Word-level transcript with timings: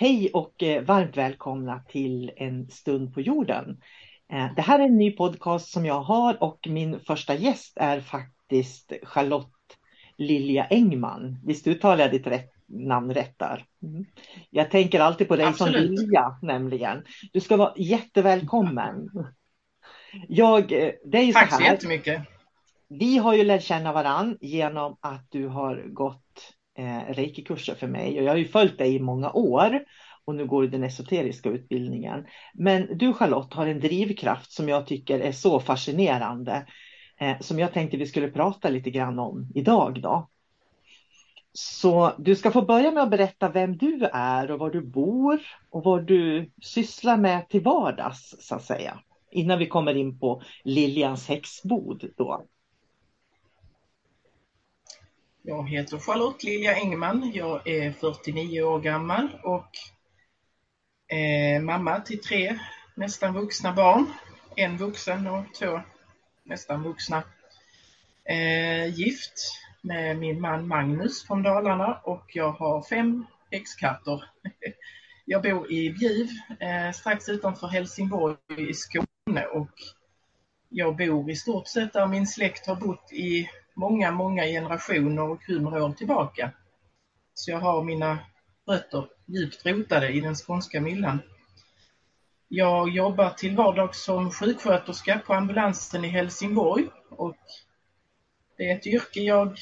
Hej 0.00 0.30
och 0.32 0.62
eh, 0.62 0.82
varmt 0.82 1.16
välkomna 1.16 1.82
till 1.88 2.32
en 2.36 2.70
stund 2.70 3.14
på 3.14 3.20
jorden. 3.20 3.80
Eh, 4.32 4.54
Det 4.56 4.62
här 4.62 4.78
är 4.78 4.84
en 4.84 4.96
ny 4.96 5.10
podcast 5.10 5.72
som 5.72 5.86
jag 5.86 6.02
har 6.02 6.42
och 6.42 6.66
min 6.70 7.00
första 7.00 7.34
gäst 7.34 7.72
är 7.76 8.00
faktiskt 8.00 8.92
Charlotte 9.02 9.76
Lilja 10.16 10.66
Engman. 10.70 11.38
Visst 11.44 11.66
uttalar 11.66 11.98
jag 11.98 12.10
ditt 12.10 12.26
rätt, 12.26 12.50
namn 12.66 13.14
rätt 13.14 13.38
där? 13.38 13.64
Mm. 13.82 14.04
Jag 14.50 14.70
tänker 14.70 15.00
alltid 15.00 15.28
på 15.28 15.36
dig 15.36 15.44
som 15.44 15.68
Absolut. 15.68 16.00
Lilja 16.00 16.38
nämligen. 16.42 17.04
Du 17.32 17.40
ska 17.40 17.56
vara 17.56 17.72
jättevälkommen. 17.76 19.10
Jag, 20.28 20.72
eh, 20.72 20.92
det 21.04 21.18
är 21.18 21.24
ju 21.24 21.32
Tack 21.32 21.50
så 21.50 21.56
så 21.56 21.62
här. 21.62 21.72
jättemycket. 21.72 22.22
Vi 22.88 23.18
har 23.18 23.34
ju 23.34 23.44
lärt 23.44 23.62
känna 23.62 23.92
varann 23.92 24.38
genom 24.40 24.96
att 25.00 25.26
du 25.30 25.46
har 25.46 25.84
gått 25.88 26.19
eh, 26.80 27.14
reikikurser 27.14 27.74
för 27.74 27.86
mig 27.86 28.18
och 28.18 28.24
jag 28.24 28.32
har 28.32 28.38
ju 28.38 28.48
följt 28.48 28.78
dig 28.78 28.94
i 28.94 29.00
många 29.00 29.32
år 29.32 29.84
och 30.24 30.34
nu 30.34 30.46
går 30.46 30.62
du 30.62 30.68
den 30.68 30.84
esoteriska 30.84 31.48
utbildningen. 31.48 32.26
Men 32.54 32.98
du 32.98 33.12
Charlotte 33.12 33.54
har 33.54 33.66
en 33.66 33.80
drivkraft 33.80 34.52
som 34.52 34.68
jag 34.68 34.86
tycker 34.86 35.20
är 35.20 35.32
så 35.32 35.60
fascinerande 35.60 36.66
eh, 37.20 37.38
som 37.40 37.58
jag 37.58 37.72
tänkte 37.72 37.96
vi 37.96 38.06
skulle 38.06 38.30
prata 38.30 38.68
lite 38.68 38.90
grann 38.90 39.18
om 39.18 39.48
idag 39.54 40.02
då. 40.02 40.28
Så 41.52 42.12
du 42.18 42.36
ska 42.36 42.50
få 42.50 42.62
börja 42.62 42.90
med 42.90 43.02
att 43.02 43.10
berätta 43.10 43.48
vem 43.48 43.76
du 43.76 44.08
är 44.12 44.50
och 44.50 44.58
var 44.58 44.70
du 44.70 44.80
bor 44.80 45.40
och 45.70 45.84
vad 45.84 46.06
du 46.06 46.50
sysslar 46.62 47.16
med 47.16 47.48
till 47.48 47.62
vardags 47.62 48.36
så 48.40 48.54
att 48.54 48.64
säga. 48.64 49.00
Innan 49.30 49.58
vi 49.58 49.66
kommer 49.66 49.96
in 49.96 50.18
på 50.18 50.42
Liljans 50.64 51.28
häxbod 51.28 52.10
då. 52.16 52.44
Jag 55.42 55.68
heter 55.68 55.98
Charlotte 55.98 56.44
Lilja 56.44 56.74
Engman. 56.74 57.32
Jag 57.34 57.68
är 57.68 57.92
49 57.92 58.62
år 58.62 58.80
gammal 58.80 59.28
och 59.42 59.70
eh, 61.16 61.62
mamma 61.62 62.00
till 62.00 62.20
tre 62.20 62.58
nästan 62.94 63.34
vuxna 63.34 63.72
barn. 63.72 64.06
En 64.56 64.76
vuxen 64.76 65.26
och 65.26 65.44
två 65.58 65.80
nästan 66.44 66.82
vuxna. 66.82 67.22
Eh, 68.24 68.86
gift 68.86 69.32
med 69.82 70.18
min 70.18 70.40
man 70.40 70.68
Magnus 70.68 71.26
från 71.26 71.42
Dalarna 71.42 72.00
och 72.04 72.24
jag 72.28 72.52
har 72.52 72.82
fem 72.82 73.26
häxkatter. 73.50 74.24
Jag 75.24 75.42
bor 75.42 75.72
i 75.72 75.90
Bjuv 75.90 76.28
eh, 76.60 76.92
strax 76.92 77.28
utanför 77.28 77.66
Helsingborg 77.66 78.36
i 78.70 78.74
Skåne 78.74 79.46
och 79.52 79.70
jag 80.68 80.96
bor 80.96 81.30
i 81.30 81.36
stort 81.36 81.68
sett 81.68 81.92
där 81.92 82.06
min 82.06 82.26
släkt 82.26 82.66
har 82.66 82.76
bott 82.76 83.12
i 83.12 83.50
många, 83.80 84.10
många 84.10 84.44
generationer 84.44 85.22
och 85.22 85.44
hundra 85.44 85.84
år 85.84 85.92
tillbaka. 85.92 86.50
Så 87.34 87.50
jag 87.50 87.58
har 87.58 87.82
mina 87.82 88.18
rötter 88.66 89.08
djupt 89.26 89.66
rotade 89.66 90.08
i 90.08 90.20
den 90.20 90.34
skånska 90.34 90.80
myllan. 90.80 91.20
Jag 92.48 92.88
jobbar 92.88 93.30
till 93.30 93.56
vardags 93.56 94.02
som 94.02 94.30
sjuksköterska 94.30 95.18
på 95.26 95.34
ambulansen 95.34 96.04
i 96.04 96.08
Helsingborg 96.08 96.88
och 97.10 97.36
det 98.56 98.70
är 98.70 98.76
ett 98.76 98.86
yrke 98.86 99.20
jag 99.20 99.58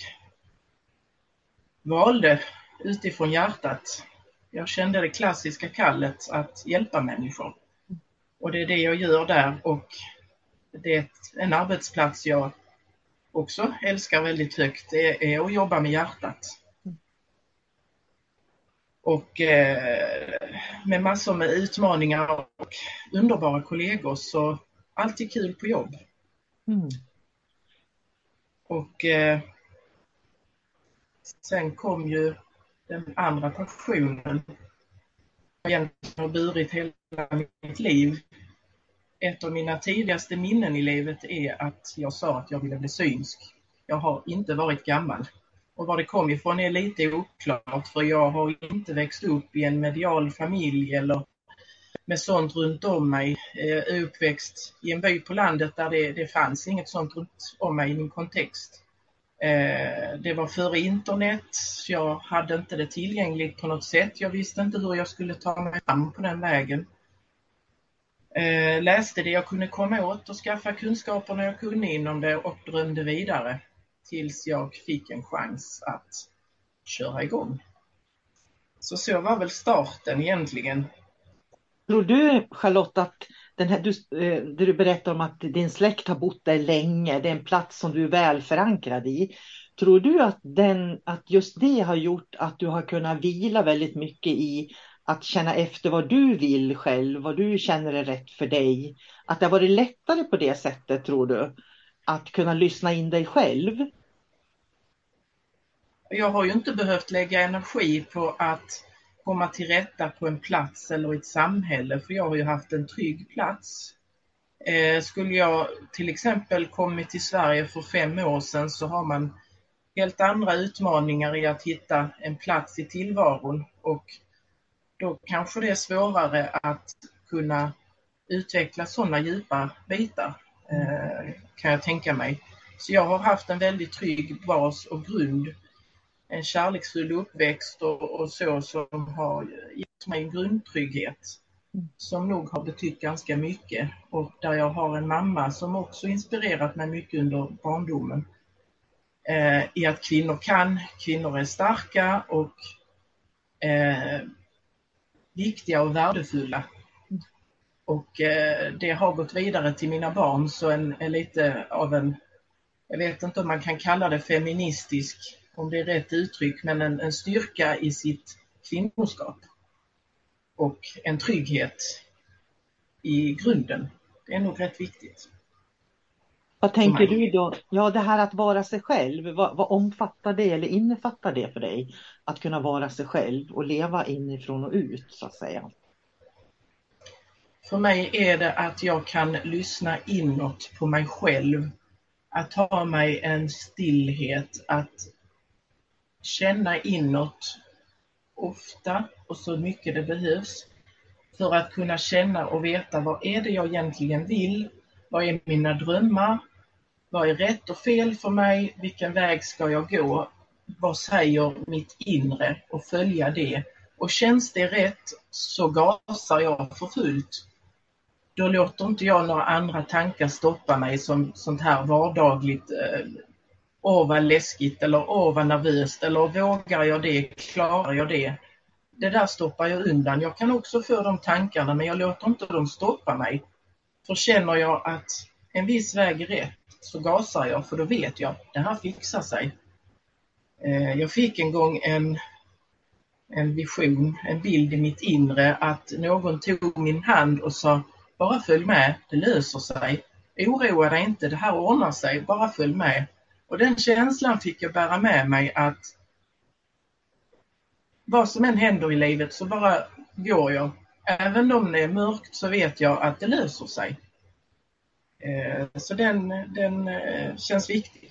valde 1.82 2.40
utifrån 2.84 3.30
hjärtat. 3.30 4.06
Jag 4.50 4.68
kände 4.68 5.00
det 5.00 5.08
klassiska 5.08 5.68
kallet 5.68 6.30
att 6.30 6.66
hjälpa 6.66 7.00
människor. 7.00 7.54
Och 8.40 8.52
det 8.52 8.62
är 8.62 8.66
det 8.66 8.76
jag 8.76 8.94
gör 8.94 9.26
där 9.26 9.60
och 9.64 9.86
det 10.72 10.96
är 10.96 11.08
en 11.36 11.52
arbetsplats 11.52 12.26
jag 12.26 12.52
också 13.32 13.74
älskar 13.82 14.22
väldigt 14.22 14.58
högt, 14.58 14.92
är 14.92 15.40
att 15.40 15.52
jobba 15.52 15.80
med 15.80 15.92
hjärtat. 15.92 16.46
Och 19.02 19.40
eh, 19.40 20.38
med 20.86 21.02
massor 21.02 21.34
med 21.34 21.50
utmaningar 21.50 22.46
och 22.56 22.68
underbara 23.12 23.62
kollegor 23.62 24.14
så 24.14 24.58
alltid 24.94 25.32
kul 25.32 25.54
på 25.54 25.66
jobb. 25.66 25.96
Mm. 26.66 26.88
Och 28.66 29.04
eh, 29.04 29.40
sen 31.42 31.76
kom 31.76 32.08
ju 32.08 32.34
den 32.88 33.12
andra 33.16 33.50
passionen. 33.50 34.42
Jag 35.62 35.88
har 36.16 36.28
burit 36.28 36.70
hela 36.70 36.92
mitt 37.60 37.80
liv. 37.80 38.20
Ett 39.20 39.44
av 39.44 39.52
mina 39.52 39.78
tidigaste 39.78 40.36
minnen 40.36 40.76
i 40.76 40.82
livet 40.82 41.24
är 41.24 41.62
att 41.62 41.94
jag 41.96 42.12
sa 42.12 42.38
att 42.38 42.50
jag 42.50 42.60
ville 42.60 42.76
bli 42.76 42.88
synsk. 42.88 43.38
Jag 43.86 43.96
har 43.96 44.22
inte 44.26 44.54
varit 44.54 44.84
gammal. 44.84 45.26
Och 45.76 45.86
var 45.86 45.96
det 45.96 46.04
kom 46.04 46.30
ifrån 46.30 46.60
är 46.60 46.70
lite 46.70 47.12
oklart 47.12 47.88
för 47.88 48.02
jag 48.02 48.30
har 48.30 48.72
inte 48.72 48.94
växt 48.94 49.24
upp 49.24 49.56
i 49.56 49.64
en 49.64 49.80
medial 49.80 50.30
familj 50.30 50.94
eller 50.94 51.22
med 52.04 52.20
sånt 52.20 52.56
runt 52.56 52.84
om 52.84 53.10
mig. 53.10 53.36
Jag 53.54 53.88
är 53.88 54.02
uppväxt 54.02 54.74
i 54.82 54.92
en 54.92 55.00
by 55.00 55.20
på 55.20 55.34
landet 55.34 55.76
där 55.76 55.90
det, 55.90 56.12
det 56.12 56.26
fanns 56.26 56.68
inget 56.68 56.88
sånt 56.88 57.16
runt 57.16 57.56
om 57.58 57.76
mig 57.76 57.90
i 57.90 57.94
min 57.94 58.10
kontext. 58.10 58.82
Eh, 59.42 60.18
det 60.20 60.34
var 60.34 60.46
före 60.46 60.78
internet, 60.78 61.56
jag 61.88 62.14
hade 62.14 62.54
inte 62.54 62.76
det 62.76 62.90
tillgängligt 62.90 63.60
på 63.60 63.66
något 63.66 63.84
sätt. 63.84 64.20
Jag 64.20 64.30
visste 64.30 64.60
inte 64.60 64.78
hur 64.78 64.94
jag 64.94 65.08
skulle 65.08 65.34
ta 65.34 65.62
mig 65.62 65.80
fram 65.86 66.12
på 66.12 66.22
den 66.22 66.40
vägen. 66.40 66.86
Eh, 68.38 68.82
Läste 68.82 69.22
det 69.22 69.30
jag 69.30 69.46
kunde 69.46 69.68
komma 69.68 70.06
åt 70.06 70.28
och 70.28 70.36
skaffa 70.36 70.72
kunskaperna 70.72 71.44
jag 71.44 71.60
kunde 71.60 71.86
inom 71.86 72.20
det 72.20 72.36
och 72.36 72.56
drömde 72.66 73.02
vidare 73.04 73.60
tills 74.08 74.46
jag 74.46 74.74
fick 74.74 75.10
en 75.10 75.22
chans 75.22 75.82
att 75.86 76.08
köra 76.84 77.22
igång. 77.22 77.62
Så 78.80 78.96
så 78.96 79.20
var 79.20 79.38
väl 79.38 79.50
starten 79.50 80.22
egentligen. 80.22 80.84
Tror 81.88 82.02
du 82.02 82.46
Charlotte 82.50 82.98
att 82.98 83.16
den 83.54 83.68
här, 83.68 83.80
du, 83.80 83.90
eh, 83.90 84.42
det 84.42 84.66
du 84.66 84.74
berättar 84.74 85.14
om 85.14 85.20
att 85.20 85.40
din 85.40 85.70
släkt 85.70 86.08
har 86.08 86.16
bott 86.16 86.44
där 86.44 86.58
länge, 86.58 87.20
det 87.20 87.28
är 87.28 87.36
en 87.36 87.44
plats 87.44 87.78
som 87.78 87.92
du 87.92 88.04
är 88.04 88.08
väl 88.08 88.42
förankrad 88.42 89.06
i. 89.06 89.30
Tror 89.78 90.00
du 90.00 90.22
att, 90.22 90.40
den, 90.42 90.98
att 91.04 91.30
just 91.30 91.60
det 91.60 91.80
har 91.80 91.96
gjort 91.96 92.34
att 92.38 92.58
du 92.58 92.66
har 92.66 92.82
kunnat 92.82 93.24
vila 93.24 93.62
väldigt 93.62 93.96
mycket 93.96 94.32
i 94.32 94.68
att 95.08 95.24
känna 95.24 95.54
efter 95.54 95.90
vad 95.90 96.08
du 96.08 96.36
vill 96.36 96.76
själv, 96.76 97.22
vad 97.22 97.36
du 97.36 97.58
känner 97.58 97.92
är 97.92 98.04
rätt 98.04 98.30
för 98.30 98.46
dig? 98.46 98.96
Att 99.24 99.40
det 99.40 99.46
har 99.46 99.50
varit 99.50 99.70
lättare 99.70 100.24
på 100.24 100.36
det 100.36 100.54
sättet 100.54 101.04
tror 101.04 101.26
du? 101.26 101.54
Att 102.04 102.32
kunna 102.32 102.54
lyssna 102.54 102.92
in 102.92 103.10
dig 103.10 103.26
själv? 103.26 103.76
Jag 106.10 106.30
har 106.30 106.44
ju 106.44 106.52
inte 106.52 106.72
behövt 106.72 107.10
lägga 107.10 107.40
energi 107.40 108.04
på 108.12 108.36
att 108.38 108.84
komma 109.24 109.48
till 109.48 109.66
rätta 109.66 110.08
på 110.08 110.26
en 110.26 110.38
plats 110.38 110.90
eller 110.90 111.14
i 111.14 111.16
ett 111.16 111.26
samhälle 111.26 112.00
för 112.00 112.14
jag 112.14 112.28
har 112.28 112.36
ju 112.36 112.44
haft 112.44 112.72
en 112.72 112.86
trygg 112.86 113.28
plats. 113.28 113.94
Eh, 114.66 115.02
skulle 115.02 115.34
jag 115.34 115.66
till 115.92 116.08
exempel 116.08 116.66
kommit 116.66 117.10
till 117.10 117.24
Sverige 117.24 117.66
för 117.66 117.82
fem 117.82 118.18
år 118.18 118.40
sedan 118.40 118.70
så 118.70 118.86
har 118.86 119.04
man 119.04 119.32
helt 119.96 120.20
andra 120.20 120.54
utmaningar 120.54 121.36
i 121.36 121.46
att 121.46 121.62
hitta 121.62 122.10
en 122.20 122.36
plats 122.36 122.78
i 122.78 122.84
tillvaron 122.84 123.64
och 123.82 124.04
då 124.98 125.18
kanske 125.26 125.60
det 125.60 125.68
är 125.68 125.74
svårare 125.74 126.48
att 126.48 126.94
kunna 127.28 127.72
utveckla 128.28 128.86
sådana 128.86 129.20
djupa 129.20 129.70
bitar 129.88 130.34
eh, 130.70 131.34
kan 131.56 131.70
jag 131.70 131.82
tänka 131.82 132.14
mig. 132.14 132.40
Så 132.78 132.92
jag 132.92 133.04
har 133.04 133.18
haft 133.18 133.50
en 133.50 133.58
väldigt 133.58 133.92
trygg 133.92 134.46
bas 134.46 134.86
och 134.86 135.04
grund 135.04 135.54
en 136.28 136.44
kärleksfull 136.44 137.12
uppväxt 137.12 137.82
och, 137.82 138.20
och 138.20 138.32
så 138.32 138.62
som 138.62 139.08
har 139.16 139.46
gett 139.76 140.06
mig 140.06 140.22
en 140.22 140.30
grundtrygghet. 140.30 141.38
som 141.96 142.28
nog 142.28 142.50
har 142.50 142.64
betytt 142.64 143.00
ganska 143.00 143.36
mycket 143.36 143.90
och 144.10 144.32
där 144.40 144.52
jag 144.52 144.70
har 144.70 144.96
en 144.96 145.08
mamma 145.08 145.50
som 145.50 145.76
också 145.76 146.06
inspirerat 146.06 146.76
mig 146.76 146.86
mycket 146.86 147.20
under 147.20 147.48
barndomen. 147.62 148.24
Eh, 149.28 149.64
I 149.74 149.86
att 149.86 150.02
kvinnor 150.02 150.38
kan, 150.42 150.80
kvinnor 151.04 151.38
är 151.38 151.44
starka 151.44 152.24
och 152.28 152.54
eh, 153.68 154.20
viktiga 155.38 155.82
och 155.82 155.96
värdefulla. 155.96 156.64
Och 157.84 158.20
eh, 158.20 158.72
det 158.72 158.90
har 158.90 159.12
gått 159.12 159.34
vidare 159.34 159.72
till 159.72 159.88
mina 159.88 160.10
barn 160.10 160.48
så 160.48 160.70
en, 160.70 160.96
en 160.98 161.12
lite 161.12 161.66
av 161.70 161.94
en, 161.94 162.16
jag 162.88 162.98
vet 162.98 163.22
inte 163.22 163.40
om 163.40 163.46
man 163.48 163.60
kan 163.60 163.78
kalla 163.78 164.08
det 164.08 164.18
feministisk, 164.18 165.16
om 165.54 165.70
det 165.70 165.80
är 165.80 165.84
rätt 165.84 166.12
uttryck, 166.12 166.64
men 166.64 166.82
en, 166.82 167.00
en 167.00 167.12
styrka 167.12 167.76
i 167.76 167.92
sitt 167.92 168.38
kvinnoskap. 168.68 169.38
Och 170.56 170.78
en 171.04 171.18
trygghet 171.18 171.76
i 173.02 173.34
grunden. 173.34 173.88
Det 174.26 174.34
är 174.34 174.40
nog 174.40 174.60
rätt 174.60 174.80
viktigt. 174.80 175.28
Vad 176.60 176.74
tänker 176.74 177.06
du 177.06 177.30
då? 177.30 177.52
Ja, 177.70 177.90
det 177.90 178.00
här 178.00 178.18
att 178.18 178.34
vara 178.34 178.64
sig 178.64 178.80
själv, 178.80 179.34
vad, 179.34 179.56
vad, 179.56 179.66
omfattar 179.70 180.32
det 180.32 180.50
eller 180.50 180.68
innefattar 180.68 181.32
det 181.32 181.52
för 181.52 181.60
dig? 181.60 181.94
Att 182.24 182.40
kunna 182.40 182.60
vara 182.60 182.90
sig 182.90 183.06
själv 183.06 183.52
och 183.52 183.64
leva 183.64 184.06
inifrån 184.06 184.64
och 184.64 184.72
ut 184.72 185.06
så 185.08 185.26
att 185.26 185.34
säga. 185.34 185.70
För 187.70 187.78
mig 187.78 188.10
är 188.12 188.38
det 188.38 188.52
att 188.52 188.82
jag 188.82 189.06
kan 189.06 189.32
lyssna 189.32 189.98
inåt 190.06 190.70
på 190.78 190.86
mig 190.86 191.06
själv. 191.06 191.70
Att 192.30 192.54
ha 192.54 192.84
mig 192.84 193.20
en 193.20 193.48
stillhet, 193.48 194.64
att 194.68 194.94
känna 196.22 196.78
inåt 196.78 197.58
ofta 198.34 199.08
och 199.26 199.36
så 199.36 199.56
mycket 199.56 199.94
det 199.94 200.02
behövs 200.02 200.66
för 201.38 201.54
att 201.54 201.72
kunna 201.72 201.98
känna 201.98 202.46
och 202.46 202.64
veta 202.64 203.00
vad 203.00 203.26
är 203.26 203.42
det 203.42 203.50
jag 203.50 203.66
egentligen 203.66 204.26
vill? 204.26 204.68
Vad 205.10 205.24
är 205.24 205.40
mina 205.44 205.72
drömmar? 205.72 206.38
Vad 207.10 207.28
är 207.28 207.34
rätt 207.34 207.70
och 207.70 207.76
fel 207.76 208.14
för 208.14 208.30
mig? 208.30 208.76
Vilken 208.82 209.12
väg 209.12 209.44
ska 209.44 209.70
jag 209.70 209.90
gå? 209.90 210.30
Vad 210.78 210.96
säger 210.96 211.54
mitt 211.66 211.96
inre? 211.98 212.62
Och 212.70 212.84
följa 212.84 213.30
det. 213.30 213.62
Och 213.98 214.10
känns 214.10 214.52
det 214.52 214.66
rätt 214.66 215.04
så 215.30 215.68
gasar 215.68 216.40
jag 216.40 216.78
för 216.78 216.86
fullt. 216.86 217.44
Då 218.34 218.48
låter 218.48 218.84
inte 218.84 219.04
jag 219.04 219.26
några 219.26 219.42
andra 219.42 219.82
tankar 219.82 220.28
stoppa 220.28 220.78
mig 220.78 220.98
som 220.98 221.32
sånt 221.34 221.60
här 221.60 221.86
vardagligt 221.86 222.70
åh 223.82 223.98
Åh 224.00 224.08
vad 224.08 224.22
läskigt 224.22 224.82
eller 224.82 225.10
åh 225.10 225.34
vad 225.34 225.46
nervöst 225.46 226.02
eller 226.02 226.20
vågar 226.20 226.84
jag 226.84 227.02
det, 227.02 227.22
klarar 227.22 227.92
jag 227.92 228.08
det? 228.08 228.34
Det 228.90 229.10
där 229.10 229.26
stoppar 229.26 229.66
jag 229.66 229.86
undan. 229.86 230.20
Jag 230.20 230.36
kan 230.36 230.50
också 230.50 230.82
få 230.82 231.02
de 231.02 231.18
tankarna 231.18 231.74
men 231.74 231.86
jag 231.86 231.98
låter 231.98 232.26
inte 232.26 232.46
dem 232.46 232.66
stoppa 232.66 233.16
mig. 233.16 233.42
För 234.08 234.14
känner 234.14 234.54
jag 234.54 234.82
att 234.84 235.06
en 235.52 235.66
viss 235.66 235.94
väg 235.94 236.20
är 236.20 236.26
rätt 236.26 236.50
så 236.80 236.98
gasar 236.98 237.46
jag 237.46 237.66
för 237.66 237.76
då 237.76 237.84
vet 237.84 238.20
jag 238.20 238.30
att 238.30 238.52
det 238.52 238.60
här 238.60 238.74
fixar 238.74 239.20
sig. 239.20 239.56
Eh, 240.64 240.92
jag 240.92 241.10
fick 241.10 241.38
en 241.38 241.52
gång 241.52 241.80
en, 241.82 242.18
en 243.32 243.54
vision, 243.54 244.18
en 244.24 244.40
bild 244.40 244.72
i 244.72 244.76
mitt 244.76 245.02
inre 245.02 245.54
att 245.54 245.92
någon 245.98 246.40
tog 246.40 246.78
min 246.78 247.02
hand 247.02 247.40
och 247.40 247.52
sa 247.52 247.82
bara 248.18 248.40
följ 248.40 248.64
med, 248.64 248.94
det 249.10 249.16
löser 249.16 249.58
sig. 249.58 250.02
Oroa 250.38 250.90
dig 250.90 251.02
inte, 251.02 251.28
det 251.28 251.36
här 251.36 251.56
ordnar 251.56 251.92
sig, 251.92 252.20
bara 252.20 252.48
följ 252.48 252.74
med. 252.74 253.06
Och 253.46 253.58
den 253.58 253.76
känslan 253.76 254.38
fick 254.40 254.62
jag 254.62 254.72
bära 254.72 254.98
med 254.98 255.28
mig 255.30 255.52
att 255.54 255.78
vad 258.04 258.28
som 258.28 258.44
än 258.44 258.56
händer 258.56 258.92
i 258.92 258.96
livet 258.96 259.32
så 259.32 259.44
bara 259.44 259.84
går 260.14 260.52
jag. 260.52 260.70
Även 261.08 261.52
om 261.52 261.72
det 261.72 261.82
är 261.82 261.88
mörkt 261.88 262.34
så 262.34 262.48
vet 262.48 262.80
jag 262.80 263.02
att 263.02 263.20
det 263.20 263.26
löser 263.26 263.66
sig. 263.66 264.00
Eh, 265.22 265.66
så 265.74 265.94
den, 265.94 266.28
den 266.54 266.88
eh, 266.88 267.36
känns 267.36 267.70
viktig. 267.70 268.10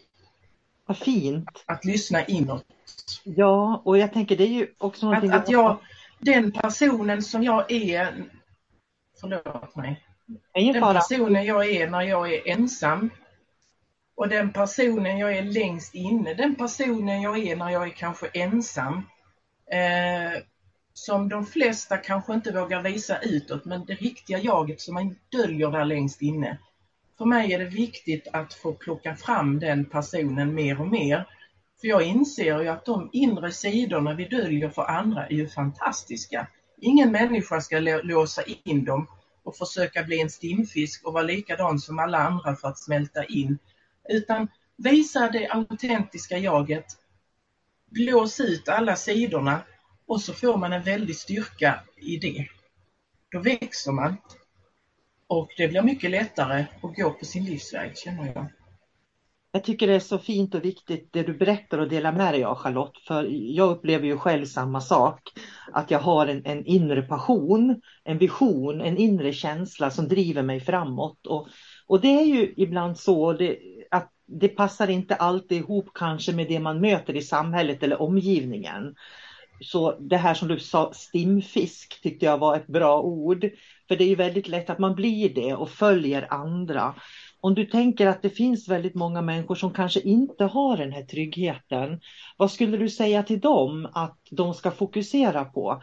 Vad 0.85 0.97
fint. 0.97 1.63
Att 1.65 1.85
lyssna 1.85 2.25
inåt. 2.25 2.65
Ja, 3.23 3.81
och 3.85 3.97
jag 3.97 4.13
tänker 4.13 4.37
det 4.37 4.43
är 4.43 4.47
ju 4.47 4.67
också 4.77 5.05
någonting... 5.05 5.31
Att, 5.31 5.43
att 5.43 5.49
jag, 5.49 5.77
den 6.19 6.51
personen 6.51 7.21
som 7.21 7.43
jag 7.43 7.71
är, 7.71 8.23
förlåt 9.21 9.75
mig, 9.75 10.03
den 10.53 10.93
personen 10.93 11.45
jag 11.45 11.69
är 11.69 11.89
när 11.89 12.01
jag 12.01 12.33
är 12.33 12.47
ensam 12.47 13.09
och 14.15 14.29
den 14.29 14.53
personen 14.53 15.17
jag 15.17 15.37
är 15.37 15.43
längst 15.43 15.95
inne, 15.95 16.33
den 16.33 16.55
personen 16.55 17.21
jag 17.21 17.39
är 17.39 17.55
när 17.55 17.69
jag 17.69 17.83
är 17.83 17.89
kanske 17.89 18.27
ensam, 18.27 18.95
eh, 19.71 20.41
som 20.97 21.29
de 21.29 21.45
flesta 21.45 21.97
kanske 21.97 22.33
inte 22.33 22.51
vågar 22.51 22.81
visa 22.81 23.19
utåt, 23.19 23.65
men 23.65 23.85
det 23.85 23.93
riktiga 23.93 24.39
jaget 24.39 24.81
som 24.81 24.93
man 24.93 25.15
döljer 25.29 25.71
där 25.71 25.85
längst 25.85 26.21
inne. 26.21 26.57
För 27.17 27.25
mig 27.25 27.53
är 27.53 27.59
det 27.59 27.65
viktigt 27.65 28.27
att 28.33 28.53
få 28.53 28.73
plocka 28.73 29.15
fram 29.15 29.59
den 29.59 29.85
personen 29.85 30.53
mer 30.53 30.81
och 30.81 30.87
mer. 30.87 31.27
För 31.81 31.87
jag 31.87 32.03
inser 32.03 32.61
ju 32.61 32.67
att 32.67 32.85
de 32.85 33.09
inre 33.13 33.51
sidorna 33.51 34.13
vi 34.13 34.25
döljer 34.25 34.69
för 34.69 34.81
andra 34.81 35.27
är 35.27 35.33
ju 35.33 35.47
fantastiska. 35.47 36.47
Ingen 36.77 37.11
människa 37.11 37.61
ska 37.61 37.79
låsa 37.79 38.41
in 38.63 38.85
dem 38.85 39.07
och 39.43 39.57
försöka 39.57 40.03
bli 40.03 40.21
en 40.21 40.29
stimfisk 40.29 41.05
och 41.05 41.13
vara 41.13 41.23
likadan 41.23 41.79
som 41.79 41.99
alla 41.99 42.17
andra 42.17 42.55
för 42.55 42.67
att 42.67 42.79
smälta 42.79 43.23
in. 43.25 43.57
Utan 44.09 44.47
visa 44.75 45.29
det 45.29 45.47
autentiska 45.49 46.37
jaget, 46.37 46.85
blås 47.89 48.39
ut 48.39 48.69
alla 48.69 48.95
sidorna 48.95 49.61
och 50.07 50.21
så 50.21 50.33
får 50.33 50.57
man 50.57 50.73
en 50.73 50.83
väldig 50.83 51.15
styrka 51.15 51.83
i 51.97 52.17
det. 52.17 52.47
Då 53.31 53.39
växer 53.39 53.91
man 53.91 54.17
och 55.27 55.49
det 55.57 55.67
blir 55.67 55.81
mycket 55.81 56.11
lättare 56.11 56.65
att 56.83 56.95
gå 56.95 57.09
på 57.09 57.25
sin 57.25 57.45
livsväg 57.45 57.97
känner 57.97 58.33
jag. 58.35 58.47
Jag 59.51 59.63
tycker 59.63 59.87
det 59.87 59.93
är 59.93 59.99
så 59.99 60.19
fint 60.19 60.55
och 60.55 60.65
viktigt 60.65 61.09
det 61.13 61.23
du 61.23 61.33
berättar 61.33 61.77
och 61.77 61.89
delar 61.89 62.11
med 62.11 62.33
dig 62.33 62.43
av 62.43 62.55
Charlotte. 62.55 62.97
För 63.07 63.23
jag 63.29 63.69
upplever 63.69 64.07
ju 64.07 64.17
själv 64.17 64.45
samma 64.45 64.81
sak. 64.81 65.21
Att 65.71 65.91
jag 65.91 65.99
har 65.99 66.27
en, 66.27 66.45
en 66.45 66.65
inre 66.65 67.01
passion, 67.01 67.81
en 68.03 68.17
vision, 68.17 68.81
en 68.81 68.97
inre 68.97 69.33
känsla 69.33 69.89
som 69.91 70.07
driver 70.07 70.43
mig 70.43 70.59
framåt. 70.59 71.27
Och, 71.27 71.47
och 71.87 72.01
det 72.01 72.21
är 72.21 72.25
ju 72.25 72.53
ibland 72.57 72.97
så 72.97 73.33
det, 73.33 73.59
att 73.91 74.11
det 74.25 74.47
passar 74.47 74.89
inte 74.89 75.15
alltid 75.15 75.57
ihop 75.57 75.89
kanske 75.93 76.33
med 76.33 76.47
det 76.47 76.59
man 76.59 76.81
möter 76.81 77.15
i 77.15 77.21
samhället 77.21 77.83
eller 77.83 78.01
omgivningen. 78.01 78.95
Så 79.59 79.97
det 79.99 80.17
här 80.17 80.33
som 80.33 80.47
du 80.47 80.59
sa, 80.59 80.93
stimfisk 80.93 82.01
tyckte 82.01 82.25
jag 82.25 82.37
var 82.37 82.55
ett 82.55 82.67
bra 82.67 83.01
ord. 83.01 83.49
För 83.87 83.95
det 83.95 84.03
är 84.03 84.07
ju 84.07 84.15
väldigt 84.15 84.47
lätt 84.47 84.69
att 84.69 84.79
man 84.79 84.95
blir 84.95 85.33
det 85.33 85.53
och 85.53 85.69
följer 85.69 86.33
andra. 86.33 86.95
Om 87.39 87.55
du 87.55 87.65
tänker 87.65 88.07
att 88.07 88.21
det 88.21 88.29
finns 88.29 88.67
väldigt 88.67 88.95
många 88.95 89.21
människor 89.21 89.55
som 89.55 89.73
kanske 89.73 89.99
inte 89.99 90.43
har 90.43 90.77
den 90.77 90.91
här 90.91 91.03
tryggheten. 91.03 91.99
Vad 92.37 92.51
skulle 92.51 92.77
du 92.77 92.89
säga 92.89 93.23
till 93.23 93.39
dem 93.39 93.87
att 93.93 94.19
de 94.31 94.53
ska 94.53 94.71
fokusera 94.71 95.45
på? 95.45 95.81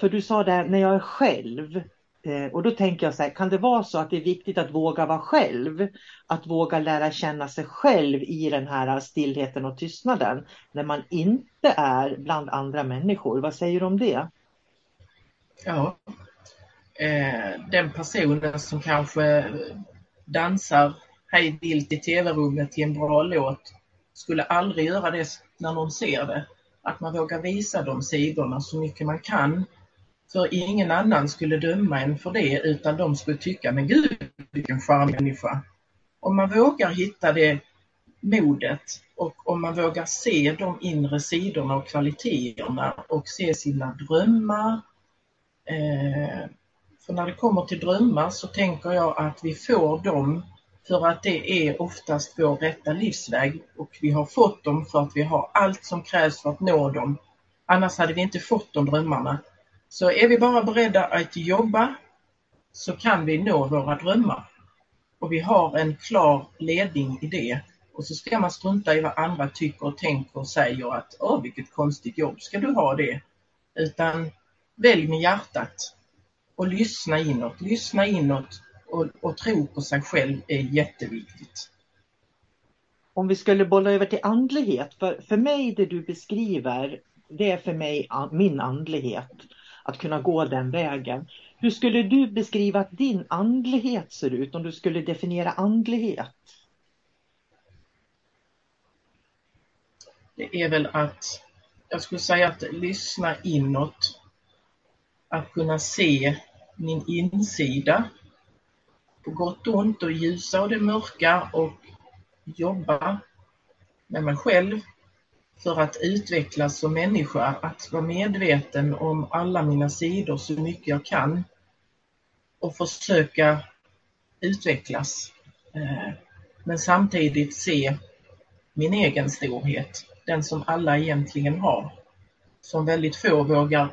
För 0.00 0.08
du 0.08 0.22
sa 0.22 0.44
det 0.44 0.64
när 0.64 0.78
jag 0.78 0.94
är 0.94 0.98
själv. 0.98 1.82
Eh, 2.26 2.46
och 2.52 2.62
då 2.62 2.70
tänker 2.70 3.06
jag 3.06 3.14
så 3.14 3.22
här, 3.22 3.30
kan 3.30 3.48
det 3.48 3.58
vara 3.58 3.84
så 3.84 3.98
att 3.98 4.10
det 4.10 4.16
är 4.16 4.24
viktigt 4.24 4.58
att 4.58 4.70
våga 4.70 5.06
vara 5.06 5.18
själv? 5.18 5.88
Att 6.26 6.46
våga 6.46 6.78
lära 6.78 7.10
känna 7.10 7.48
sig 7.48 7.64
själv 7.64 8.22
i 8.22 8.50
den 8.50 8.66
här 8.66 9.00
stillheten 9.00 9.64
och 9.64 9.78
tystnaden 9.78 10.46
när 10.72 10.84
man 10.84 11.02
inte 11.10 11.74
är 11.76 12.16
bland 12.18 12.50
andra 12.50 12.84
människor. 12.84 13.40
Vad 13.40 13.54
säger 13.54 13.80
du 13.80 13.86
om 13.86 13.98
det? 13.98 14.28
Ja, 15.64 15.96
eh, 16.94 17.60
den 17.70 17.92
personen 17.92 18.60
som 18.60 18.80
kanske 18.80 19.44
dansar 20.24 20.94
hej 21.26 21.58
vilt 21.60 21.92
i 21.92 21.96
tv-rummet 21.96 22.72
till 22.72 22.84
en 22.84 22.94
bra 22.94 23.22
låt 23.22 23.72
skulle 24.12 24.42
aldrig 24.42 24.86
göra 24.86 25.10
det 25.10 25.28
när 25.58 25.72
någon 25.72 25.90
ser 25.90 26.26
det. 26.26 26.46
Att 26.82 27.00
man 27.00 27.12
vågar 27.12 27.42
visa 27.42 27.82
de 27.82 28.02
sidorna 28.02 28.60
så 28.60 28.80
mycket 28.80 29.06
man 29.06 29.18
kan 29.18 29.64
för 30.32 30.54
ingen 30.54 30.90
annan 30.90 31.28
skulle 31.28 31.56
döma 31.56 32.00
en 32.00 32.18
för 32.18 32.30
det 32.30 32.60
utan 32.64 32.96
de 32.96 33.16
skulle 33.16 33.36
tycka, 33.36 33.72
men 33.72 33.86
gud 33.86 34.16
vilken 34.50 34.80
charmig 34.80 35.14
människa. 35.14 35.62
Om 36.20 36.36
man 36.36 36.50
vågar 36.50 36.90
hitta 36.90 37.32
det 37.32 37.60
modet 38.20 38.82
och 39.16 39.48
om 39.48 39.60
man 39.60 39.74
vågar 39.74 40.04
se 40.04 40.56
de 40.58 40.78
inre 40.80 41.20
sidorna 41.20 41.76
och 41.76 41.88
kvaliteterna 41.88 42.94
och 43.08 43.28
se 43.28 43.54
sina 43.54 43.96
drömmar. 44.08 44.80
Eh, 45.68 46.48
för 47.06 47.12
när 47.12 47.26
det 47.26 47.32
kommer 47.32 47.62
till 47.62 47.80
drömmar 47.80 48.30
så 48.30 48.46
tänker 48.46 48.92
jag 48.92 49.18
att 49.18 49.40
vi 49.42 49.54
får 49.54 49.98
dem 49.98 50.42
för 50.88 51.06
att 51.06 51.22
det 51.22 51.68
är 51.68 51.82
oftast 51.82 52.34
vår 52.38 52.56
rätta 52.56 52.92
livsväg 52.92 53.62
och 53.76 53.98
vi 54.00 54.10
har 54.10 54.26
fått 54.26 54.64
dem 54.64 54.86
för 54.86 55.02
att 55.02 55.12
vi 55.14 55.22
har 55.22 55.50
allt 55.54 55.84
som 55.84 56.02
krävs 56.02 56.42
för 56.42 56.50
att 56.50 56.60
nå 56.60 56.90
dem. 56.90 57.16
Annars 57.66 57.98
hade 57.98 58.12
vi 58.12 58.20
inte 58.20 58.38
fått 58.38 58.72
de 58.72 58.86
drömmarna. 58.86 59.38
Så 59.94 60.10
är 60.10 60.28
vi 60.28 60.38
bara 60.38 60.62
beredda 60.62 61.04
att 61.04 61.36
jobba 61.36 61.94
så 62.72 62.92
kan 62.92 63.26
vi 63.26 63.42
nå 63.42 63.66
våra 63.66 63.96
drömmar. 63.96 64.48
Och 65.18 65.32
vi 65.32 65.40
har 65.40 65.78
en 65.78 65.96
klar 65.96 66.46
ledning 66.58 67.18
i 67.22 67.26
det. 67.26 67.60
Och 67.92 68.06
så 68.06 68.14
ska 68.14 68.38
man 68.38 68.50
strunta 68.50 68.94
i 68.94 69.00
vad 69.00 69.18
andra 69.18 69.48
tycker 69.48 69.86
och 69.86 69.98
tänker 69.98 70.38
och 70.38 70.48
säger 70.48 70.94
att 70.94 71.16
åh 71.20 71.42
vilket 71.42 71.72
konstigt 71.72 72.18
jobb, 72.18 72.40
ska 72.40 72.58
du 72.58 72.72
ha 72.72 72.94
det? 72.94 73.20
Utan 73.74 74.30
välj 74.74 75.08
med 75.08 75.20
hjärtat. 75.20 75.96
och 76.56 76.68
lyssna 76.68 77.18
inåt. 77.18 77.60
Lyssna 77.60 78.06
inåt 78.06 78.60
och, 78.86 79.06
och 79.20 79.36
tro 79.36 79.66
på 79.66 79.80
sig 79.80 80.00
själv 80.00 80.40
är 80.48 80.60
jätteviktigt. 80.60 81.70
Om 83.14 83.28
vi 83.28 83.36
skulle 83.36 83.64
bolla 83.64 83.90
över 83.90 84.06
till 84.06 84.20
andlighet, 84.22 84.94
för, 84.94 85.20
för 85.28 85.36
mig 85.36 85.74
det 85.74 85.86
du 85.86 86.02
beskriver, 86.02 87.00
det 87.28 87.50
är 87.50 87.58
för 87.58 87.74
mig 87.74 88.08
min 88.32 88.60
andlighet. 88.60 89.30
Att 89.86 89.98
kunna 89.98 90.20
gå 90.20 90.44
den 90.44 90.70
vägen. 90.70 91.28
Hur 91.56 91.70
skulle 91.70 92.02
du 92.02 92.26
beskriva 92.26 92.80
att 92.80 92.90
din 92.90 93.24
andlighet 93.28 94.12
ser 94.12 94.30
ut 94.30 94.54
om 94.54 94.62
du 94.62 94.72
skulle 94.72 95.00
definiera 95.00 95.50
andlighet? 95.50 96.34
Det 100.34 100.62
är 100.62 100.68
väl 100.68 100.86
att, 100.92 101.42
jag 101.88 102.02
skulle 102.02 102.18
säga 102.18 102.48
att 102.48 102.62
lyssna 102.72 103.36
inåt. 103.42 104.20
Att 105.28 105.52
kunna 105.52 105.78
se 105.78 106.36
min 106.76 107.04
insida 107.06 108.10
på 109.24 109.30
gott 109.30 109.66
och 109.66 109.74
ont 109.74 110.02
och 110.02 110.12
ljusa 110.12 110.62
och 110.62 110.68
det 110.68 110.80
mörka 110.80 111.50
och 111.52 111.72
jobba 112.44 113.18
med 114.06 114.24
mig 114.24 114.36
själv 114.36 114.80
för 115.62 115.80
att 115.80 115.96
utvecklas 116.00 116.78
som 116.78 116.94
människa, 116.94 117.44
att 117.62 117.92
vara 117.92 118.02
medveten 118.02 118.94
om 118.94 119.26
alla 119.30 119.62
mina 119.62 119.88
sidor 119.88 120.36
så 120.36 120.52
mycket 120.52 120.88
jag 120.88 121.04
kan 121.04 121.44
och 122.60 122.76
försöka 122.76 123.58
utvecklas. 124.40 125.32
Eh, 125.74 126.12
men 126.64 126.78
samtidigt 126.78 127.56
se 127.56 127.96
min 128.72 128.94
egen 128.94 129.30
storhet, 129.30 130.06
den 130.26 130.44
som 130.44 130.64
alla 130.66 130.98
egentligen 130.98 131.60
har, 131.60 131.92
som 132.60 132.86
väldigt 132.86 133.16
få 133.16 133.42
vågar 133.42 133.88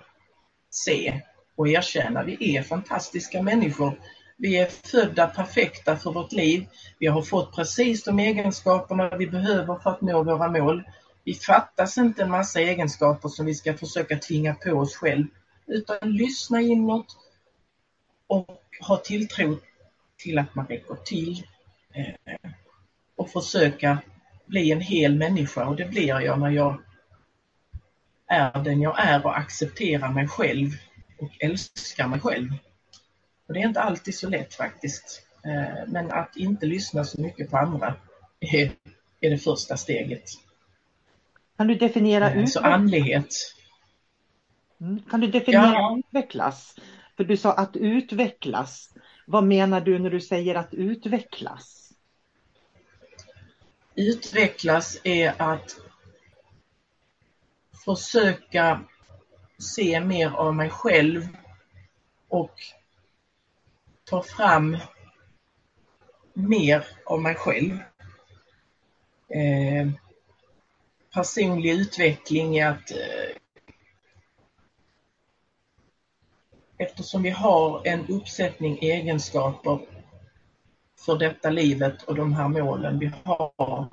se 0.70 1.22
och 1.56 1.68
erkänna. 1.68 2.24
Vi 2.24 2.56
är 2.58 2.64
fantastiska 2.64 3.42
människor. 3.42 4.00
Vi 4.38 4.58
är 4.58 4.66
födda 4.66 5.28
perfekta 5.28 5.98
för 5.98 6.12
vårt 6.12 6.32
liv. 6.32 6.66
Vi 7.00 7.08
har 7.08 7.22
fått 7.22 7.56
precis 7.56 8.04
de 8.04 8.20
egenskaperna 8.20 9.18
vi 9.18 9.28
behöver 9.28 9.76
för 9.76 9.90
att 9.90 10.02
nå 10.02 10.24
våra 10.24 10.48
mål. 10.48 10.84
Vi 11.24 11.34
fattas 11.34 11.98
inte 11.98 12.24
en 12.24 12.32
massa 12.32 12.60
egenskaper 12.60 13.30
som 13.30 13.46
vi 13.46 13.56
ska 13.56 13.78
försöka 13.78 14.18
tvinga 14.18 14.54
på 14.54 14.72
oss 14.72 14.96
själv, 14.96 15.26
utan 15.68 15.98
lyssna 16.02 16.62
inåt 16.62 17.18
och 18.28 18.60
ha 18.88 18.98
tilltro 18.98 19.58
till 20.18 20.40
att 20.40 20.56
man 20.56 20.68
räcker 20.68 20.96
till 20.96 21.48
eh, 21.94 22.52
och 23.16 23.30
försöka 23.30 24.02
bli 24.46 24.72
en 24.72 24.82
hel 24.82 25.18
människa 25.18 25.68
och 25.68 25.76
det 25.76 25.86
blir 25.86 26.22
jag 26.22 26.40
när 26.40 26.50
jag 26.50 26.82
är 28.28 28.64
den 28.64 28.82
jag 28.82 29.00
är 29.00 29.26
och 29.26 29.38
accepterar 29.38 30.12
mig 30.12 30.28
själv 30.28 30.70
och 31.20 31.32
älskar 31.40 32.08
mig 32.08 32.20
själv. 32.20 32.50
Och 33.48 33.54
det 33.54 33.60
är 33.60 33.68
inte 33.68 33.82
alltid 33.82 34.16
så 34.16 34.30
lätt 34.30 34.54
faktiskt. 34.54 35.24
Eh, 35.46 35.88
men 35.88 36.12
att 36.12 36.38
inte 36.38 36.66
lyssna 36.66 37.04
så 37.04 37.22
mycket 37.22 37.50
på 37.50 37.58
andra 37.58 37.96
är 38.40 38.72
det 39.20 39.38
första 39.38 39.78
steget. 39.78 40.24
Kan 41.62 41.68
du 41.68 41.76
definiera 41.76 42.32
eh, 42.32 42.46
Så 42.46 42.60
andlighet. 42.60 43.36
Mm. 44.80 45.02
Kan 45.10 45.20
du 45.20 45.28
definiera 45.28 45.74
ja. 45.74 45.98
utvecklas? 46.00 46.76
För 47.18 47.24
du 47.24 47.38
sa 47.38 47.54
att 47.54 47.76
utvecklas. 47.76 48.94
Vad 49.26 49.44
menar 49.44 49.82
du 49.82 50.00
när 50.00 50.10
du 50.10 50.22
säger 50.22 50.56
att 50.56 50.74
utvecklas? 50.74 51.94
Utvecklas 53.96 54.98
är 55.04 55.42
att 55.42 55.76
försöka 57.86 58.82
se 59.58 60.00
mer 60.00 60.30
av 60.32 60.56
mig 60.56 60.70
själv 60.70 61.28
och 62.28 62.56
ta 64.04 64.24
fram 64.24 64.78
mer 66.34 66.88
av 67.06 67.22
mig 67.22 67.36
själv. 67.36 67.72
Eh, 69.30 69.88
personlig 71.14 71.72
utveckling 71.72 72.58
i 72.58 72.62
att 72.62 72.92
eh, 72.92 73.38
eftersom 76.78 77.24
vi 77.24 77.30
har 77.30 77.88
en 77.88 78.08
uppsättning 78.08 78.78
egenskaper 78.82 79.80
för 81.06 81.18
detta 81.18 81.50
livet 81.50 82.04
och 82.04 82.16
de 82.16 82.34
här 82.34 82.48
målen 82.48 83.00
vi 83.00 83.12
har 83.24 83.88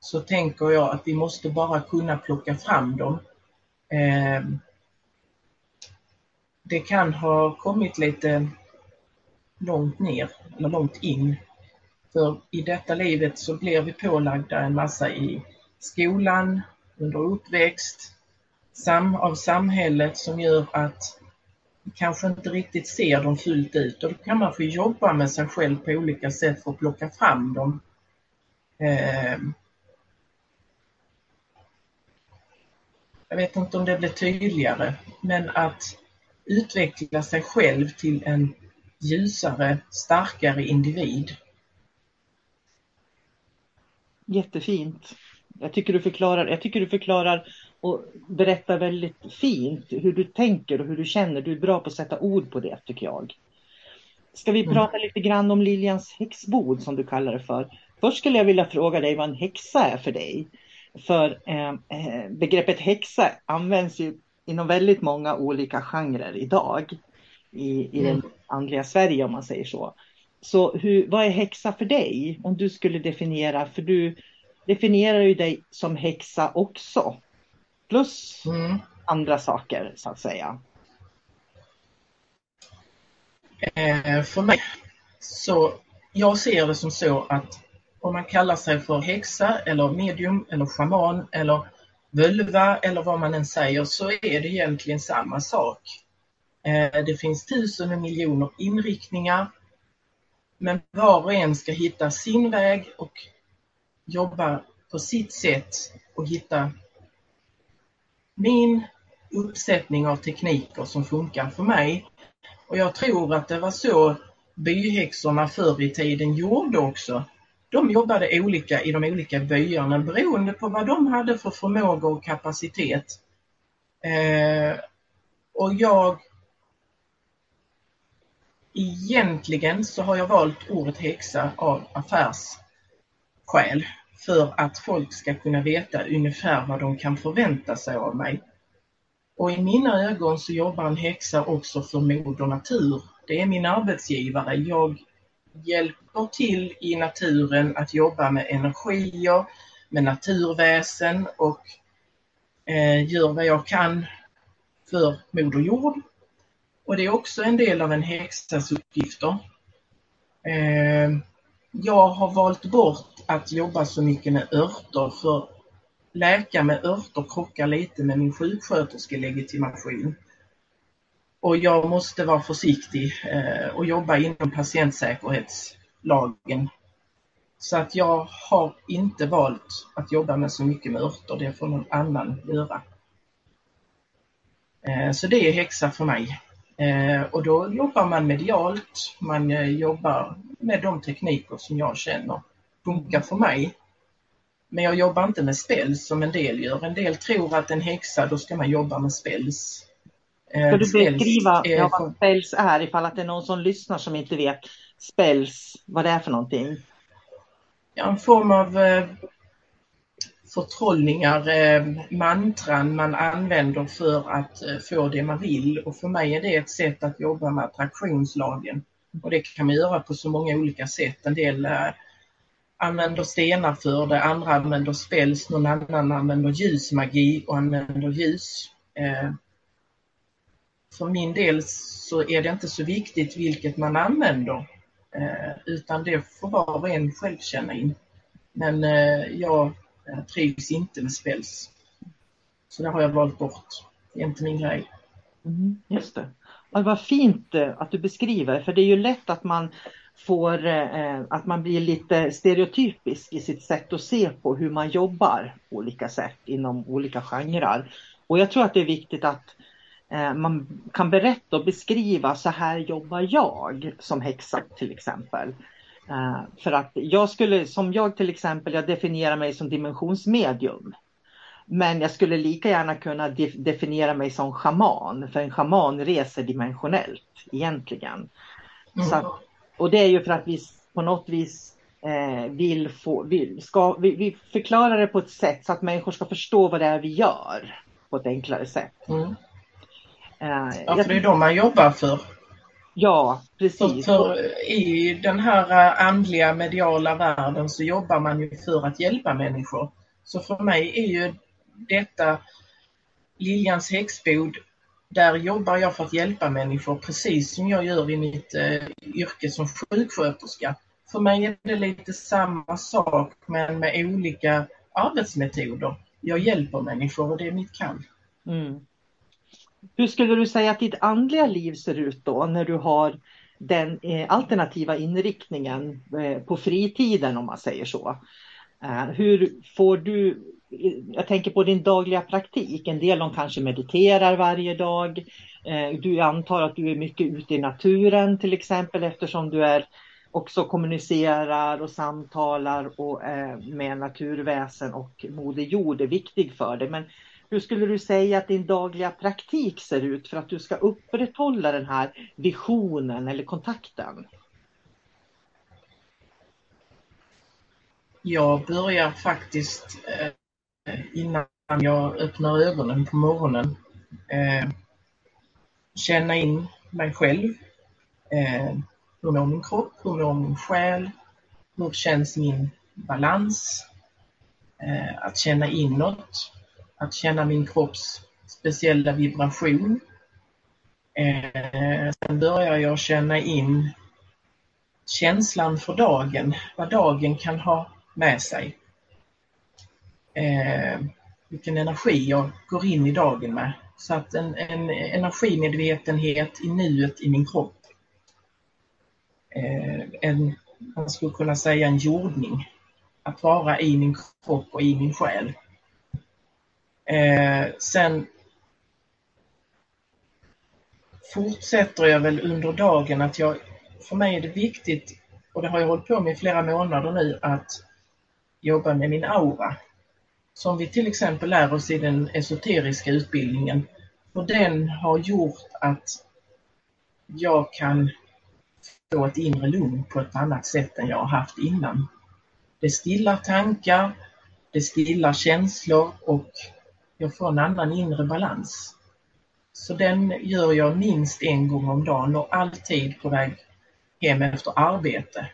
så 0.00 0.20
tänker 0.20 0.70
jag 0.70 0.94
att 0.94 1.02
vi 1.04 1.14
måste 1.14 1.50
bara 1.50 1.80
kunna 1.80 2.18
plocka 2.18 2.54
fram 2.54 2.96
dem. 2.96 3.18
Eh, 3.92 4.44
det 6.62 6.80
kan 6.80 7.14
ha 7.14 7.56
kommit 7.56 7.98
lite 7.98 8.48
långt 9.58 9.98
ner 9.98 10.30
eller 10.56 10.68
långt 10.68 10.96
in. 11.02 11.36
För 12.12 12.40
i 12.50 12.62
detta 12.62 12.94
livet 12.94 13.38
så 13.38 13.56
blir 13.56 13.82
vi 13.82 13.92
pålagda 13.92 14.60
en 14.60 14.74
massa 14.74 15.10
i 15.10 15.42
skolan, 15.78 16.60
under 16.96 17.18
uppväxt, 17.18 18.14
sam 18.72 19.14
av 19.14 19.34
samhället 19.34 20.16
som 20.16 20.40
gör 20.40 20.66
att 20.72 21.20
vi 21.82 21.90
kanske 21.94 22.26
inte 22.26 22.50
riktigt 22.50 22.88
ser 22.88 23.22
dem 23.22 23.36
fullt 23.36 23.76
ut 23.76 24.04
och 24.04 24.12
då 24.12 24.18
kan 24.24 24.38
man 24.38 24.54
få 24.54 24.62
jobba 24.62 25.12
med 25.12 25.30
sig 25.30 25.46
själv 25.46 25.76
på 25.76 25.90
olika 25.90 26.30
sätt 26.30 26.62
för 26.62 26.70
att 26.70 26.78
plocka 26.78 27.10
fram 27.10 27.54
dem. 27.54 27.80
Eh, 28.78 29.38
jag 33.28 33.36
vet 33.36 33.56
inte 33.56 33.76
om 33.76 33.84
det 33.84 33.98
blir 33.98 34.08
tydligare, 34.08 34.94
men 35.20 35.50
att 35.50 35.82
utveckla 36.44 37.22
sig 37.22 37.42
själv 37.42 37.88
till 37.88 38.22
en 38.26 38.54
ljusare, 38.98 39.78
starkare 39.90 40.64
individ. 40.64 41.36
Jättefint. 44.26 45.14
Jag 45.60 45.72
tycker 45.72 45.92
du 45.92 46.00
förklarar, 46.00 46.46
jag 46.46 46.60
tycker 46.60 46.80
du 46.80 46.86
förklarar 46.86 47.46
och 47.80 48.04
berättar 48.28 48.78
väldigt 48.78 49.32
fint 49.32 49.84
hur 49.88 50.12
du 50.12 50.24
tänker 50.24 50.80
och 50.80 50.86
hur 50.86 50.96
du 50.96 51.04
känner. 51.04 51.40
Du 51.40 51.52
är 51.52 51.60
bra 51.60 51.80
på 51.80 51.86
att 51.86 51.94
sätta 51.94 52.18
ord 52.18 52.50
på 52.50 52.60
det 52.60 52.78
tycker 52.84 53.06
jag. 53.06 53.34
Ska 54.32 54.52
vi 54.52 54.62
mm. 54.62 54.74
prata 54.74 54.96
mm. 54.96 55.06
lite 55.06 55.20
grann 55.20 55.50
om 55.50 55.62
Liljans 55.62 56.16
häxbod 56.18 56.82
som 56.82 56.96
du 56.96 57.04
kallar 57.04 57.32
det 57.32 57.40
för? 57.40 57.68
Först 58.00 58.18
skulle 58.18 58.38
jag 58.38 58.44
vilja 58.44 58.64
fråga 58.64 59.00
dig 59.00 59.14
vad 59.14 59.28
en 59.28 59.34
häxa 59.34 59.84
är 59.84 59.96
för 59.96 60.12
dig. 60.12 60.48
För 61.06 61.38
eh, 61.46 61.68
eh 61.68 62.30
begreppet 62.30 62.80
häxa 62.80 63.30
används 63.46 63.98
ju 63.98 64.14
inom 64.46 64.66
väldigt 64.66 65.02
många 65.02 65.36
olika 65.36 65.82
genrer 65.82 66.36
idag 66.36 66.92
i, 67.50 67.70
i 67.70 68.00
mm. 68.00 68.04
den 68.04 68.22
andliga 68.46 68.84
Sverige 68.84 69.24
om 69.24 69.32
man 69.32 69.42
säger 69.42 69.64
så. 69.64 69.94
Så 70.40 70.76
hur, 70.76 71.06
vad 71.06 71.26
är 71.26 71.30
häxa 71.30 71.72
för 71.72 71.84
dig? 71.84 72.40
Om 72.44 72.56
du 72.56 72.70
skulle 72.70 72.98
definiera, 72.98 73.66
för 73.66 73.82
du 73.82 74.14
definierar 74.68 75.20
ju 75.20 75.34
dig 75.34 75.64
som 75.70 75.96
häxa 75.96 76.52
också. 76.54 77.16
Plus 77.88 78.42
mm. 78.46 78.78
andra 79.04 79.38
saker 79.38 79.92
så 79.96 80.10
att 80.10 80.18
säga. 80.18 80.60
Eh, 83.60 84.22
för 84.22 84.42
mig 84.42 84.60
så, 85.20 85.72
jag 86.12 86.38
ser 86.38 86.66
det 86.66 86.74
som 86.74 86.90
så 86.90 87.26
att 87.28 87.60
om 88.00 88.12
man 88.12 88.24
kallar 88.24 88.56
sig 88.56 88.80
för 88.80 89.00
häxa 89.00 89.58
eller 89.58 89.92
medium 89.92 90.46
eller 90.50 90.66
shaman 90.66 91.28
eller 91.32 91.68
völva 92.10 92.78
eller 92.78 93.02
vad 93.02 93.20
man 93.20 93.34
än 93.34 93.46
säger 93.46 93.84
så 93.84 94.10
är 94.10 94.40
det 94.40 94.48
egentligen 94.48 95.00
samma 95.00 95.40
sak. 95.40 95.80
Eh, 96.66 97.04
det 97.04 97.20
finns 97.20 97.46
tusen 97.46 97.92
och 97.92 98.00
miljoner 98.00 98.50
inriktningar 98.58 99.46
men 100.58 100.80
var 100.90 101.22
och 101.22 101.34
en 101.34 101.56
ska 101.56 101.72
hitta 101.72 102.10
sin 102.10 102.50
väg 102.50 102.92
och 102.98 103.12
jobbar 104.08 104.62
på 104.90 104.98
sitt 104.98 105.32
sätt 105.32 105.74
och 106.14 106.28
hitta 106.28 106.72
min 108.34 108.86
uppsättning 109.30 110.06
av 110.06 110.16
tekniker 110.16 110.84
som 110.84 111.04
funkar 111.04 111.50
för 111.50 111.62
mig. 111.62 112.06
Och 112.66 112.76
jag 112.76 112.94
tror 112.94 113.34
att 113.34 113.48
det 113.48 113.60
var 113.60 113.70
så 113.70 114.16
byhäxorna 114.54 115.48
förr 115.48 115.82
i 115.82 115.90
tiden 115.90 116.34
gjorde 116.34 116.78
också. 116.78 117.24
De 117.68 117.90
jobbade 117.90 118.40
olika 118.40 118.82
i 118.82 118.92
de 118.92 119.04
olika 119.04 119.38
byarna 119.38 119.98
beroende 119.98 120.52
på 120.52 120.68
vad 120.68 120.86
de 120.86 121.06
hade 121.06 121.38
för 121.38 121.50
förmåga 121.50 122.08
och 122.08 122.24
kapacitet. 122.24 123.20
Eh, 124.04 124.78
och 125.54 125.74
jag 125.74 126.18
Egentligen 128.74 129.84
så 129.84 130.02
har 130.02 130.16
jag 130.16 130.26
valt 130.26 130.70
ordet 130.70 130.98
häxa 130.98 131.50
av 131.56 131.84
affärsskäl 131.92 133.84
för 134.18 134.54
att 134.56 134.78
folk 134.78 135.12
ska 135.12 135.34
kunna 135.34 135.62
veta 135.62 136.02
ungefär 136.02 136.66
vad 136.66 136.80
de 136.80 136.98
kan 136.98 137.16
förvänta 137.16 137.76
sig 137.76 137.96
av 137.96 138.16
mig. 138.16 138.42
Och 139.36 139.52
i 139.52 139.62
mina 139.62 140.04
ögon 140.10 140.38
så 140.38 140.52
jobbar 140.52 140.84
en 140.84 140.96
häxa 140.96 141.44
också 141.44 141.82
för 141.82 142.00
Moder 142.00 142.46
Natur. 142.46 143.02
Det 143.26 143.40
är 143.40 143.46
min 143.46 143.66
arbetsgivare. 143.66 144.54
Jag 144.54 144.98
hjälper 145.52 146.26
till 146.32 146.74
i 146.80 146.96
naturen 146.96 147.76
att 147.76 147.94
jobba 147.94 148.30
med 148.30 148.46
energier, 148.50 149.44
med 149.88 150.04
naturväsen 150.04 151.28
och 151.36 151.60
eh, 152.66 153.12
gör 153.12 153.32
vad 153.32 153.44
jag 153.44 153.66
kan 153.66 154.06
för 154.90 155.16
Moder 155.30 155.60
Jord 155.60 156.00
Och 156.86 156.96
det 156.96 157.04
är 157.04 157.14
också 157.14 157.42
en 157.42 157.56
del 157.56 157.82
av 157.82 157.92
en 157.92 158.02
häxas 158.02 158.72
uppgifter. 158.72 159.38
Eh, 160.46 161.10
jag 161.70 162.08
har 162.08 162.34
valt 162.34 162.64
bort 162.64 163.17
att 163.28 163.52
jobba 163.52 163.84
så 163.84 164.02
mycket 164.02 164.32
med 164.32 164.48
örter 164.52 165.10
för 165.10 165.48
läka 166.12 166.62
med 166.62 166.84
örter 166.84 167.24
krockar 167.34 167.66
lite 167.66 168.04
med 168.04 168.18
min 168.18 168.32
sjuksköterskelegitimation. 168.32 170.14
Och 171.40 171.56
jag 171.56 171.88
måste 171.88 172.24
vara 172.24 172.42
försiktig 172.42 173.12
eh, 173.32 173.68
och 173.74 173.86
jobba 173.86 174.16
inom 174.16 174.50
patientsäkerhetslagen. 174.50 176.68
Så 177.58 177.76
att 177.76 177.94
jag 177.94 178.28
har 178.50 178.76
inte 178.88 179.26
valt 179.26 179.86
att 179.96 180.12
jobba 180.12 180.36
med 180.36 180.52
så 180.52 180.64
mycket 180.64 180.92
med 180.92 181.02
örter, 181.02 181.36
det 181.38 181.52
får 181.52 181.68
någon 181.68 181.86
annan 181.90 182.42
göra. 182.48 182.82
Eh, 184.88 185.12
så 185.12 185.26
det 185.26 185.48
är 185.48 185.52
häxa 185.52 185.90
för 185.90 186.04
mig. 186.04 186.40
Eh, 186.76 187.22
och 187.22 187.42
då 187.42 187.74
jobbar 187.74 188.06
man 188.06 188.26
medialt, 188.26 189.16
man 189.20 189.76
jobbar 189.78 190.38
med 190.58 190.82
de 190.82 191.00
tekniker 191.00 191.56
som 191.56 191.78
jag 191.78 191.96
känner 191.96 192.42
funkar 192.88 193.20
för 193.20 193.36
mig. 193.36 193.74
Men 194.68 194.84
jag 194.84 194.94
jobbar 194.94 195.24
inte 195.24 195.42
med 195.42 195.56
spells 195.56 196.06
som 196.06 196.22
en 196.22 196.32
del 196.32 196.60
gör. 196.60 196.84
En 196.84 196.94
del 196.94 197.16
tror 197.16 197.56
att 197.56 197.70
en 197.70 197.80
häxa, 197.80 198.26
då 198.26 198.38
ska 198.38 198.56
man 198.56 198.70
jobba 198.70 198.98
med 198.98 199.12
spells. 199.12 199.84
Ska 200.48 200.70
du 200.70 200.78
beskriva 200.78 201.62
ja, 201.64 201.88
vad 201.98 202.14
spells 202.16 202.54
är 202.58 202.80
ifall 202.80 203.04
att 203.04 203.16
det 203.16 203.22
är 203.22 203.26
någon 203.26 203.42
som 203.42 203.60
lyssnar 203.60 203.98
som 203.98 204.16
inte 204.16 204.36
vet 204.36 204.60
spells, 204.98 205.74
vad 205.86 206.04
det 206.04 206.10
är 206.10 206.18
för 206.18 206.30
någonting? 206.30 206.76
Ja, 207.94 208.10
en 208.10 208.16
form 208.16 208.50
av 208.50 208.78
eh, 208.78 209.04
förtrollningar, 210.54 211.48
eh, 211.48 211.86
mantran 212.10 212.96
man 212.96 213.14
använder 213.14 213.84
för 213.84 214.30
att 214.30 214.62
eh, 214.62 214.78
få 214.90 215.08
det 215.08 215.22
man 215.22 215.40
vill. 215.40 215.78
Och 215.78 215.96
för 215.96 216.08
mig 216.08 216.34
är 216.34 216.42
det 216.42 216.56
ett 216.56 216.70
sätt 216.70 217.04
att 217.04 217.20
jobba 217.20 217.50
med 217.50 217.64
attraktionslagen. 217.64 218.84
Och 219.22 219.30
det 219.30 219.40
kan 219.40 219.66
man 219.66 219.74
göra 219.74 220.00
på 220.00 220.14
så 220.14 220.30
många 220.30 220.56
olika 220.56 220.86
sätt. 220.86 221.26
En 221.26 221.34
del 221.34 221.64
eh, 221.64 221.88
använder 222.78 223.22
stenar 223.22 223.74
för 223.74 224.06
det, 224.06 224.22
andra 224.22 224.54
använder 224.54 224.92
spells, 224.92 225.50
någon 225.50 225.66
annan 225.66 226.12
använder 226.12 226.50
ljusmagi 226.50 227.44
och 227.46 227.56
använder 227.56 228.10
ljus. 228.10 228.70
Eh, 228.94 229.32
för 230.98 231.08
min 231.08 231.32
del 231.34 231.62
så 231.62 232.22
är 232.22 232.42
det 232.42 232.48
inte 232.48 232.68
så 232.68 232.84
viktigt 232.84 233.36
vilket 233.36 233.76
man 233.76 233.96
använder 233.96 234.68
eh, 235.14 235.52
utan 235.66 236.04
det 236.04 236.22
får 236.40 236.50
var 236.50 236.74
och 236.74 236.88
en 236.88 237.12
själv 237.12 237.38
känna 237.38 237.72
in. 237.72 237.94
Men 238.52 238.84
eh, 238.84 239.26
jag 239.32 239.66
eh, 240.08 240.24
trivs 240.24 240.70
inte 240.70 241.02
med 241.02 241.12
spells. 241.12 241.70
Så 242.68 242.82
det 242.82 242.88
har 242.88 243.02
jag 243.02 243.08
valt 243.08 243.38
bort. 243.38 243.66
Det 244.14 244.20
är 244.20 244.26
inte 244.26 244.44
min 244.44 244.60
grej. 244.60 244.90
Mm, 245.44 245.82
just 245.88 246.14
det. 246.14 246.28
Vad 246.70 247.00
fint 247.00 247.54
eh, 247.54 247.74
att 247.78 247.90
du 247.90 247.98
beskriver, 247.98 248.62
för 248.62 248.72
det 248.72 248.80
är 248.80 248.86
ju 248.86 248.96
lätt 248.96 249.30
att 249.30 249.44
man 249.44 249.68
får, 250.18 250.66
eh, 250.66 251.20
att 251.30 251.46
man 251.46 251.62
blir 251.62 251.80
lite 251.80 252.30
stereotypisk 252.30 253.32
i 253.32 253.40
sitt 253.40 253.62
sätt 253.62 253.92
att 253.92 254.00
se 254.00 254.30
på 254.42 254.56
hur 254.56 254.70
man 254.70 254.88
jobbar 254.88 255.54
på 255.70 255.76
olika 255.76 256.08
sätt 256.08 256.38
inom 256.44 256.88
olika 256.88 257.22
genrer. 257.22 257.90
Och 258.26 258.38
jag 258.38 258.50
tror 258.50 258.64
att 258.64 258.74
det 258.74 258.80
är 258.80 258.84
viktigt 258.84 259.24
att 259.24 259.56
eh, 260.10 260.34
man 260.34 260.66
kan 260.92 261.10
berätta 261.10 261.56
och 261.56 261.64
beskriva 261.64 262.34
så 262.34 262.50
här 262.50 262.78
jobbar 262.78 263.26
jag 263.30 263.92
som 263.98 264.20
häxa 264.20 264.62
till 264.76 264.92
exempel. 264.92 265.54
Eh, 266.08 266.40
för 266.58 266.72
att 266.72 266.90
jag 266.94 267.30
skulle, 267.30 267.66
som 267.66 267.92
jag 267.92 268.16
till 268.16 268.30
exempel, 268.30 268.74
jag 268.74 268.86
definierar 268.86 269.36
mig 269.36 269.54
som 269.54 269.68
dimensionsmedium. 269.68 270.94
Men 271.66 272.00
jag 272.00 272.10
skulle 272.10 272.36
lika 272.36 272.68
gärna 272.68 272.94
kunna 272.94 273.28
de 273.28 273.50
definiera 273.50 274.14
mig 274.14 274.30
som 274.30 274.52
schaman, 274.52 275.28
för 275.32 275.40
en 275.40 275.50
schaman 275.50 276.04
reser 276.04 276.42
dimensionellt 276.42 277.46
egentligen. 277.52 278.28
Mm. 278.96 279.08
Så 279.08 279.38
och 279.78 279.90
det 279.90 279.98
är 279.98 280.06
ju 280.06 280.24
för 280.24 280.30
att 280.30 280.46
vi 280.46 280.60
på 280.94 281.02
något 281.02 281.28
vis 281.28 281.72
eh, 282.02 282.50
vill 282.50 282.88
få, 282.88 283.22
vill, 283.22 283.62
ska, 283.62 283.92
vi, 283.92 284.16
vi 284.16 284.36
förklarar 284.52 284.98
det 284.98 285.06
på 285.06 285.18
ett 285.18 285.30
sätt 285.30 285.64
så 285.66 285.72
att 285.72 285.82
människor 285.82 286.12
ska 286.12 286.24
förstå 286.24 286.68
vad 286.68 286.80
det 286.80 286.86
är 286.86 286.98
vi 286.98 287.08
gör 287.08 287.82
på 288.10 288.16
ett 288.16 288.26
enklare 288.26 288.66
sätt. 288.66 289.08
Mm. 289.08 289.34
Eh, 290.38 290.82
ja, 290.86 290.96
för 290.96 291.08
det 291.08 291.16
är 291.16 291.22
de 291.22 291.38
man 291.38 291.54
jobbar 291.54 291.90
för. 291.90 292.20
Ja, 292.94 293.42
precis. 293.58 294.06
För, 294.06 294.34
för 294.34 294.70
I 294.70 295.14
den 295.22 295.38
här 295.40 295.70
eh, 295.70 296.06
andliga 296.06 296.54
mediala 296.54 297.14
världen 297.14 297.68
så 297.68 297.82
jobbar 297.82 298.20
man 298.20 298.40
ju 298.40 298.56
för 298.56 298.86
att 298.86 299.00
hjälpa 299.00 299.34
människor. 299.34 299.90
Så 300.24 300.40
för 300.40 300.58
mig 300.58 300.92
är 300.96 301.06
ju 301.06 301.34
detta 301.88 302.38
Liljans 303.38 303.90
häxbod 303.90 304.56
där 305.08 305.36
jobbar 305.36 305.76
jag 305.76 305.96
för 305.96 306.04
att 306.04 306.12
hjälpa 306.12 306.50
människor 306.50 306.96
precis 306.96 307.54
som 307.54 307.68
jag 307.68 307.84
gör 307.84 308.10
i 308.10 308.16
mitt 308.16 308.54
eh, 308.54 308.88
yrke 309.14 309.50
som 309.50 309.68
sjuksköterska. 309.68 310.74
För 311.12 311.20
mig 311.20 311.44
är 311.44 311.56
det 311.62 311.76
lite 311.76 312.12
samma 312.12 312.76
sak 312.76 313.32
men 313.46 313.78
med 313.78 314.06
olika 314.06 314.66
arbetsmetoder. 314.92 315.94
Jag 316.20 316.38
hjälper 316.38 316.80
människor 316.80 317.30
och 317.30 317.38
det 317.38 317.46
är 317.46 317.52
mitt 317.52 317.72
kall. 317.72 318.02
Mm. 318.46 318.86
Hur 319.96 320.06
skulle 320.06 320.34
du 320.34 320.46
säga 320.46 320.70
att 320.70 320.80
ditt 320.80 320.94
andliga 321.00 321.46
liv 321.46 321.74
ser 321.74 321.94
ut 321.94 322.24
då 322.24 322.46
när 322.46 322.64
du 322.64 322.74
har 322.74 323.20
den 323.58 323.98
eh, 324.02 324.26
alternativa 324.28 324.96
inriktningen 324.96 326.00
eh, 326.20 326.42
på 326.42 326.56
fritiden 326.56 327.36
om 327.36 327.46
man 327.46 327.58
säger 327.58 327.84
så? 327.84 328.16
Eh, 328.82 329.04
hur 329.04 329.62
får 329.76 329.96
du 329.96 330.42
jag 331.12 331.26
tänker 331.26 331.50
på 331.50 331.64
din 331.64 331.82
dagliga 331.82 332.20
praktik. 332.20 332.88
En 332.88 332.98
del 332.98 333.18
de 333.18 333.34
kanske 333.34 333.60
mediterar 333.60 334.36
varje 334.36 334.74
dag. 334.74 335.18
Eh, 335.64 336.00
du 336.00 336.20
antar 336.20 336.62
att 336.62 336.76
du 336.76 336.90
är 336.90 336.96
mycket 336.96 337.26
ute 337.26 337.54
i 337.54 337.58
naturen 337.58 338.38
till 338.38 338.52
exempel 338.52 339.02
eftersom 339.02 339.50
du 339.50 339.64
är 339.64 339.86
också 340.30 340.64
kommunicerar 340.64 341.82
och 341.82 341.90
samtalar 341.90 343.00
och 343.00 343.24
eh, 343.24 343.58
med 343.58 343.98
naturväsen 343.98 344.94
och 344.94 345.26
Moder 345.28 345.62
Jord 345.62 346.00
är 346.00 346.06
viktig 346.06 346.52
för 346.54 346.76
dig. 346.76 346.90
Men 346.90 347.04
hur 347.50 347.60
skulle 347.60 347.86
du 347.86 347.98
säga 347.98 348.38
att 348.38 348.48
din 348.48 348.66
dagliga 348.66 349.10
praktik 349.10 349.80
ser 349.80 350.00
ut 350.00 350.28
för 350.28 350.36
att 350.36 350.48
du 350.48 350.58
ska 350.58 350.74
upprätthålla 350.74 351.72
den 351.72 351.86
här 351.86 352.30
visionen 352.36 353.28
eller 353.28 353.44
kontakten? 353.44 354.26
Jag 358.22 358.66
börjar 358.66 359.10
faktiskt 359.10 359.98
eh, 360.20 360.32
Eh, 360.88 361.00
innan 361.14 361.46
jag 361.80 362.16
öppnar 362.16 362.58
ögonen 362.58 363.06
på 363.06 363.16
morgonen. 363.16 363.76
Eh, 364.28 364.70
känna 365.94 366.36
in 366.36 366.66
mig 366.90 367.12
själv. 367.12 367.54
Eh, 368.30 368.74
hur 369.22 369.30
mår 369.30 369.46
min 369.46 369.62
kropp? 369.62 369.92
Hur 370.02 370.10
mår 370.10 370.34
min 370.34 370.56
själ? 370.56 371.10
Hur 371.76 371.90
känns 371.90 372.36
min 372.36 372.70
balans? 372.94 373.86
Eh, 374.82 375.26
att 375.26 375.36
känna 375.36 375.66
inåt. 375.66 376.52
Att 376.96 377.14
känna 377.14 377.44
min 377.44 377.66
kropps 377.66 378.20
speciella 378.46 379.12
vibration. 379.12 380.00
Eh, 381.14 382.12
sen 382.24 382.40
börjar 382.40 382.76
jag 382.76 382.98
känna 382.98 383.38
in 383.38 383.92
känslan 385.06 385.78
för 385.78 385.96
dagen, 385.96 386.54
vad 386.76 386.90
dagen 386.90 387.36
kan 387.36 387.60
ha 387.60 387.90
med 388.14 388.42
sig 388.42 388.78
eh, 390.38 391.00
vilken 391.48 391.76
energi 391.76 392.24
jag 392.24 392.50
går 392.68 392.86
in 392.86 393.06
i 393.06 393.12
dagen 393.12 393.54
med. 393.54 393.72
Så 393.96 394.14
att 394.14 394.34
en, 394.34 394.54
en 394.54 394.90
energimedvetenhet 394.90 396.60
i 396.64 396.68
nuet 396.68 397.20
i 397.20 397.30
min 397.30 397.46
kropp. 397.46 397.76
Eh, 399.50 400.00
en, 400.22 400.54
man 400.78 401.10
skulle 401.10 401.32
kunna 401.32 401.56
säga 401.56 401.86
en 401.86 401.96
jordning. 401.96 402.68
Att 403.22 403.42
vara 403.42 403.80
i 403.80 403.96
min 403.96 404.16
kropp 404.44 404.66
och 404.70 404.82
i 404.82 404.96
min 404.96 405.14
själ. 405.14 405.52
Eh, 407.04 407.66
sen 407.78 408.26
fortsätter 411.34 412.06
jag 412.06 412.20
väl 412.20 412.40
under 412.52 412.72
dagen 412.72 413.22
att 413.22 413.38
jag, 413.38 413.56
för 414.08 414.16
mig 414.16 414.36
är 414.36 414.40
det 414.40 414.48
viktigt, 414.48 415.18
och 415.52 415.62
det 415.62 415.68
har 415.68 415.80
jag 415.80 415.86
hållit 415.86 416.06
på 416.06 416.20
med 416.20 416.32
i 416.32 416.36
flera 416.36 416.62
månader 416.62 417.12
nu, 417.12 417.38
att 417.42 417.70
jobba 418.60 418.94
med 418.94 419.10
min 419.10 419.24
aura 419.24 419.76
som 420.58 420.78
vi 420.78 420.88
till 420.88 421.06
exempel 421.06 421.50
lär 421.50 421.72
oss 421.72 421.90
i 421.90 421.98
den 421.98 422.30
esoteriska 422.34 423.10
utbildningen. 423.10 423.86
Och 424.32 424.46
den 424.46 424.88
har 424.88 425.18
gjort 425.18 425.58
att 425.80 426.04
jag 427.26 427.72
kan 427.72 428.10
få 429.12 429.26
ett 429.26 429.36
inre 429.36 429.66
lugn 429.66 430.04
på 430.04 430.20
ett 430.20 430.36
annat 430.36 430.66
sätt 430.66 430.98
än 430.98 431.06
jag 431.06 431.16
har 431.16 431.38
haft 431.38 431.58
innan. 431.58 432.08
Det 432.80 432.90
stillar 432.90 433.36
tankar, 433.36 434.12
det 434.72 434.80
stillar 434.80 435.32
känslor 435.32 436.12
och 436.20 436.50
jag 437.18 437.36
får 437.36 437.48
en 437.48 437.58
annan 437.58 437.92
inre 437.92 438.24
balans. 438.24 438.96
Så 439.72 439.94
den 439.94 440.34
gör 440.40 440.72
jag 440.72 440.96
minst 440.96 441.42
en 441.42 441.68
gång 441.68 441.88
om 441.88 442.04
dagen 442.04 442.36
och 442.36 442.56
alltid 442.56 443.20
på 443.22 443.28
väg 443.28 443.56
hem 444.20 444.42
efter 444.42 444.72
arbete. 444.76 445.48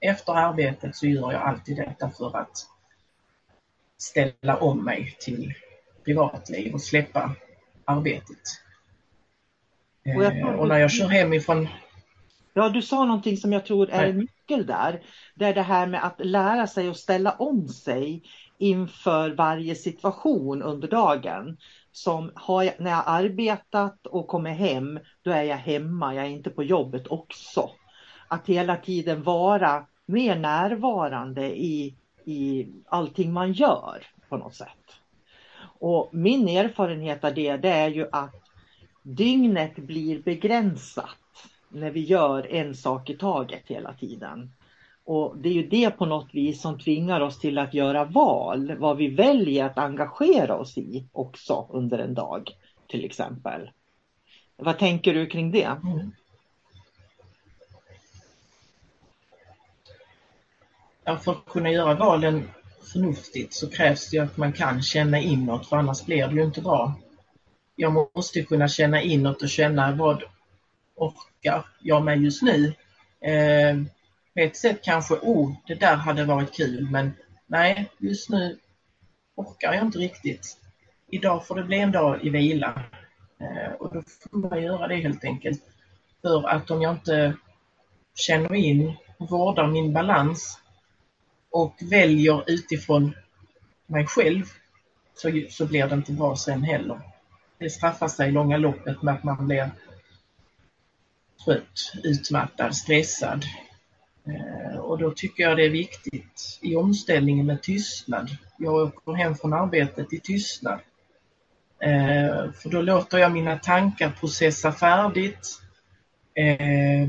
Efter 0.00 0.32
arbetet 0.32 0.96
så 0.96 1.06
gör 1.06 1.32
jag 1.32 1.42
alltid 1.42 1.76
detta 1.76 2.10
för 2.10 2.36
att 2.36 2.66
ställa 4.02 4.56
om 4.56 4.84
mig 4.84 5.16
till 5.20 5.54
privatliv 6.04 6.74
och 6.74 6.82
släppa 6.82 7.34
arbetet. 7.84 8.38
Och 10.16 10.24
jag 10.24 10.38
Eh, 10.38 10.54
och 10.54 10.68
när 10.68 10.78
jag 10.78 10.90
kör 10.90 11.08
hemifrån 11.08 11.68
Ja, 12.54 12.68
du 12.68 12.82
sa 12.82 13.04
någonting 13.04 13.36
som 13.36 13.52
jag 13.52 13.66
tror 13.66 13.90
är 13.90 14.06
en 14.06 14.18
nyckel 14.18 14.66
där. 14.66 15.02
Det 15.34 15.44
är 15.44 15.54
det 15.54 15.62
här 15.62 15.86
med 15.86 16.04
att 16.04 16.14
lära 16.18 16.66
sig 16.66 16.88
att 16.88 16.96
ställa 16.96 17.32
om 17.32 17.68
sig 17.68 18.22
inför 18.58 19.30
varje 19.30 19.74
situation 19.74 20.62
under 20.62 20.88
dagen. 20.88 21.56
Som 21.92 22.32
jag, 22.48 22.72
när 22.78 22.90
jag 22.90 23.02
arbetat 23.06 24.06
och 24.06 24.28
kommer 24.28 24.50
hem, 24.50 25.00
då 25.22 25.30
är 25.30 25.42
jag 25.42 25.56
hemma, 25.56 26.14
jag 26.14 26.24
är 26.24 26.28
inte 26.28 26.50
på 26.50 26.62
jobbet 26.62 27.06
också. 27.06 27.70
Att 28.28 28.46
hela 28.46 28.76
tiden 28.76 29.22
vara 29.22 29.86
mer 30.06 30.36
närvarande 30.36 31.58
i, 31.58 31.94
i 32.24 32.68
allting 32.86 33.32
man 33.32 33.52
gör 33.52 34.06
på 34.28 34.36
något 34.36 34.54
sätt. 34.54 34.68
Och 35.78 36.10
min 36.12 36.48
erfarenhet 36.48 37.24
av 37.24 37.34
det, 37.34 37.56
det 37.56 37.68
är 37.68 37.88
ju 37.88 38.08
att 38.12 38.34
dygnet 39.02 39.76
blir 39.76 40.22
begränsat 40.22 41.16
när 41.68 41.90
vi 41.90 42.00
gör 42.00 42.54
en 42.54 42.74
sak 42.74 43.10
i 43.10 43.16
taget 43.16 43.62
hela 43.66 43.92
tiden. 43.92 44.52
Och 45.04 45.38
det 45.38 45.48
är 45.48 45.52
ju 45.52 45.68
det 45.68 45.90
på 45.90 46.06
något 46.06 46.34
vis 46.34 46.62
som 46.62 46.78
tvingar 46.78 47.20
oss 47.20 47.38
till 47.38 47.58
att 47.58 47.74
göra 47.74 48.04
val, 48.04 48.76
vad 48.78 48.96
vi 48.96 49.08
väljer 49.08 49.64
att 49.64 49.78
engagera 49.78 50.56
oss 50.56 50.78
i 50.78 51.08
också 51.12 51.66
under 51.70 51.98
en 51.98 52.14
dag 52.14 52.50
till 52.86 53.04
exempel. 53.04 53.70
Vad 54.56 54.78
tänker 54.78 55.14
du 55.14 55.26
kring 55.26 55.50
det? 55.50 55.64
Mm. 55.64 56.10
För 61.04 61.32
att 61.32 61.46
kunna 61.46 61.70
göra 61.70 61.94
valen 61.94 62.50
förnuftigt 62.92 63.54
så 63.54 63.70
krävs 63.70 64.10
det 64.10 64.16
ju 64.16 64.22
att 64.22 64.36
man 64.36 64.52
kan 64.52 64.82
känna 64.82 65.18
inåt 65.18 65.68
för 65.68 65.76
annars 65.76 66.04
blir 66.04 66.28
det 66.28 66.34
ju 66.34 66.44
inte 66.44 66.60
bra. 66.60 66.94
Jag 67.76 68.08
måste 68.14 68.42
kunna 68.42 68.68
känna 68.68 69.02
inåt 69.02 69.42
och 69.42 69.48
känna 69.48 69.92
vad 69.92 70.22
orkar 70.96 71.66
jag 71.80 72.04
med 72.04 72.22
just 72.22 72.42
nu? 72.42 72.74
Eh, 73.20 73.76
på 74.34 74.40
ett 74.40 74.56
sätt 74.56 74.80
kanske, 74.82 75.14
oh, 75.14 75.52
det 75.66 75.74
där 75.74 75.96
hade 75.96 76.24
varit 76.24 76.56
kul 76.56 76.88
men 76.90 77.12
nej, 77.46 77.90
just 77.98 78.30
nu 78.30 78.58
orkar 79.34 79.72
jag 79.72 79.84
inte 79.84 79.98
riktigt. 79.98 80.56
Idag 81.10 81.46
får 81.46 81.54
det 81.54 81.64
bli 81.64 81.78
en 81.78 81.92
dag 81.92 82.24
i 82.24 82.30
vila. 82.30 82.82
Eh, 83.40 83.72
och 83.72 83.94
då 83.94 84.02
får 84.02 84.38
man 84.38 84.62
göra 84.62 84.88
det 84.88 84.96
helt 84.96 85.24
enkelt. 85.24 85.62
För 86.22 86.48
att 86.48 86.70
om 86.70 86.82
jag 86.82 86.94
inte 86.94 87.36
känner 88.14 88.54
in 88.54 88.96
och 89.18 89.30
vårdar 89.30 89.66
min 89.66 89.92
balans 89.92 90.59
och 91.50 91.74
väljer 91.80 92.50
utifrån 92.50 93.14
mig 93.86 94.06
själv 94.06 94.44
så, 95.14 95.42
så 95.50 95.66
blir 95.66 95.86
det 95.86 95.94
inte 95.94 96.12
bra 96.12 96.36
sen 96.36 96.62
heller. 96.62 97.00
Det 97.58 97.70
straffar 97.70 98.08
sig 98.08 98.28
i 98.28 98.32
långa 98.32 98.56
loppet 98.56 99.02
med 99.02 99.14
att 99.14 99.24
man 99.24 99.46
blir 99.46 99.70
trött, 101.44 101.92
utmattad, 102.04 102.76
stressad. 102.76 103.44
Eh, 104.26 104.78
och 104.78 104.98
då 104.98 105.10
tycker 105.10 105.42
jag 105.42 105.56
det 105.56 105.64
är 105.64 105.70
viktigt 105.70 106.58
i 106.62 106.76
omställningen 106.76 107.46
med 107.46 107.62
tystnad. 107.62 108.30
Jag 108.58 108.74
åker 108.74 109.12
hem 109.12 109.34
från 109.34 109.52
arbetet 109.52 110.12
i 110.12 110.20
tystnad. 110.20 110.80
Eh, 111.82 112.52
för 112.52 112.70
då 112.70 112.82
låter 112.82 113.18
jag 113.18 113.32
mina 113.32 113.58
tankar 113.58 114.10
processa 114.10 114.72
färdigt. 114.72 115.60
Eh, 116.34 117.08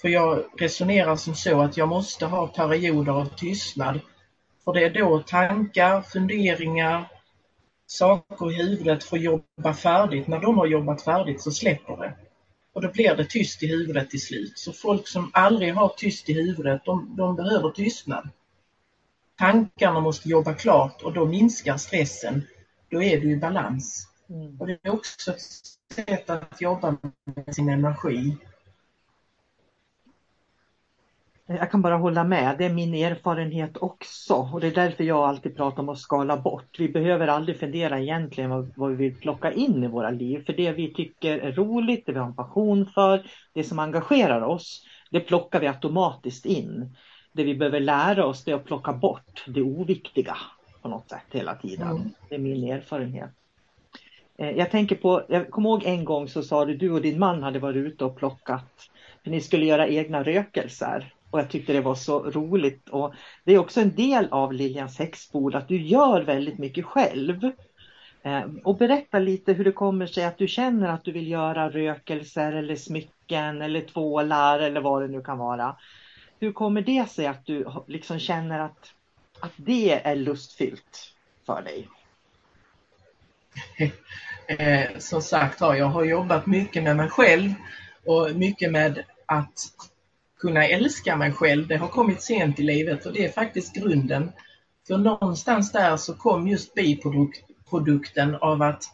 för 0.00 0.08
jag 0.08 0.44
resonerar 0.58 1.16
som 1.16 1.34
så 1.34 1.60
att 1.60 1.76
jag 1.76 1.88
måste 1.88 2.26
ha 2.26 2.46
perioder 2.46 3.12
av 3.12 3.26
tystnad. 3.36 4.00
För 4.64 4.72
det 4.72 4.84
är 4.84 4.90
då 4.90 5.22
tankar, 5.22 6.02
funderingar, 6.02 7.08
saker 7.86 8.52
i 8.52 8.54
huvudet 8.54 9.04
får 9.04 9.18
jobba 9.18 9.74
färdigt. 9.74 10.26
När 10.26 10.40
de 10.40 10.58
har 10.58 10.66
jobbat 10.66 11.02
färdigt 11.02 11.42
så 11.42 11.50
släpper 11.50 11.96
det. 11.96 12.14
Och 12.72 12.82
då 12.82 12.92
blir 12.92 13.14
det 13.14 13.24
tyst 13.24 13.62
i 13.62 13.66
huvudet 13.66 14.10
till 14.10 14.22
slut. 14.22 14.58
Så 14.58 14.72
folk 14.72 15.08
som 15.08 15.30
aldrig 15.32 15.74
har 15.74 15.88
tyst 15.88 16.28
i 16.28 16.32
huvudet, 16.32 16.84
de, 16.84 17.16
de 17.16 17.36
behöver 17.36 17.70
tystnad. 17.70 18.28
Tankarna 19.38 20.00
måste 20.00 20.28
jobba 20.28 20.52
klart 20.52 21.02
och 21.02 21.12
då 21.12 21.26
minskar 21.26 21.76
stressen. 21.76 22.42
Då 22.90 23.02
är 23.02 23.20
du 23.20 23.30
i 23.30 23.36
balans. 23.36 24.08
Mm. 24.30 24.60
Och 24.60 24.66
det 24.66 24.78
är 24.82 24.90
också 24.90 25.30
ett 25.30 25.40
sätt 25.94 26.30
att 26.30 26.60
jobba 26.60 26.96
med 27.24 27.54
sin 27.54 27.68
energi. 27.68 28.36
Jag 31.48 31.70
kan 31.70 31.82
bara 31.82 31.96
hålla 31.96 32.24
med, 32.24 32.54
det 32.58 32.64
är 32.64 32.72
min 32.72 32.94
erfarenhet 32.94 33.76
också 33.76 34.34
och 34.34 34.60
det 34.60 34.66
är 34.66 34.74
därför 34.74 35.04
jag 35.04 35.18
alltid 35.18 35.56
pratar 35.56 35.82
om 35.82 35.88
att 35.88 35.98
skala 35.98 36.36
bort. 36.36 36.78
Vi 36.78 36.88
behöver 36.88 37.28
aldrig 37.28 37.58
fundera 37.58 38.00
egentligen 38.00 38.50
vad, 38.50 38.72
vad 38.76 38.90
vi 38.90 38.96
vill 38.96 39.20
plocka 39.20 39.52
in 39.52 39.84
i 39.84 39.86
våra 39.86 40.10
liv 40.10 40.44
för 40.46 40.52
det 40.52 40.72
vi 40.72 40.94
tycker 40.94 41.38
är 41.38 41.52
roligt, 41.52 42.06
det 42.06 42.12
vi 42.12 42.18
har 42.18 42.26
en 42.26 42.36
passion 42.36 42.86
för, 42.86 43.26
det 43.52 43.64
som 43.64 43.78
engagerar 43.78 44.42
oss, 44.42 44.84
det 45.10 45.20
plockar 45.20 45.60
vi 45.60 45.66
automatiskt 45.66 46.46
in. 46.46 46.96
Det 47.32 47.44
vi 47.44 47.54
behöver 47.54 47.80
lära 47.80 48.26
oss 48.26 48.44
det 48.44 48.50
är 48.50 48.54
att 48.56 48.64
plocka 48.64 48.92
bort 48.92 49.44
det 49.46 49.62
oviktiga 49.62 50.36
på 50.82 50.88
något 50.88 51.10
sätt 51.10 51.26
hela 51.30 51.54
tiden. 51.54 51.90
Mm. 51.90 52.10
Det 52.28 52.34
är 52.34 52.38
min 52.38 52.70
erfarenhet. 52.70 53.30
Eh, 54.38 54.50
Jag 54.50 54.70
tänker 54.70 54.96
på, 54.96 55.22
jag 55.28 55.50
kommer 55.50 55.68
ihåg 55.68 55.84
en 55.84 56.04
gång 56.04 56.28
så 56.28 56.42
sa 56.42 56.64
du, 56.64 56.76
du 56.76 56.90
och 56.90 57.02
din 57.02 57.18
man 57.18 57.42
hade 57.42 57.58
varit 57.58 57.76
ute 57.76 58.04
och 58.04 58.16
plockat, 58.16 58.90
för 59.24 59.30
ni 59.30 59.40
skulle 59.40 59.66
göra 59.66 59.88
egna 59.88 60.22
rökelser. 60.22 61.12
Och 61.36 61.42
jag 61.42 61.50
tyckte 61.50 61.72
det 61.72 61.80
var 61.80 61.94
så 61.94 62.30
roligt. 62.30 62.88
Och 62.88 63.14
det 63.44 63.52
är 63.52 63.58
också 63.58 63.80
en 63.80 63.94
del 63.94 64.28
av 64.30 64.52
Liljans 64.52 64.98
häxbord 64.98 65.54
att 65.54 65.68
du 65.68 65.82
gör 65.82 66.22
väldigt 66.22 66.58
mycket 66.58 66.84
själv. 66.84 67.44
Eh, 68.22 68.44
och 68.64 68.76
berätta 68.76 69.18
lite 69.18 69.52
hur 69.52 69.64
det 69.64 69.72
kommer 69.72 70.06
sig 70.06 70.24
att 70.24 70.38
du 70.38 70.48
känner 70.48 70.88
att 70.88 71.04
du 71.04 71.12
vill 71.12 71.28
göra 71.28 71.70
rökelser 71.70 72.52
eller 72.52 72.76
smycken 72.76 73.62
eller 73.62 73.80
tvålar 73.80 74.60
eller 74.60 74.80
vad 74.80 75.02
det 75.02 75.08
nu 75.08 75.22
kan 75.22 75.38
vara. 75.38 75.76
Hur 76.40 76.52
kommer 76.52 76.82
det 76.82 77.10
sig 77.10 77.26
att 77.26 77.46
du 77.46 77.66
liksom 77.86 78.18
känner 78.18 78.58
att, 78.58 78.92
att 79.40 79.52
det 79.56 80.06
är 80.06 80.16
lustfyllt 80.16 81.14
för 81.46 81.62
dig? 81.62 81.88
Eh, 84.48 84.98
som 84.98 85.22
sagt 85.22 85.60
har 85.60 85.74
jag 85.74 85.86
har 85.86 86.04
jobbat 86.04 86.46
mycket 86.46 86.82
med 86.82 86.96
mig 86.96 87.08
själv 87.08 87.50
och 88.04 88.36
mycket 88.36 88.72
med 88.72 89.04
att 89.26 89.58
kunna 90.38 90.66
älska 90.66 91.16
mig 91.16 91.32
själv. 91.32 91.66
Det 91.66 91.76
har 91.76 91.88
kommit 91.88 92.22
sent 92.22 92.60
i 92.60 92.62
livet 92.62 93.06
och 93.06 93.12
det 93.12 93.24
är 93.24 93.28
faktiskt 93.28 93.74
grunden. 93.74 94.32
För 94.86 94.98
någonstans 94.98 95.72
där 95.72 95.96
så 95.96 96.14
kom 96.14 96.48
just 96.48 96.74
biprodukten 96.74 98.34
av 98.34 98.62
att 98.62 98.84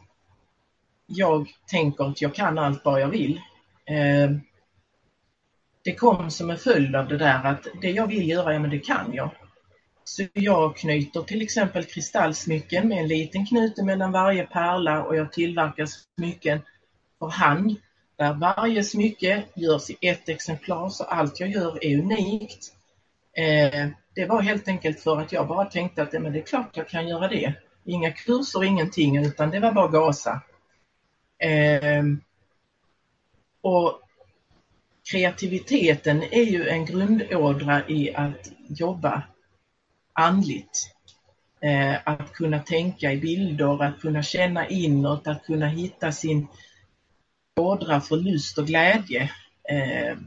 jag 1.07 1.49
tänker 1.67 2.05
att 2.05 2.23
jag 2.23 2.35
kan 2.35 2.59
allt 2.59 2.85
vad 2.85 3.01
jag 3.01 3.09
vill. 3.09 3.41
Eh, 3.85 4.31
det 5.85 5.95
kom 5.95 6.31
som 6.31 6.51
en 6.51 6.59
följd 6.59 6.97
av 6.97 7.09
det 7.09 7.17
där 7.17 7.45
att 7.45 7.67
det 7.83 7.91
jag 7.91 8.07
vill 8.07 8.29
göra, 8.29 8.53
ja 8.53 8.59
men 8.59 8.71
det 8.71 8.79
kan 8.79 9.13
jag. 9.13 9.31
Så 10.05 10.27
jag 10.33 10.77
knyter 10.77 11.23
till 11.23 11.43
exempel 11.43 11.85
kristallsmycken 11.85 12.89
med 12.89 12.99
en 12.99 13.09
liten 13.09 13.47
knute 13.47 13.85
mellan 13.85 14.13
varje 14.13 14.47
pärla 14.47 15.05
och 15.05 15.17
jag 15.17 15.33
tillverkar 15.33 15.87
smycken 15.87 16.61
för 17.19 17.29
hand 17.29 17.77
där 18.23 18.35
varje 18.35 18.85
smycke 18.85 19.45
görs 19.55 19.91
i 19.91 19.97
ett 20.01 20.29
exemplar 20.29 20.89
så 20.89 21.05
allt 21.05 21.41
jag 21.41 21.49
gör 21.49 21.85
är 21.85 21.99
unikt. 21.99 22.73
Eh, 23.37 23.89
det 24.15 24.27
var 24.27 24.43
helt 24.43 24.69
enkelt 24.69 25.01
för 25.01 25.21
att 25.21 25.33
jag 25.33 25.49
bara 25.49 25.65
tänkte 25.65 26.03
att 26.03 26.13
men 26.13 26.33
det 26.33 26.39
är 26.39 26.47
klart 26.47 26.77
jag 26.77 26.89
kan 26.89 27.09
göra 27.09 27.29
det. 27.29 27.55
Inga 27.85 28.13
kurser, 28.13 28.65
ingenting 28.65 29.17
utan 29.17 29.51
det 29.51 29.61
var 29.61 29.73
bara 29.73 29.89
gasa. 29.89 30.43
Eh, 31.39 32.05
och 33.61 34.01
kreativiteten 35.11 36.23
är 36.23 36.45
ju 36.45 36.69
en 36.69 36.85
grundådra 36.85 37.89
i 37.89 38.15
att 38.15 38.51
jobba 38.69 39.23
andligt. 40.13 40.95
Eh, 41.61 41.97
att 42.05 42.33
kunna 42.33 42.59
tänka 42.59 43.13
i 43.13 43.17
bilder, 43.17 43.83
att 43.83 44.01
kunna 44.01 44.23
känna 44.23 44.69
inåt, 44.69 45.27
att 45.27 45.45
kunna 45.45 45.67
hitta 45.67 46.13
sin 46.13 46.49
ådra 47.61 48.01
för 48.01 48.17
lust 48.17 48.59
och 48.59 48.67
glädje. 48.67 49.31
Eh, 49.69 50.19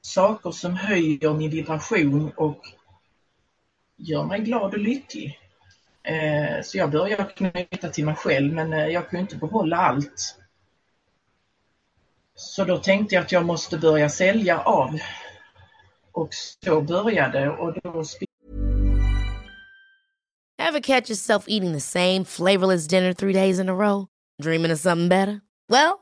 saker 0.00 0.50
som 0.50 0.76
höjer 0.76 1.34
min 1.34 1.50
vibration 1.50 2.32
och 2.36 2.60
gör 3.96 4.24
mig 4.24 4.40
glad 4.40 4.74
och 4.74 4.78
lycklig. 4.78 5.38
Eh, 6.02 6.62
så 6.62 6.78
jag 6.78 6.90
började 6.90 7.24
knyta 7.24 7.88
till 7.88 8.04
mig 8.04 8.14
själv 8.14 8.54
men 8.54 8.72
eh, 8.72 8.86
jag 8.86 9.08
kunde 9.08 9.20
inte 9.20 9.36
behålla 9.36 9.76
allt. 9.76 10.38
Så 12.34 12.64
då 12.64 12.78
tänkte 12.78 13.14
jag 13.14 13.22
att 13.22 13.32
jag 13.32 13.44
måste 13.44 13.78
börja 13.78 14.08
sälja 14.08 14.60
av. 14.60 14.98
Och 16.12 16.34
så 16.64 16.80
började 16.80 17.50
och 17.50 17.74
då 17.82 18.04
Have 20.58 20.80
catch 20.80 21.10
yourself 21.10 21.44
eating 21.48 21.72
the 21.72 21.80
same 21.80 22.24
flavorless 22.24 22.86
dinner 22.86 23.12
three 23.12 23.32
days 23.32 23.58
in 23.58 23.68
a 23.68 23.74
row? 23.74 24.06
Dreaming 24.42 24.72
of 24.72 24.78
something 24.78 25.08
better? 25.08 25.40
Well, 25.68 26.01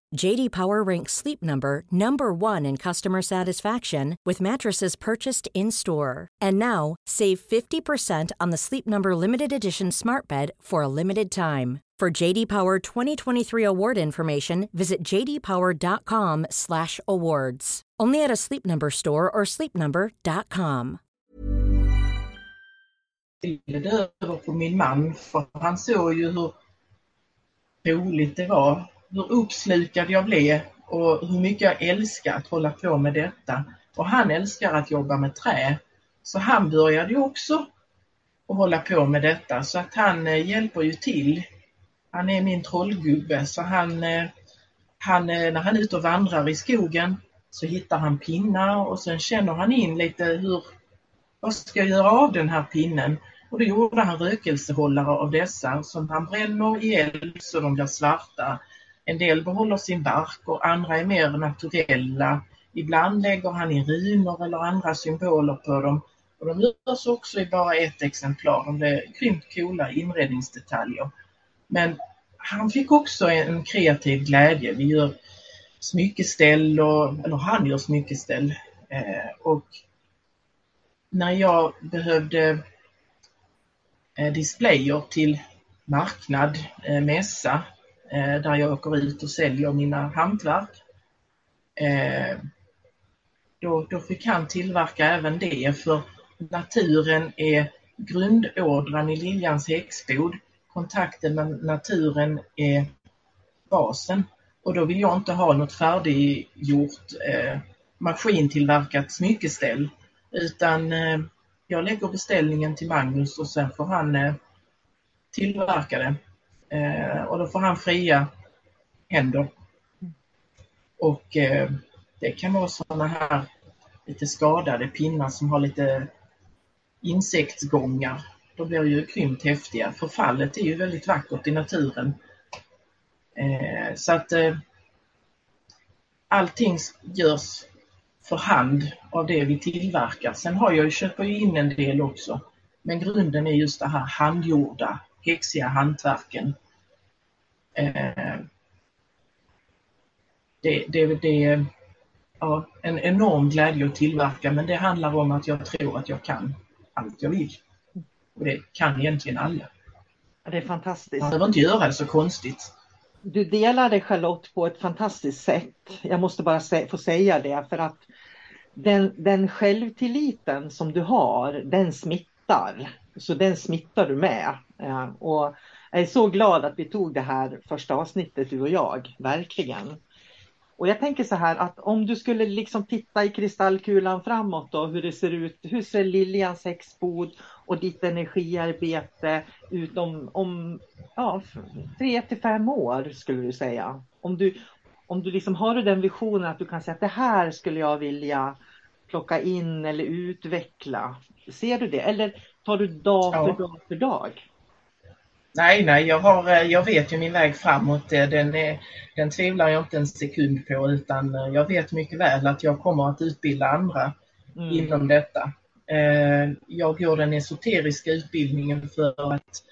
JD 0.15 0.51
Power 0.51 0.83
ranks 0.83 1.13
Sleep 1.13 1.41
Number 1.41 1.85
number 1.91 2.31
1 2.33 2.65
in 2.65 2.77
customer 2.77 3.21
satisfaction 3.21 4.15
with 4.25 4.41
mattresses 4.41 4.95
purchased 4.95 5.49
in-store. 5.53 6.27
And 6.41 6.57
now, 6.59 6.95
save 7.07 7.39
50% 7.39 8.31
on 8.39 8.51
the 8.51 8.57
Sleep 8.57 8.85
Number 8.85 9.15
limited 9.15 9.51
edition 9.53 9.91
Smart 9.91 10.27
Bed 10.27 10.51
for 10.61 10.83
a 10.83 10.87
limited 10.87 11.31
time. 11.31 11.79
For 11.99 12.09
JD 12.09 12.47
Power 12.47 12.79
2023 12.79 13.63
award 13.63 13.97
information, 13.97 14.69
visit 14.73 15.03
jdpower.com/awards. 15.03 17.81
Only 17.99 18.23
at 18.23 18.31
a 18.31 18.35
Sleep 18.35 18.65
Number 18.65 18.89
store 18.89 19.29
or 19.29 19.45
sleepnumber.com. 19.45 20.99
över 24.19 24.37
på 24.45 24.53
min 24.53 24.77
man 24.77 25.13
för 25.13 25.45
han 25.53 25.77
såg 25.77 26.13
ju 26.13 26.31
hur 27.83 27.95
roligt 27.95 28.35
det 28.35 28.47
var, 28.47 28.90
hur 29.11 29.31
uppslukad 29.31 30.09
jag 30.09 30.25
blev 30.25 30.59
och 30.87 31.27
hur 31.27 31.39
mycket 31.39 31.61
jag 31.61 31.81
älskar 31.81 32.33
att 32.33 32.47
hålla 32.47 32.71
på 32.71 32.97
med 32.97 33.13
detta. 33.13 33.63
Och 33.95 34.05
han 34.05 34.31
älskar 34.31 34.73
att 34.73 34.91
jobba 34.91 35.17
med 35.17 35.35
trä. 35.35 35.77
Så 36.23 36.39
han 36.39 36.69
började 36.69 37.09
ju 37.09 37.19
också 37.19 37.65
att 38.49 38.57
hålla 38.57 38.77
på 38.77 39.05
med 39.05 39.21
detta 39.21 39.63
så 39.63 39.79
att 39.79 39.95
han 39.95 40.27
eh, 40.27 40.47
hjälper 40.47 40.81
ju 40.81 40.93
till. 40.93 41.43
Han 42.11 42.29
är 42.29 42.41
min 42.41 42.63
trollgubbe 42.63 43.45
så 43.45 43.61
han, 43.61 44.03
eh, 44.03 44.23
han, 44.99 45.29
eh, 45.29 45.53
när 45.53 45.61
han 45.61 45.75
är 45.75 45.79
ute 45.79 45.95
och 45.95 46.03
vandrar 46.03 46.49
i 46.49 46.55
skogen 46.55 47.17
så 47.49 47.65
hittar 47.65 47.97
han 47.97 48.17
pinnar 48.17 48.87
och 48.87 48.99
sen 48.99 49.19
känner 49.19 49.53
han 49.53 49.71
in 49.71 49.97
lite 49.97 50.23
hur, 50.23 50.63
vad 51.39 51.53
ska 51.53 51.79
jag 51.79 51.89
göra 51.89 52.11
av 52.11 52.31
den 52.31 52.49
här 52.49 52.63
pinnen? 52.63 53.17
Och 53.49 53.59
då 53.59 53.65
gjorde 53.65 54.01
han 54.01 54.17
rökelsehållare 54.17 55.07
av 55.07 55.31
dessa 55.31 55.83
som 55.83 56.09
han 56.09 56.25
bränner 56.25 56.83
i 56.83 56.95
eld 56.95 57.37
så 57.39 57.59
de 57.59 57.73
blir 57.73 57.85
svarta. 57.85 58.59
En 59.05 59.17
del 59.17 59.43
behåller 59.43 59.77
sin 59.77 60.03
bark 60.03 60.41
och 60.45 60.67
andra 60.67 60.97
är 60.97 61.05
mer 61.05 61.29
naturella. 61.29 62.41
Ibland 62.73 63.21
lägger 63.21 63.51
han 63.51 63.71
in 63.71 63.85
runor 63.85 64.45
eller 64.45 64.57
andra 64.57 64.95
symboler 64.95 65.55
på 65.55 65.81
dem. 65.81 66.01
Och 66.39 66.47
de 66.47 66.61
görs 66.61 67.07
också 67.07 67.39
i 67.39 67.45
bara 67.45 67.75
ett 67.75 68.01
exemplar. 68.01 68.65
De 68.65 68.77
blev 68.77 68.99
grymt 69.19 69.43
coola 69.55 69.91
inredningsdetaljer. 69.91 71.09
Men 71.67 71.99
han 72.37 72.69
fick 72.69 72.91
också 72.91 73.29
en 73.29 73.63
kreativ 73.63 74.23
glädje. 74.23 74.73
Vi 74.73 74.83
gör 74.83 75.13
smyckeställ, 75.79 76.79
och, 76.79 77.25
eller 77.25 77.37
han 77.37 77.65
gör 77.65 77.77
smyckeställ. 77.77 78.55
Eh, 78.89 79.31
och 79.39 79.65
när 81.09 81.31
jag 81.31 81.73
behövde 81.81 82.57
eh, 84.17 84.33
displayer 84.33 85.01
till 85.09 85.39
marknad, 85.85 86.57
eh, 86.83 87.01
mässa, 87.01 87.63
Eh, 88.11 88.41
där 88.41 88.55
jag 88.55 88.73
åker 88.73 88.97
ut 88.97 89.23
och 89.23 89.29
säljer 89.29 89.73
mina 89.73 90.07
hantverk. 90.07 90.69
Eh, 91.75 92.37
då, 93.61 93.87
då 93.89 93.99
fick 93.99 94.25
han 94.25 94.47
tillverka 94.47 95.05
även 95.05 95.39
det 95.39 95.77
för 95.83 96.01
naturen 96.37 97.31
är 97.37 97.71
grundådran 97.97 99.09
i 99.09 99.15
Liljans 99.15 99.67
häxbod. 99.67 100.35
Kontakten 100.67 101.35
med 101.35 101.63
naturen 101.63 102.39
är 102.55 102.85
basen 103.69 104.23
och 104.63 104.73
då 104.73 104.85
vill 104.85 104.99
jag 104.99 105.17
inte 105.17 105.33
ha 105.33 105.53
något 105.53 105.73
färdiggjort 105.73 107.13
eh, 107.29 107.59
maskintillverkat 107.97 109.11
smyckeställ 109.11 109.89
utan 110.31 110.93
eh, 110.93 111.19
jag 111.67 111.83
lägger 111.83 112.07
beställningen 112.07 112.75
till 112.75 112.87
Magnus 112.87 113.39
och 113.39 113.49
sen 113.49 113.71
får 113.71 113.85
han 113.85 114.15
eh, 114.15 114.33
tillverka 115.31 115.99
det. 115.99 116.15
Eh, 116.71 117.23
och 117.23 117.39
då 117.39 117.47
får 117.47 117.59
han 117.59 117.77
fria 117.77 118.27
händer. 119.09 119.47
Och 120.99 121.37
eh, 121.37 121.71
det 122.19 122.31
kan 122.31 122.53
vara 122.53 122.67
sådana 122.67 123.07
här 123.07 123.45
lite 124.05 124.27
skadade 124.27 124.87
pinnar 124.87 125.29
som 125.29 125.51
har 125.51 125.59
lite 125.59 126.07
insektsgångar. 127.01 128.21
De 128.55 128.67
blir 128.67 128.83
ju 128.83 129.05
grymt 129.05 129.43
häftiga. 129.43 129.91
Förfallet 129.91 130.57
är 130.57 130.61
ju 130.61 130.75
väldigt 130.75 131.07
vackert 131.07 131.47
i 131.47 131.51
naturen. 131.51 132.13
Eh, 133.35 133.95
så 133.95 134.13
att 134.13 134.31
eh, 134.31 134.57
allting 136.27 136.77
görs 137.01 137.63
för 138.23 138.37
hand 138.37 138.91
av 139.09 139.25
det 139.25 139.45
vi 139.45 139.59
tillverkar. 139.59 140.33
Sen 140.33 140.55
har 140.55 140.71
jag 140.71 140.85
ju, 140.85 140.91
köper 140.91 141.23
ju 141.23 141.39
in 141.39 141.57
en 141.57 141.69
del 141.69 142.01
också. 142.01 142.41
Men 142.81 142.99
grunden 142.99 143.47
är 143.47 143.51
just 143.51 143.79
det 143.79 143.87
här 143.87 144.05
handgjorda, 144.05 144.99
häxiga 145.25 145.67
hantverken. 145.67 146.53
Eh, 147.73 148.39
det, 150.61 150.85
det, 150.87 151.05
det 151.21 151.43
är 151.43 151.65
ja, 152.39 152.67
en 152.81 152.99
enorm 152.99 153.49
glädje 153.49 153.85
att 153.85 153.95
tillverka 153.95 154.51
men 154.51 154.67
det 154.67 154.75
handlar 154.75 155.15
om 155.15 155.31
att 155.31 155.47
jag 155.47 155.65
tror 155.65 155.97
att 155.97 156.09
jag 156.09 156.23
kan 156.23 156.55
allt 156.93 157.21
jag 157.21 157.29
vill. 157.29 157.51
Och 158.33 158.45
det 158.45 158.61
kan 158.71 158.99
egentligen 158.99 159.37
alla. 159.37 159.67
Det 160.43 160.57
är 160.57 160.61
fantastiskt. 160.61 161.21
Man 161.21 161.29
behöver 161.29 161.47
inte 161.47 161.59
göra 161.59 161.87
det 161.87 161.93
så 161.93 162.05
konstigt. 162.05 162.73
Du 163.21 163.43
delar 163.43 163.89
det 163.89 164.01
Charlotte 164.01 164.53
på 164.53 164.67
ett 164.67 164.77
fantastiskt 164.77 165.43
sätt. 165.43 165.99
Jag 166.01 166.19
måste 166.19 166.43
bara 166.43 166.59
få 166.89 166.97
säga 166.97 167.39
det 167.39 167.65
för 167.69 167.77
att 167.77 167.97
den, 168.73 169.13
den 169.17 169.47
självtilliten 169.47 170.71
som 170.71 170.91
du 170.93 171.01
har, 171.01 171.53
den 171.53 171.93
smittar. 171.93 172.89
Så 173.15 173.33
den 173.33 173.57
smittar 173.57 174.07
du 174.07 174.15
med. 174.15 174.57
Och 175.19 175.55
jag 175.91 176.01
är 176.01 176.05
så 176.05 176.27
glad 176.27 176.65
att 176.65 176.79
vi 176.79 176.85
tog 176.85 177.13
det 177.13 177.21
här 177.21 177.59
första 177.69 177.95
avsnittet 177.95 178.49
du 178.49 178.61
och 178.61 178.69
jag, 178.69 179.15
verkligen. 179.19 179.95
Och 180.81 180.87
jag 180.87 180.99
tänker 180.99 181.23
så 181.23 181.35
här 181.35 181.55
att 181.55 181.79
om 181.79 182.05
du 182.05 182.15
skulle 182.15 182.45
liksom 182.45 182.85
titta 182.85 183.23
i 183.25 183.29
kristallkulan 183.29 184.23
framåt 184.23 184.71
då, 184.71 184.85
hur 184.85 185.01
det 185.01 185.11
ser 185.11 185.31
ut. 185.31 185.59
Hur 185.61 185.81
ser 185.81 186.03
Liljans 186.03 186.65
häxbod 186.65 187.31
och 187.65 187.79
ditt 187.79 188.03
energiarbete 188.03 189.43
ut 189.71 189.97
om, 189.97 190.29
om 190.33 190.79
ja, 191.15 191.41
tre 191.97 192.21
till 192.21 192.41
fem 192.41 192.69
år 192.69 193.09
skulle 193.13 193.41
du 193.41 193.51
säga? 193.51 194.03
Om 194.21 194.37
du, 194.37 194.55
om 195.07 195.23
du 195.23 195.31
liksom 195.31 195.55
har 195.55 195.75
den 195.75 196.01
visionen 196.01 196.51
att 196.51 196.59
du 196.59 196.65
kan 196.65 196.81
säga 196.81 196.95
att 196.95 197.01
det 197.01 197.07
här 197.07 197.51
skulle 197.51 197.79
jag 197.79 197.97
vilja 197.97 198.55
plocka 199.07 199.41
in 199.41 199.85
eller 199.85 200.03
utveckla. 200.03 201.15
Ser 201.51 201.79
du 201.79 201.87
det? 201.87 201.99
Eller 201.99 202.33
tar 202.63 202.77
du 202.77 202.87
dag 202.87 203.33
för 203.33 203.47
ja. 203.47 203.53
dag 203.53 203.79
för 203.87 203.95
dag? 203.95 204.50
Nej, 205.53 205.83
nej, 205.83 206.07
jag, 206.07 206.19
har, 206.19 206.49
jag 206.49 206.85
vet 206.85 207.13
ju 207.13 207.17
min 207.17 207.33
väg 207.33 207.55
framåt. 207.55 208.09
Den, 208.09 208.55
är, 208.55 208.79
den 209.15 209.29
tvivlar 209.29 209.69
jag 209.69 209.81
inte 209.81 209.97
en 209.97 210.07
sekund 210.07 210.67
på 210.67 210.91
utan 210.91 211.33
jag 211.53 211.67
vet 211.67 211.91
mycket 211.91 212.19
väl 212.19 212.47
att 212.47 212.63
jag 212.63 212.79
kommer 212.79 213.09
att 213.09 213.21
utbilda 213.21 213.67
andra 213.67 214.13
mm. 214.55 214.71
inom 214.71 215.07
detta. 215.07 215.51
Jag 216.67 216.97
går 216.97 217.17
den 217.17 217.33
esoteriska 217.33 218.11
utbildningen 218.11 218.89
för 218.89 219.33
att 219.33 219.63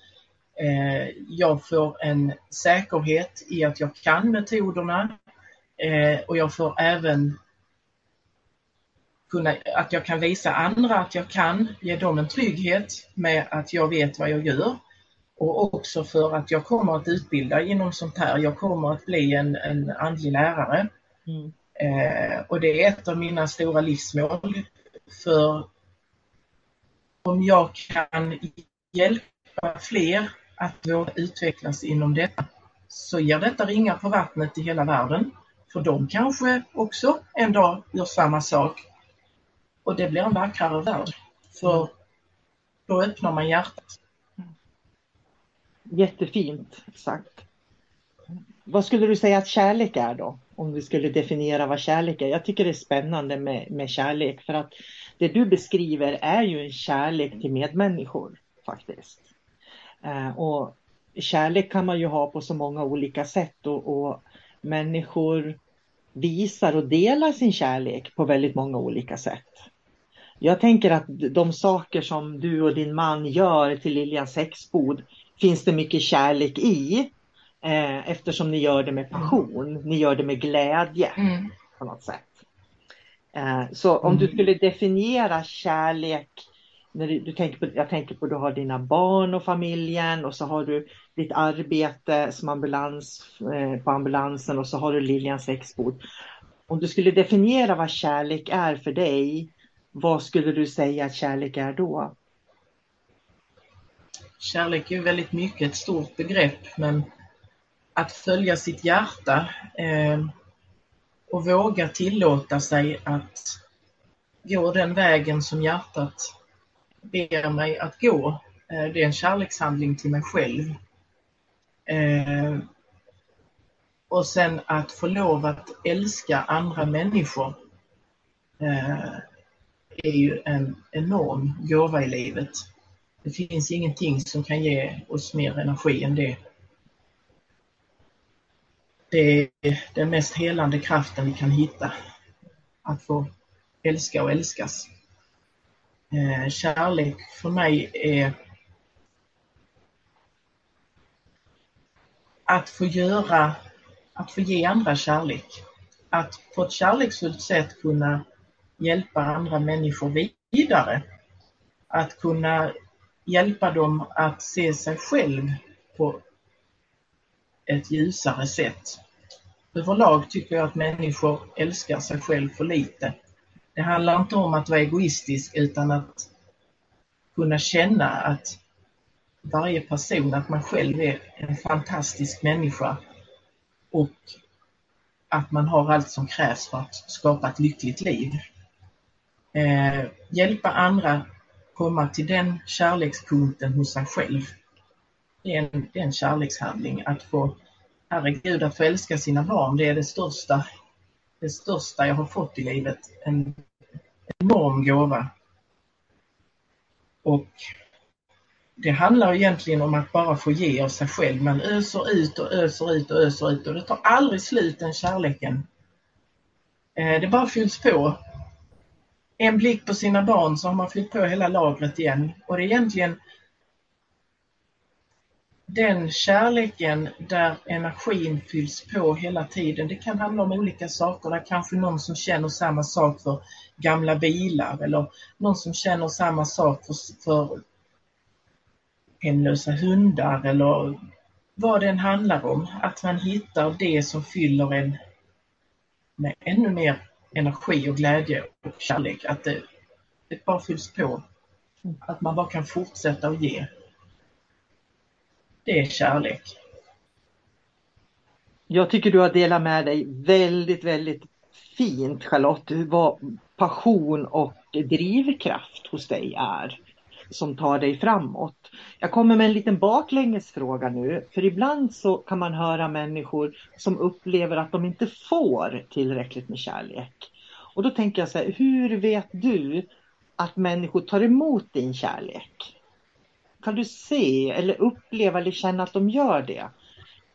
jag 1.27 1.67
får 1.67 2.03
en 2.03 2.33
säkerhet 2.49 3.43
i 3.49 3.63
att 3.63 3.79
jag 3.79 3.95
kan 3.95 4.31
metoderna 4.31 5.17
och 6.27 6.37
jag 6.37 6.53
får 6.53 6.81
även 6.81 7.37
kunna, 9.29 9.55
att 9.75 9.93
jag 9.93 10.05
kan 10.05 10.19
visa 10.19 10.53
andra 10.53 10.95
att 10.95 11.15
jag 11.15 11.27
kan, 11.27 11.67
ge 11.81 11.95
dem 11.95 12.17
en 12.17 12.27
trygghet 12.27 12.87
med 13.13 13.47
att 13.51 13.73
jag 13.73 13.87
vet 13.87 14.19
vad 14.19 14.29
jag 14.29 14.45
gör. 14.45 14.75
Och 15.39 15.73
också 15.73 16.03
för 16.03 16.35
att 16.35 16.51
jag 16.51 16.65
kommer 16.65 16.95
att 16.95 17.07
utbilda 17.07 17.61
inom 17.61 17.93
sånt 17.93 18.17
här. 18.17 18.37
Jag 18.37 18.57
kommer 18.57 18.93
att 18.93 19.05
bli 19.05 19.33
en, 19.33 19.55
en 19.55 19.91
andlig 19.91 20.31
lärare. 20.31 20.87
Mm. 21.27 21.53
Eh, 21.73 22.39
och 22.47 22.59
det 22.59 22.83
är 22.83 22.89
ett 22.89 23.07
av 23.07 23.17
mina 23.17 23.47
stora 23.47 23.81
livsmål. 23.81 24.63
För 25.23 25.67
om 27.23 27.43
jag 27.43 27.75
kan 27.75 28.39
hjälpa 28.93 29.79
fler 29.79 30.31
att 30.55 30.87
våga 30.87 31.11
utvecklas 31.15 31.83
inom 31.83 32.13
detta 32.13 32.45
så 32.87 33.19
ger 33.19 33.39
detta 33.39 33.65
ringar 33.65 33.97
på 33.97 34.09
vattnet 34.09 34.57
i 34.57 34.61
hela 34.61 34.83
världen. 34.83 35.31
För 35.73 35.81
de 35.81 36.07
kanske 36.07 36.63
också 36.73 37.19
en 37.33 37.51
dag 37.51 37.83
gör 37.91 38.05
samma 38.05 38.41
sak 38.41 38.81
och 39.83 39.95
det 39.95 40.09
blir 40.09 40.21
en 40.21 40.33
vackrare 40.33 40.81
värld. 40.81 41.09
För 41.59 41.89
då 42.87 43.03
öppnar 43.03 43.31
man 43.31 43.49
hjärtat. 43.49 43.99
Jättefint 45.89 46.81
sagt. 46.95 47.41
Vad 48.63 48.85
skulle 48.85 49.07
du 49.07 49.15
säga 49.15 49.37
att 49.37 49.47
kärlek 49.47 49.97
är 49.97 50.13
då? 50.13 50.39
om 50.59 50.71
du 50.71 50.81
skulle 50.81 51.09
definiera 51.09 51.67
vad 51.67 51.79
kärlek 51.79 52.21
är. 52.21 52.27
Jag 52.27 52.45
tycker 52.45 52.63
det 52.63 52.69
är 52.69 52.73
spännande 52.73 53.37
med, 53.37 53.71
med 53.71 53.89
kärlek 53.89 54.41
för 54.41 54.53
att 54.53 54.73
det 55.17 55.27
du 55.27 55.45
beskriver 55.45 56.17
är 56.21 56.43
ju 56.43 56.61
en 56.65 56.71
kärlek 56.71 57.41
till 57.41 57.51
medmänniskor 57.51 58.39
faktiskt. 58.65 59.19
Eh, 60.03 60.39
och 60.39 60.77
kärlek 61.15 61.71
kan 61.71 61.85
man 61.85 61.99
ju 61.99 62.05
ha 62.05 62.27
på 62.27 62.41
så 62.41 62.53
många 62.53 62.83
olika 62.83 63.25
sätt 63.25 63.67
och, 63.67 63.87
och 63.87 64.23
människor 64.61 65.59
visar 66.13 66.75
och 66.75 66.87
delar 66.87 67.31
sin 67.31 67.53
kärlek 67.53 68.15
på 68.15 68.25
väldigt 68.25 68.55
många 68.55 68.77
olika 68.77 69.17
sätt. 69.17 69.47
Jag 70.39 70.61
tänker 70.61 70.91
att 70.91 71.05
de 71.07 71.53
saker 71.53 72.01
som 72.01 72.39
du 72.39 72.61
och 72.61 72.75
din 72.75 72.95
man 72.95 73.25
gör 73.25 73.75
till 73.75 73.93
Liljans 73.93 74.33
sexbod 74.33 75.01
finns 75.41 75.63
det 75.63 75.71
mycket 75.71 76.01
kärlek 76.01 76.57
i. 76.57 77.11
Eh, 77.63 78.09
eftersom 78.09 78.51
ni 78.51 78.57
gör 78.57 78.83
det 78.83 78.91
med 78.91 79.09
passion, 79.09 79.73
ni 79.73 79.97
gör 79.97 80.15
det 80.15 80.23
med 80.23 80.41
glädje 80.41 81.07
mm. 81.07 81.49
på 81.77 81.85
något 81.85 82.03
sätt. 82.03 82.25
Eh, 83.33 83.63
så 83.71 83.97
om 83.97 84.17
du 84.17 84.25
mm. 84.25 84.35
skulle 84.35 84.53
definiera 84.53 85.43
kärlek, 85.43 86.29
när 86.91 87.07
du, 87.07 87.19
du, 87.19 87.31
tänker 87.31 87.59
på, 87.59 87.75
jag 87.75 87.89
tänker 87.89 88.15
på 88.15 88.27
du 88.27 88.35
har 88.35 88.51
dina 88.51 88.79
barn 88.79 89.33
och 89.33 89.43
familjen 89.43 90.25
och 90.25 90.35
så 90.35 90.45
har 90.45 90.65
du 90.65 90.87
ditt 91.15 91.31
arbete 91.31 92.31
som 92.31 92.49
ambulans, 92.49 93.25
eh, 93.53 93.83
på 93.83 93.91
ambulansen 93.91 94.59
och 94.59 94.67
så 94.67 94.77
har 94.77 94.93
du 94.93 94.99
Liljans 94.99 95.45
sexbod. 95.45 96.01
Om 96.67 96.79
du 96.79 96.87
skulle 96.87 97.11
definiera 97.11 97.75
vad 97.75 97.89
kärlek 97.89 98.49
är 98.51 98.75
för 98.75 98.91
dig, 98.91 99.53
vad 99.91 100.23
skulle 100.23 100.51
du 100.51 100.67
säga 100.67 101.05
att 101.05 101.15
kärlek 101.15 101.57
är 101.57 101.73
då? 101.73 102.15
Kärlek 104.39 104.91
är 104.91 105.01
väldigt 105.01 105.31
mycket 105.31 105.69
ett 105.69 105.75
stort 105.75 106.15
begrepp 106.15 106.77
men 106.77 107.03
att 107.93 108.11
följa 108.11 108.57
sitt 108.57 108.85
hjärta 108.85 109.49
eh, 109.77 110.25
och 111.31 111.45
våga 111.45 111.87
tillåta 111.87 112.59
sig 112.59 112.99
att 113.03 113.41
gå 114.43 114.71
den 114.71 114.93
vägen 114.93 115.41
som 115.41 115.61
hjärtat 115.61 116.35
ber 117.01 117.49
mig 117.49 117.79
att 117.79 117.99
gå. 117.99 118.41
Eh, 118.71 118.93
det 118.93 119.01
är 119.01 119.05
en 119.05 119.13
kärlekshandling 119.13 119.95
till 119.95 120.11
mig 120.11 120.21
själv. 120.21 120.73
Eh, 121.85 122.57
och 124.07 124.25
sen 124.25 124.61
att 124.65 124.91
få 124.91 125.07
lov 125.07 125.45
att 125.45 125.69
älska 125.85 126.39
andra 126.39 126.85
människor 126.85 127.53
eh, 128.59 129.13
är 130.03 130.11
ju 130.11 130.41
en 130.45 130.83
enorm 130.91 131.53
gåva 131.61 132.03
i 132.03 132.07
livet. 132.07 132.51
Det 133.29 133.47
finns 133.47 133.71
ingenting 133.71 134.21
som 134.21 134.43
kan 134.43 134.63
ge 134.63 135.01
oss 135.07 135.33
mer 135.33 135.59
energi 135.59 136.03
än 136.03 136.15
det. 136.15 136.37
Det 139.11 139.49
är 139.61 139.83
den 139.95 140.09
mest 140.09 140.33
helande 140.33 140.79
kraften 140.79 141.25
vi 141.25 141.33
kan 141.33 141.51
hitta. 141.51 141.93
Att 142.81 143.03
få 143.03 143.25
älska 143.83 144.23
och 144.23 144.31
älskas. 144.31 144.87
Eh, 146.11 146.49
kärlek 146.49 147.15
för 147.41 147.49
mig 147.49 147.91
är 147.93 148.33
att 152.43 152.69
få 152.69 152.85
göra, 152.85 153.55
att 154.13 154.31
få 154.31 154.41
ge 154.41 154.65
andra 154.65 154.95
kärlek. 154.95 155.45
Att 156.09 156.39
på 156.55 156.63
ett 156.63 156.71
kärleksfullt 156.71 157.41
sätt 157.41 157.81
kunna 157.81 158.25
hjälpa 158.77 159.21
andra 159.21 159.59
människor 159.59 160.29
vidare. 160.51 161.01
Att 161.87 162.19
kunna 162.19 162.73
hjälpa 163.29 163.71
dem 163.71 164.05
att 164.15 164.41
se 164.41 164.73
sig 164.73 164.97
själv 164.97 165.51
på 165.97 166.21
ett 167.65 167.91
ljusare 167.91 168.47
sätt. 168.47 168.99
Överlag 169.73 170.29
tycker 170.29 170.55
jag 170.55 170.65
att 170.65 170.75
människor 170.75 171.39
älskar 171.55 171.99
sig 171.99 172.21
själv 172.21 172.49
för 172.49 172.63
lite. 172.63 173.13
Det 173.73 173.81
handlar 173.81 174.21
inte 174.21 174.35
om 174.35 174.53
att 174.53 174.69
vara 174.69 174.79
egoistisk 174.79 175.51
utan 175.55 175.91
att 175.91 176.29
kunna 177.35 177.57
känna 177.57 178.09
att 178.09 178.59
varje 179.41 179.81
person, 179.81 180.33
att 180.33 180.49
man 180.49 180.63
själv 180.63 180.99
är 181.01 181.19
en 181.35 181.55
fantastisk 181.55 182.43
människa 182.43 182.97
och 183.91 184.09
att 185.29 185.51
man 185.51 185.67
har 185.67 185.93
allt 185.93 186.09
som 186.09 186.27
krävs 186.27 186.67
för 186.67 186.77
att 186.77 186.95
skapa 186.95 187.49
ett 187.49 187.59
lyckligt 187.59 188.01
liv. 188.01 188.31
Eh, 189.53 190.05
hjälpa 190.29 190.69
andra 190.69 191.25
komma 191.79 192.07
till 192.07 192.27
den 192.27 192.59
kärlekspunkten 192.65 193.73
hos 193.73 193.93
sig 193.93 194.05
själv. 194.05 194.41
Det 195.43 195.55
är 195.55 195.69
en, 195.73 195.89
det 195.93 195.99
är 195.99 196.03
en 196.03 196.11
kärlekshandling 196.11 197.03
att 197.05 197.23
få, 197.23 197.55
herregud, 198.09 198.63
att 198.63 198.77
få 198.77 198.83
älska 198.83 199.17
sina 199.17 199.43
barn, 199.43 199.77
det 199.77 199.85
är 199.85 199.95
det 199.95 200.03
största, 200.03 200.65
det 201.39 201.49
största 201.49 202.07
jag 202.07 202.15
har 202.15 202.25
fått 202.25 202.57
i 202.59 202.63
livet. 202.63 202.99
En 203.25 203.55
enorm 204.39 204.85
gåva. 204.85 205.27
Och 207.23 207.47
det 208.75 208.91
handlar 208.91 209.33
egentligen 209.33 209.81
om 209.81 209.93
att 209.93 210.11
bara 210.11 210.37
få 210.37 210.51
ge 210.51 210.81
av 210.81 210.89
sig 210.89 211.07
själv. 211.07 211.43
Man 211.43 211.61
öser 211.61 212.11
ut 212.11 212.39
och 212.39 212.53
öser 212.53 212.93
ut 212.95 213.11
och 213.11 213.21
öser 213.21 213.51
ut 213.51 213.67
och 213.67 213.73
det 213.73 213.81
tar 213.81 213.99
aldrig 214.03 214.41
slut 214.41 214.79
den 214.79 214.93
kärleken. 214.93 215.67
Eh, 216.95 217.21
det 217.21 217.27
bara 217.27 217.47
fylls 217.47 217.81
på 217.81 218.17
en 219.41 219.57
blick 219.57 219.85
på 219.85 219.93
sina 219.93 220.23
barn 220.23 220.57
så 220.57 220.67
har 220.67 220.75
man 220.75 220.89
fyllt 220.89 221.11
på 221.11 221.25
hela 221.25 221.47
lagret 221.47 221.99
igen. 221.99 222.31
Och 222.47 222.57
det 222.57 222.63
är 222.63 222.65
egentligen 222.65 223.19
den 225.65 226.11
kärleken 226.11 227.09
där 227.19 227.55
energin 227.65 228.41
fylls 228.41 228.85
på 228.93 229.15
hela 229.15 229.45
tiden. 229.45 229.87
Det 229.87 229.95
kan 229.95 230.19
handla 230.19 230.43
om 230.43 230.51
olika 230.51 230.87
saker. 230.89 231.29
Det 231.29 231.35
är 231.35 231.45
kanske 231.45 231.75
någon 231.75 231.99
som 231.99 232.15
känner 232.15 232.47
samma 232.47 232.83
sak 232.83 233.21
för 233.21 233.41
gamla 233.77 234.15
bilar 234.15 234.83
eller 234.83 235.11
någon 235.37 235.55
som 235.55 235.73
känner 235.73 236.07
samma 236.07 236.45
sak 236.45 236.85
för, 236.85 237.23
för 237.23 237.61
hemlösa 239.19 239.71
hundar 239.71 240.45
eller 240.45 240.99
vad 241.55 241.81
den 241.81 241.97
handlar 241.97 242.45
om. 242.45 242.67
Att 242.81 243.03
man 243.03 243.19
hittar 243.19 243.75
det 243.79 244.03
som 244.03 244.23
fyller 244.23 244.73
en 244.73 244.97
med 246.15 246.33
ännu 246.39 246.69
mer 246.69 247.08
energi 247.31 247.89
och 247.89 247.97
glädje 247.97 248.43
och 248.63 248.81
kärlek. 248.81 249.25
Att 249.25 249.43
det, 249.43 249.61
det 250.27 250.45
bara 250.45 250.59
fylls 250.59 250.93
på. 250.93 251.23
Att 251.99 252.21
man 252.21 252.35
bara 252.35 252.49
kan 252.49 252.65
fortsätta 252.65 253.27
att 253.27 253.41
ge. 253.41 253.67
Det 255.63 255.79
är 255.79 255.85
kärlek. 255.85 256.41
Jag 258.67 258.89
tycker 258.89 259.11
du 259.11 259.19
har 259.19 259.29
delat 259.29 259.61
med 259.61 259.85
dig 259.85 260.05
väldigt, 260.07 260.83
väldigt 260.83 261.23
fint 261.77 262.25
Charlotte, 262.25 262.71
vad 262.71 263.37
passion 263.55 264.25
och 264.25 264.53
drivkraft 264.71 265.87
hos 265.87 266.07
dig 266.07 266.33
är 266.37 266.79
som 267.29 267.57
tar 267.57 267.79
dig 267.79 267.99
framåt. 267.99 268.71
Jag 268.99 269.11
kommer 269.11 269.35
med 269.35 269.47
en 269.47 269.53
liten 269.53 269.79
baklängesfråga 269.79 270.89
nu, 270.89 271.27
för 271.31 271.45
ibland 271.45 271.95
så 271.95 272.17
kan 272.17 272.39
man 272.39 272.53
höra 272.53 272.87
människor 272.87 273.55
som 273.77 273.97
upplever 273.97 274.57
att 274.57 274.71
de 274.71 274.85
inte 274.85 275.07
får 275.07 275.85
tillräckligt 275.89 276.49
med 276.49 276.57
kärlek. 276.57 277.31
Och 277.75 277.83
då 277.83 277.89
tänker 277.89 278.21
jag 278.21 278.29
så 278.29 278.37
här, 278.37 278.53
hur 278.57 278.97
vet 278.97 279.27
du 279.31 279.87
att 280.35 280.55
människor 280.55 281.01
tar 281.01 281.21
emot 281.21 281.73
din 281.73 281.93
kärlek? 281.93 282.75
Kan 283.63 283.75
du 283.75 283.85
se 283.85 284.51
eller 284.51 284.81
uppleva 284.81 285.39
eller 285.39 285.51
känna 285.51 285.83
att 285.83 285.93
de 285.93 286.09
gör 286.09 286.41
det? 286.41 286.65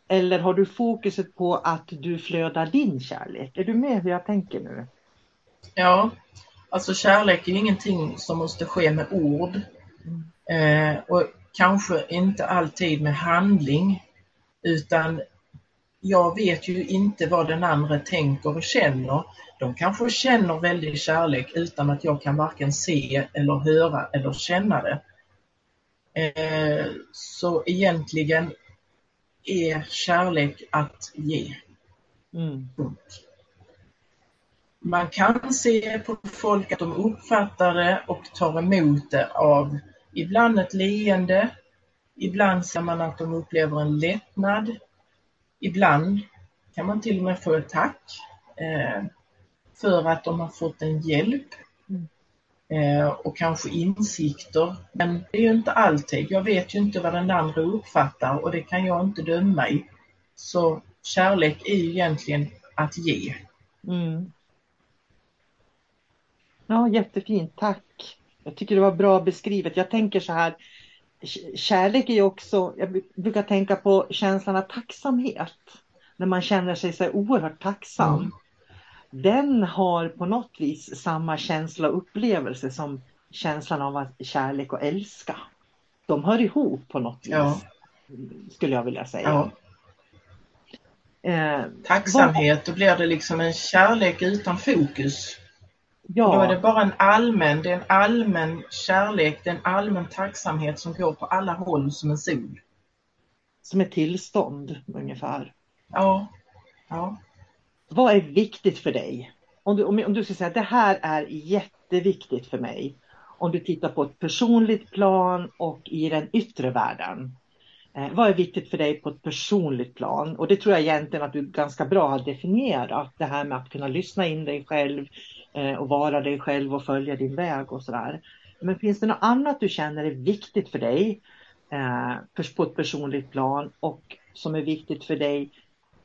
Eller 0.08 0.38
har 0.38 0.54
du 0.54 0.66
fokuset 0.66 1.36
på 1.36 1.54
att 1.54 1.88
du 1.88 2.18
flödar 2.18 2.66
din 2.66 3.00
kärlek? 3.00 3.56
Är 3.56 3.64
du 3.64 3.74
med 3.74 4.02
hur 4.02 4.10
jag 4.10 4.26
tänker 4.26 4.60
nu? 4.60 4.86
Ja, 5.74 6.10
alltså 6.70 6.94
kärlek 6.94 7.48
är 7.48 7.52
ingenting 7.52 8.18
som 8.18 8.38
måste 8.38 8.64
ske 8.64 8.90
med 8.90 9.06
ord. 9.10 9.60
Eh, 10.50 10.96
och 11.08 11.22
kanske 11.52 12.04
inte 12.08 12.46
alltid 12.46 13.02
med 13.02 13.14
handling 13.14 14.02
utan 14.62 15.22
jag 16.00 16.36
vet 16.36 16.68
ju 16.68 16.84
inte 16.84 17.26
vad 17.26 17.48
den 17.48 17.64
andra 17.64 17.98
tänker 17.98 18.56
och 18.56 18.62
känner. 18.62 19.24
De 19.58 19.74
kanske 19.74 20.10
känner 20.10 20.60
väldigt 20.60 21.00
kärlek 21.00 21.52
utan 21.54 21.90
att 21.90 22.04
jag 22.04 22.22
kan 22.22 22.36
varken 22.36 22.72
se 22.72 23.28
eller 23.32 23.54
höra 23.54 24.08
eller 24.12 24.32
känna 24.32 24.82
det. 24.82 25.00
Eh, 26.20 26.86
så 27.12 27.62
egentligen 27.66 28.52
är 29.44 29.86
kärlek 29.88 30.62
att 30.70 31.12
ge. 31.14 31.56
Mm. 32.34 32.68
Man 34.80 35.08
kan 35.08 35.52
se 35.52 35.98
på 35.98 36.16
folk 36.24 36.72
att 36.72 36.78
de 36.78 36.92
uppfattar 36.92 37.74
det 37.74 38.02
och 38.06 38.24
tar 38.34 38.58
emot 38.58 39.10
det 39.10 39.26
av 39.26 39.78
ibland 40.14 40.58
ett 40.58 40.74
leende, 40.74 41.50
ibland 42.16 42.66
ser 42.66 42.80
man 42.80 43.00
att 43.00 43.18
de 43.18 43.34
upplever 43.34 43.80
en 43.80 43.98
lättnad, 43.98 44.76
ibland 45.60 46.20
kan 46.74 46.86
man 46.86 47.00
till 47.00 47.18
och 47.18 47.24
med 47.24 47.42
få 47.42 47.54
ett 47.54 47.68
tack 47.68 48.00
eh, 48.56 49.04
för 49.74 50.08
att 50.08 50.24
de 50.24 50.40
har 50.40 50.48
fått 50.48 50.82
en 50.82 51.00
hjälp 51.00 51.48
eh, 52.68 53.08
och 53.08 53.36
kanske 53.36 53.68
insikter. 53.68 54.76
Men 54.92 55.24
det 55.32 55.38
är 55.38 55.42
ju 55.42 55.50
inte 55.50 55.72
alltid. 55.72 56.26
Jag 56.30 56.42
vet 56.42 56.74
ju 56.74 56.78
inte 56.78 57.00
vad 57.00 57.12
den 57.12 57.30
andra 57.30 57.60
uppfattar 57.60 58.44
och 58.44 58.50
det 58.50 58.62
kan 58.62 58.84
jag 58.84 59.04
inte 59.04 59.22
döma 59.22 59.68
i. 59.68 59.86
Så 60.34 60.82
kärlek 61.02 61.62
är 61.64 61.74
ju 61.74 61.90
egentligen 61.90 62.46
att 62.74 62.98
ge. 62.98 63.34
Mm. 63.86 64.32
Ja, 66.66 66.88
jättefint, 66.88 67.52
tack. 67.56 68.18
Jag 68.44 68.56
tycker 68.56 68.74
det 68.74 68.80
var 68.80 68.92
bra 68.92 69.20
beskrivet. 69.20 69.76
Jag 69.76 69.90
tänker 69.90 70.20
så 70.20 70.32
här, 70.32 70.56
kärlek 71.54 72.08
är 72.08 72.14
ju 72.14 72.22
också, 72.22 72.74
jag 72.76 73.02
brukar 73.14 73.42
tänka 73.42 73.76
på 73.76 74.06
känslan 74.10 74.56
av 74.56 74.62
tacksamhet. 74.62 75.52
När 76.16 76.26
man 76.26 76.42
känner 76.42 76.74
sig 76.74 76.92
så 76.92 77.10
oerhört 77.10 77.62
tacksam. 77.62 78.14
Mm. 78.14 78.30
Den 79.10 79.62
har 79.62 80.08
på 80.08 80.26
något 80.26 80.56
vis 80.58 80.96
samma 81.02 81.36
känsla 81.36 81.88
och 81.88 81.96
upplevelse 81.96 82.70
som 82.70 83.02
känslan 83.30 83.82
av 83.82 84.06
kärlek 84.18 84.72
och 84.72 84.82
älska. 84.82 85.36
De 86.06 86.24
hör 86.24 86.40
ihop 86.40 86.88
på 86.88 86.98
något 86.98 87.26
vis. 87.26 87.32
Ja. 87.32 87.60
Skulle 88.50 88.74
jag 88.74 88.82
vilja 88.82 89.06
säga. 89.06 89.28
Ja. 89.28 89.50
Eh, 91.30 91.64
Tacksamhet, 91.84 92.64
då 92.64 92.72
blir 92.72 92.96
det 92.96 93.06
liksom 93.06 93.40
en 93.40 93.52
kärlek 93.52 94.22
utan 94.22 94.58
fokus. 94.58 95.38
Ja. 96.06 96.34
Då 96.34 96.40
är 96.40 96.48
det 96.48 96.60
bara 96.60 96.82
en 96.82 96.92
allmän, 96.96 97.62
det 97.62 97.70
är 97.70 97.76
en 97.76 97.84
allmän 97.88 98.62
kärlek, 98.70 99.40
det 99.44 99.50
är 99.50 99.54
en 99.54 99.60
allmän 99.64 100.06
tacksamhet 100.08 100.78
som 100.78 100.92
går 100.92 101.12
på 101.12 101.26
alla 101.26 101.52
håll 101.52 101.92
som 101.92 102.10
en 102.10 102.18
sol. 102.18 102.60
Som 103.62 103.80
ett 103.80 103.92
tillstånd 103.92 104.76
ungefär. 104.94 105.52
Ja. 105.92 106.26
ja. 106.88 107.16
Vad 107.88 108.16
är 108.16 108.20
viktigt 108.20 108.78
för 108.78 108.92
dig? 108.92 109.32
Om 109.62 109.76
du, 109.76 109.84
om, 109.84 110.04
om 110.06 110.14
du 110.14 110.24
ska 110.24 110.34
säga 110.34 110.48
att 110.48 110.54
det 110.54 110.60
här 110.60 110.98
är 111.02 111.26
jätteviktigt 111.28 112.46
för 112.46 112.58
mig. 112.58 112.98
Om 113.38 113.52
du 113.52 113.60
tittar 113.60 113.88
på 113.88 114.02
ett 114.02 114.18
personligt 114.18 114.90
plan 114.90 115.50
och 115.58 115.80
i 115.84 116.08
den 116.08 116.28
yttre 116.32 116.70
världen. 116.70 117.36
Eh, 117.94 118.12
vad 118.12 118.28
är 118.28 118.34
viktigt 118.34 118.70
för 118.70 118.78
dig 118.78 118.94
på 118.94 119.08
ett 119.08 119.22
personligt 119.22 119.94
plan? 119.94 120.36
Och 120.36 120.48
det 120.48 120.56
tror 120.56 120.72
jag 120.72 120.82
egentligen 120.82 121.24
att 121.24 121.32
du 121.32 121.42
ganska 121.42 121.84
bra 121.84 122.08
har 122.08 122.18
definierat. 122.18 123.14
Det 123.18 123.24
här 123.24 123.44
med 123.44 123.58
att 123.58 123.68
kunna 123.68 123.88
lyssna 123.88 124.26
in 124.26 124.44
dig 124.44 124.64
själv 124.64 125.06
Eh, 125.54 125.74
och 125.74 125.88
vara 125.88 126.20
dig 126.20 126.40
själv 126.40 126.74
och 126.74 126.84
följa 126.84 127.16
din 127.16 127.34
väg 127.34 127.72
och 127.72 127.82
sådär. 127.82 128.20
Men 128.60 128.78
finns 128.78 129.00
det 129.00 129.06
något 129.06 129.18
annat 129.20 129.60
du 129.60 129.68
känner 129.68 130.04
är 130.04 130.10
viktigt 130.10 130.68
för 130.68 130.78
dig 130.78 131.20
eh, 131.70 132.14
på 132.54 132.62
ett 132.62 132.76
personligt 132.76 133.30
plan 133.30 133.72
och 133.80 134.16
som 134.32 134.54
är 134.54 134.62
viktigt 134.62 135.04
för 135.04 135.16
dig 135.16 135.50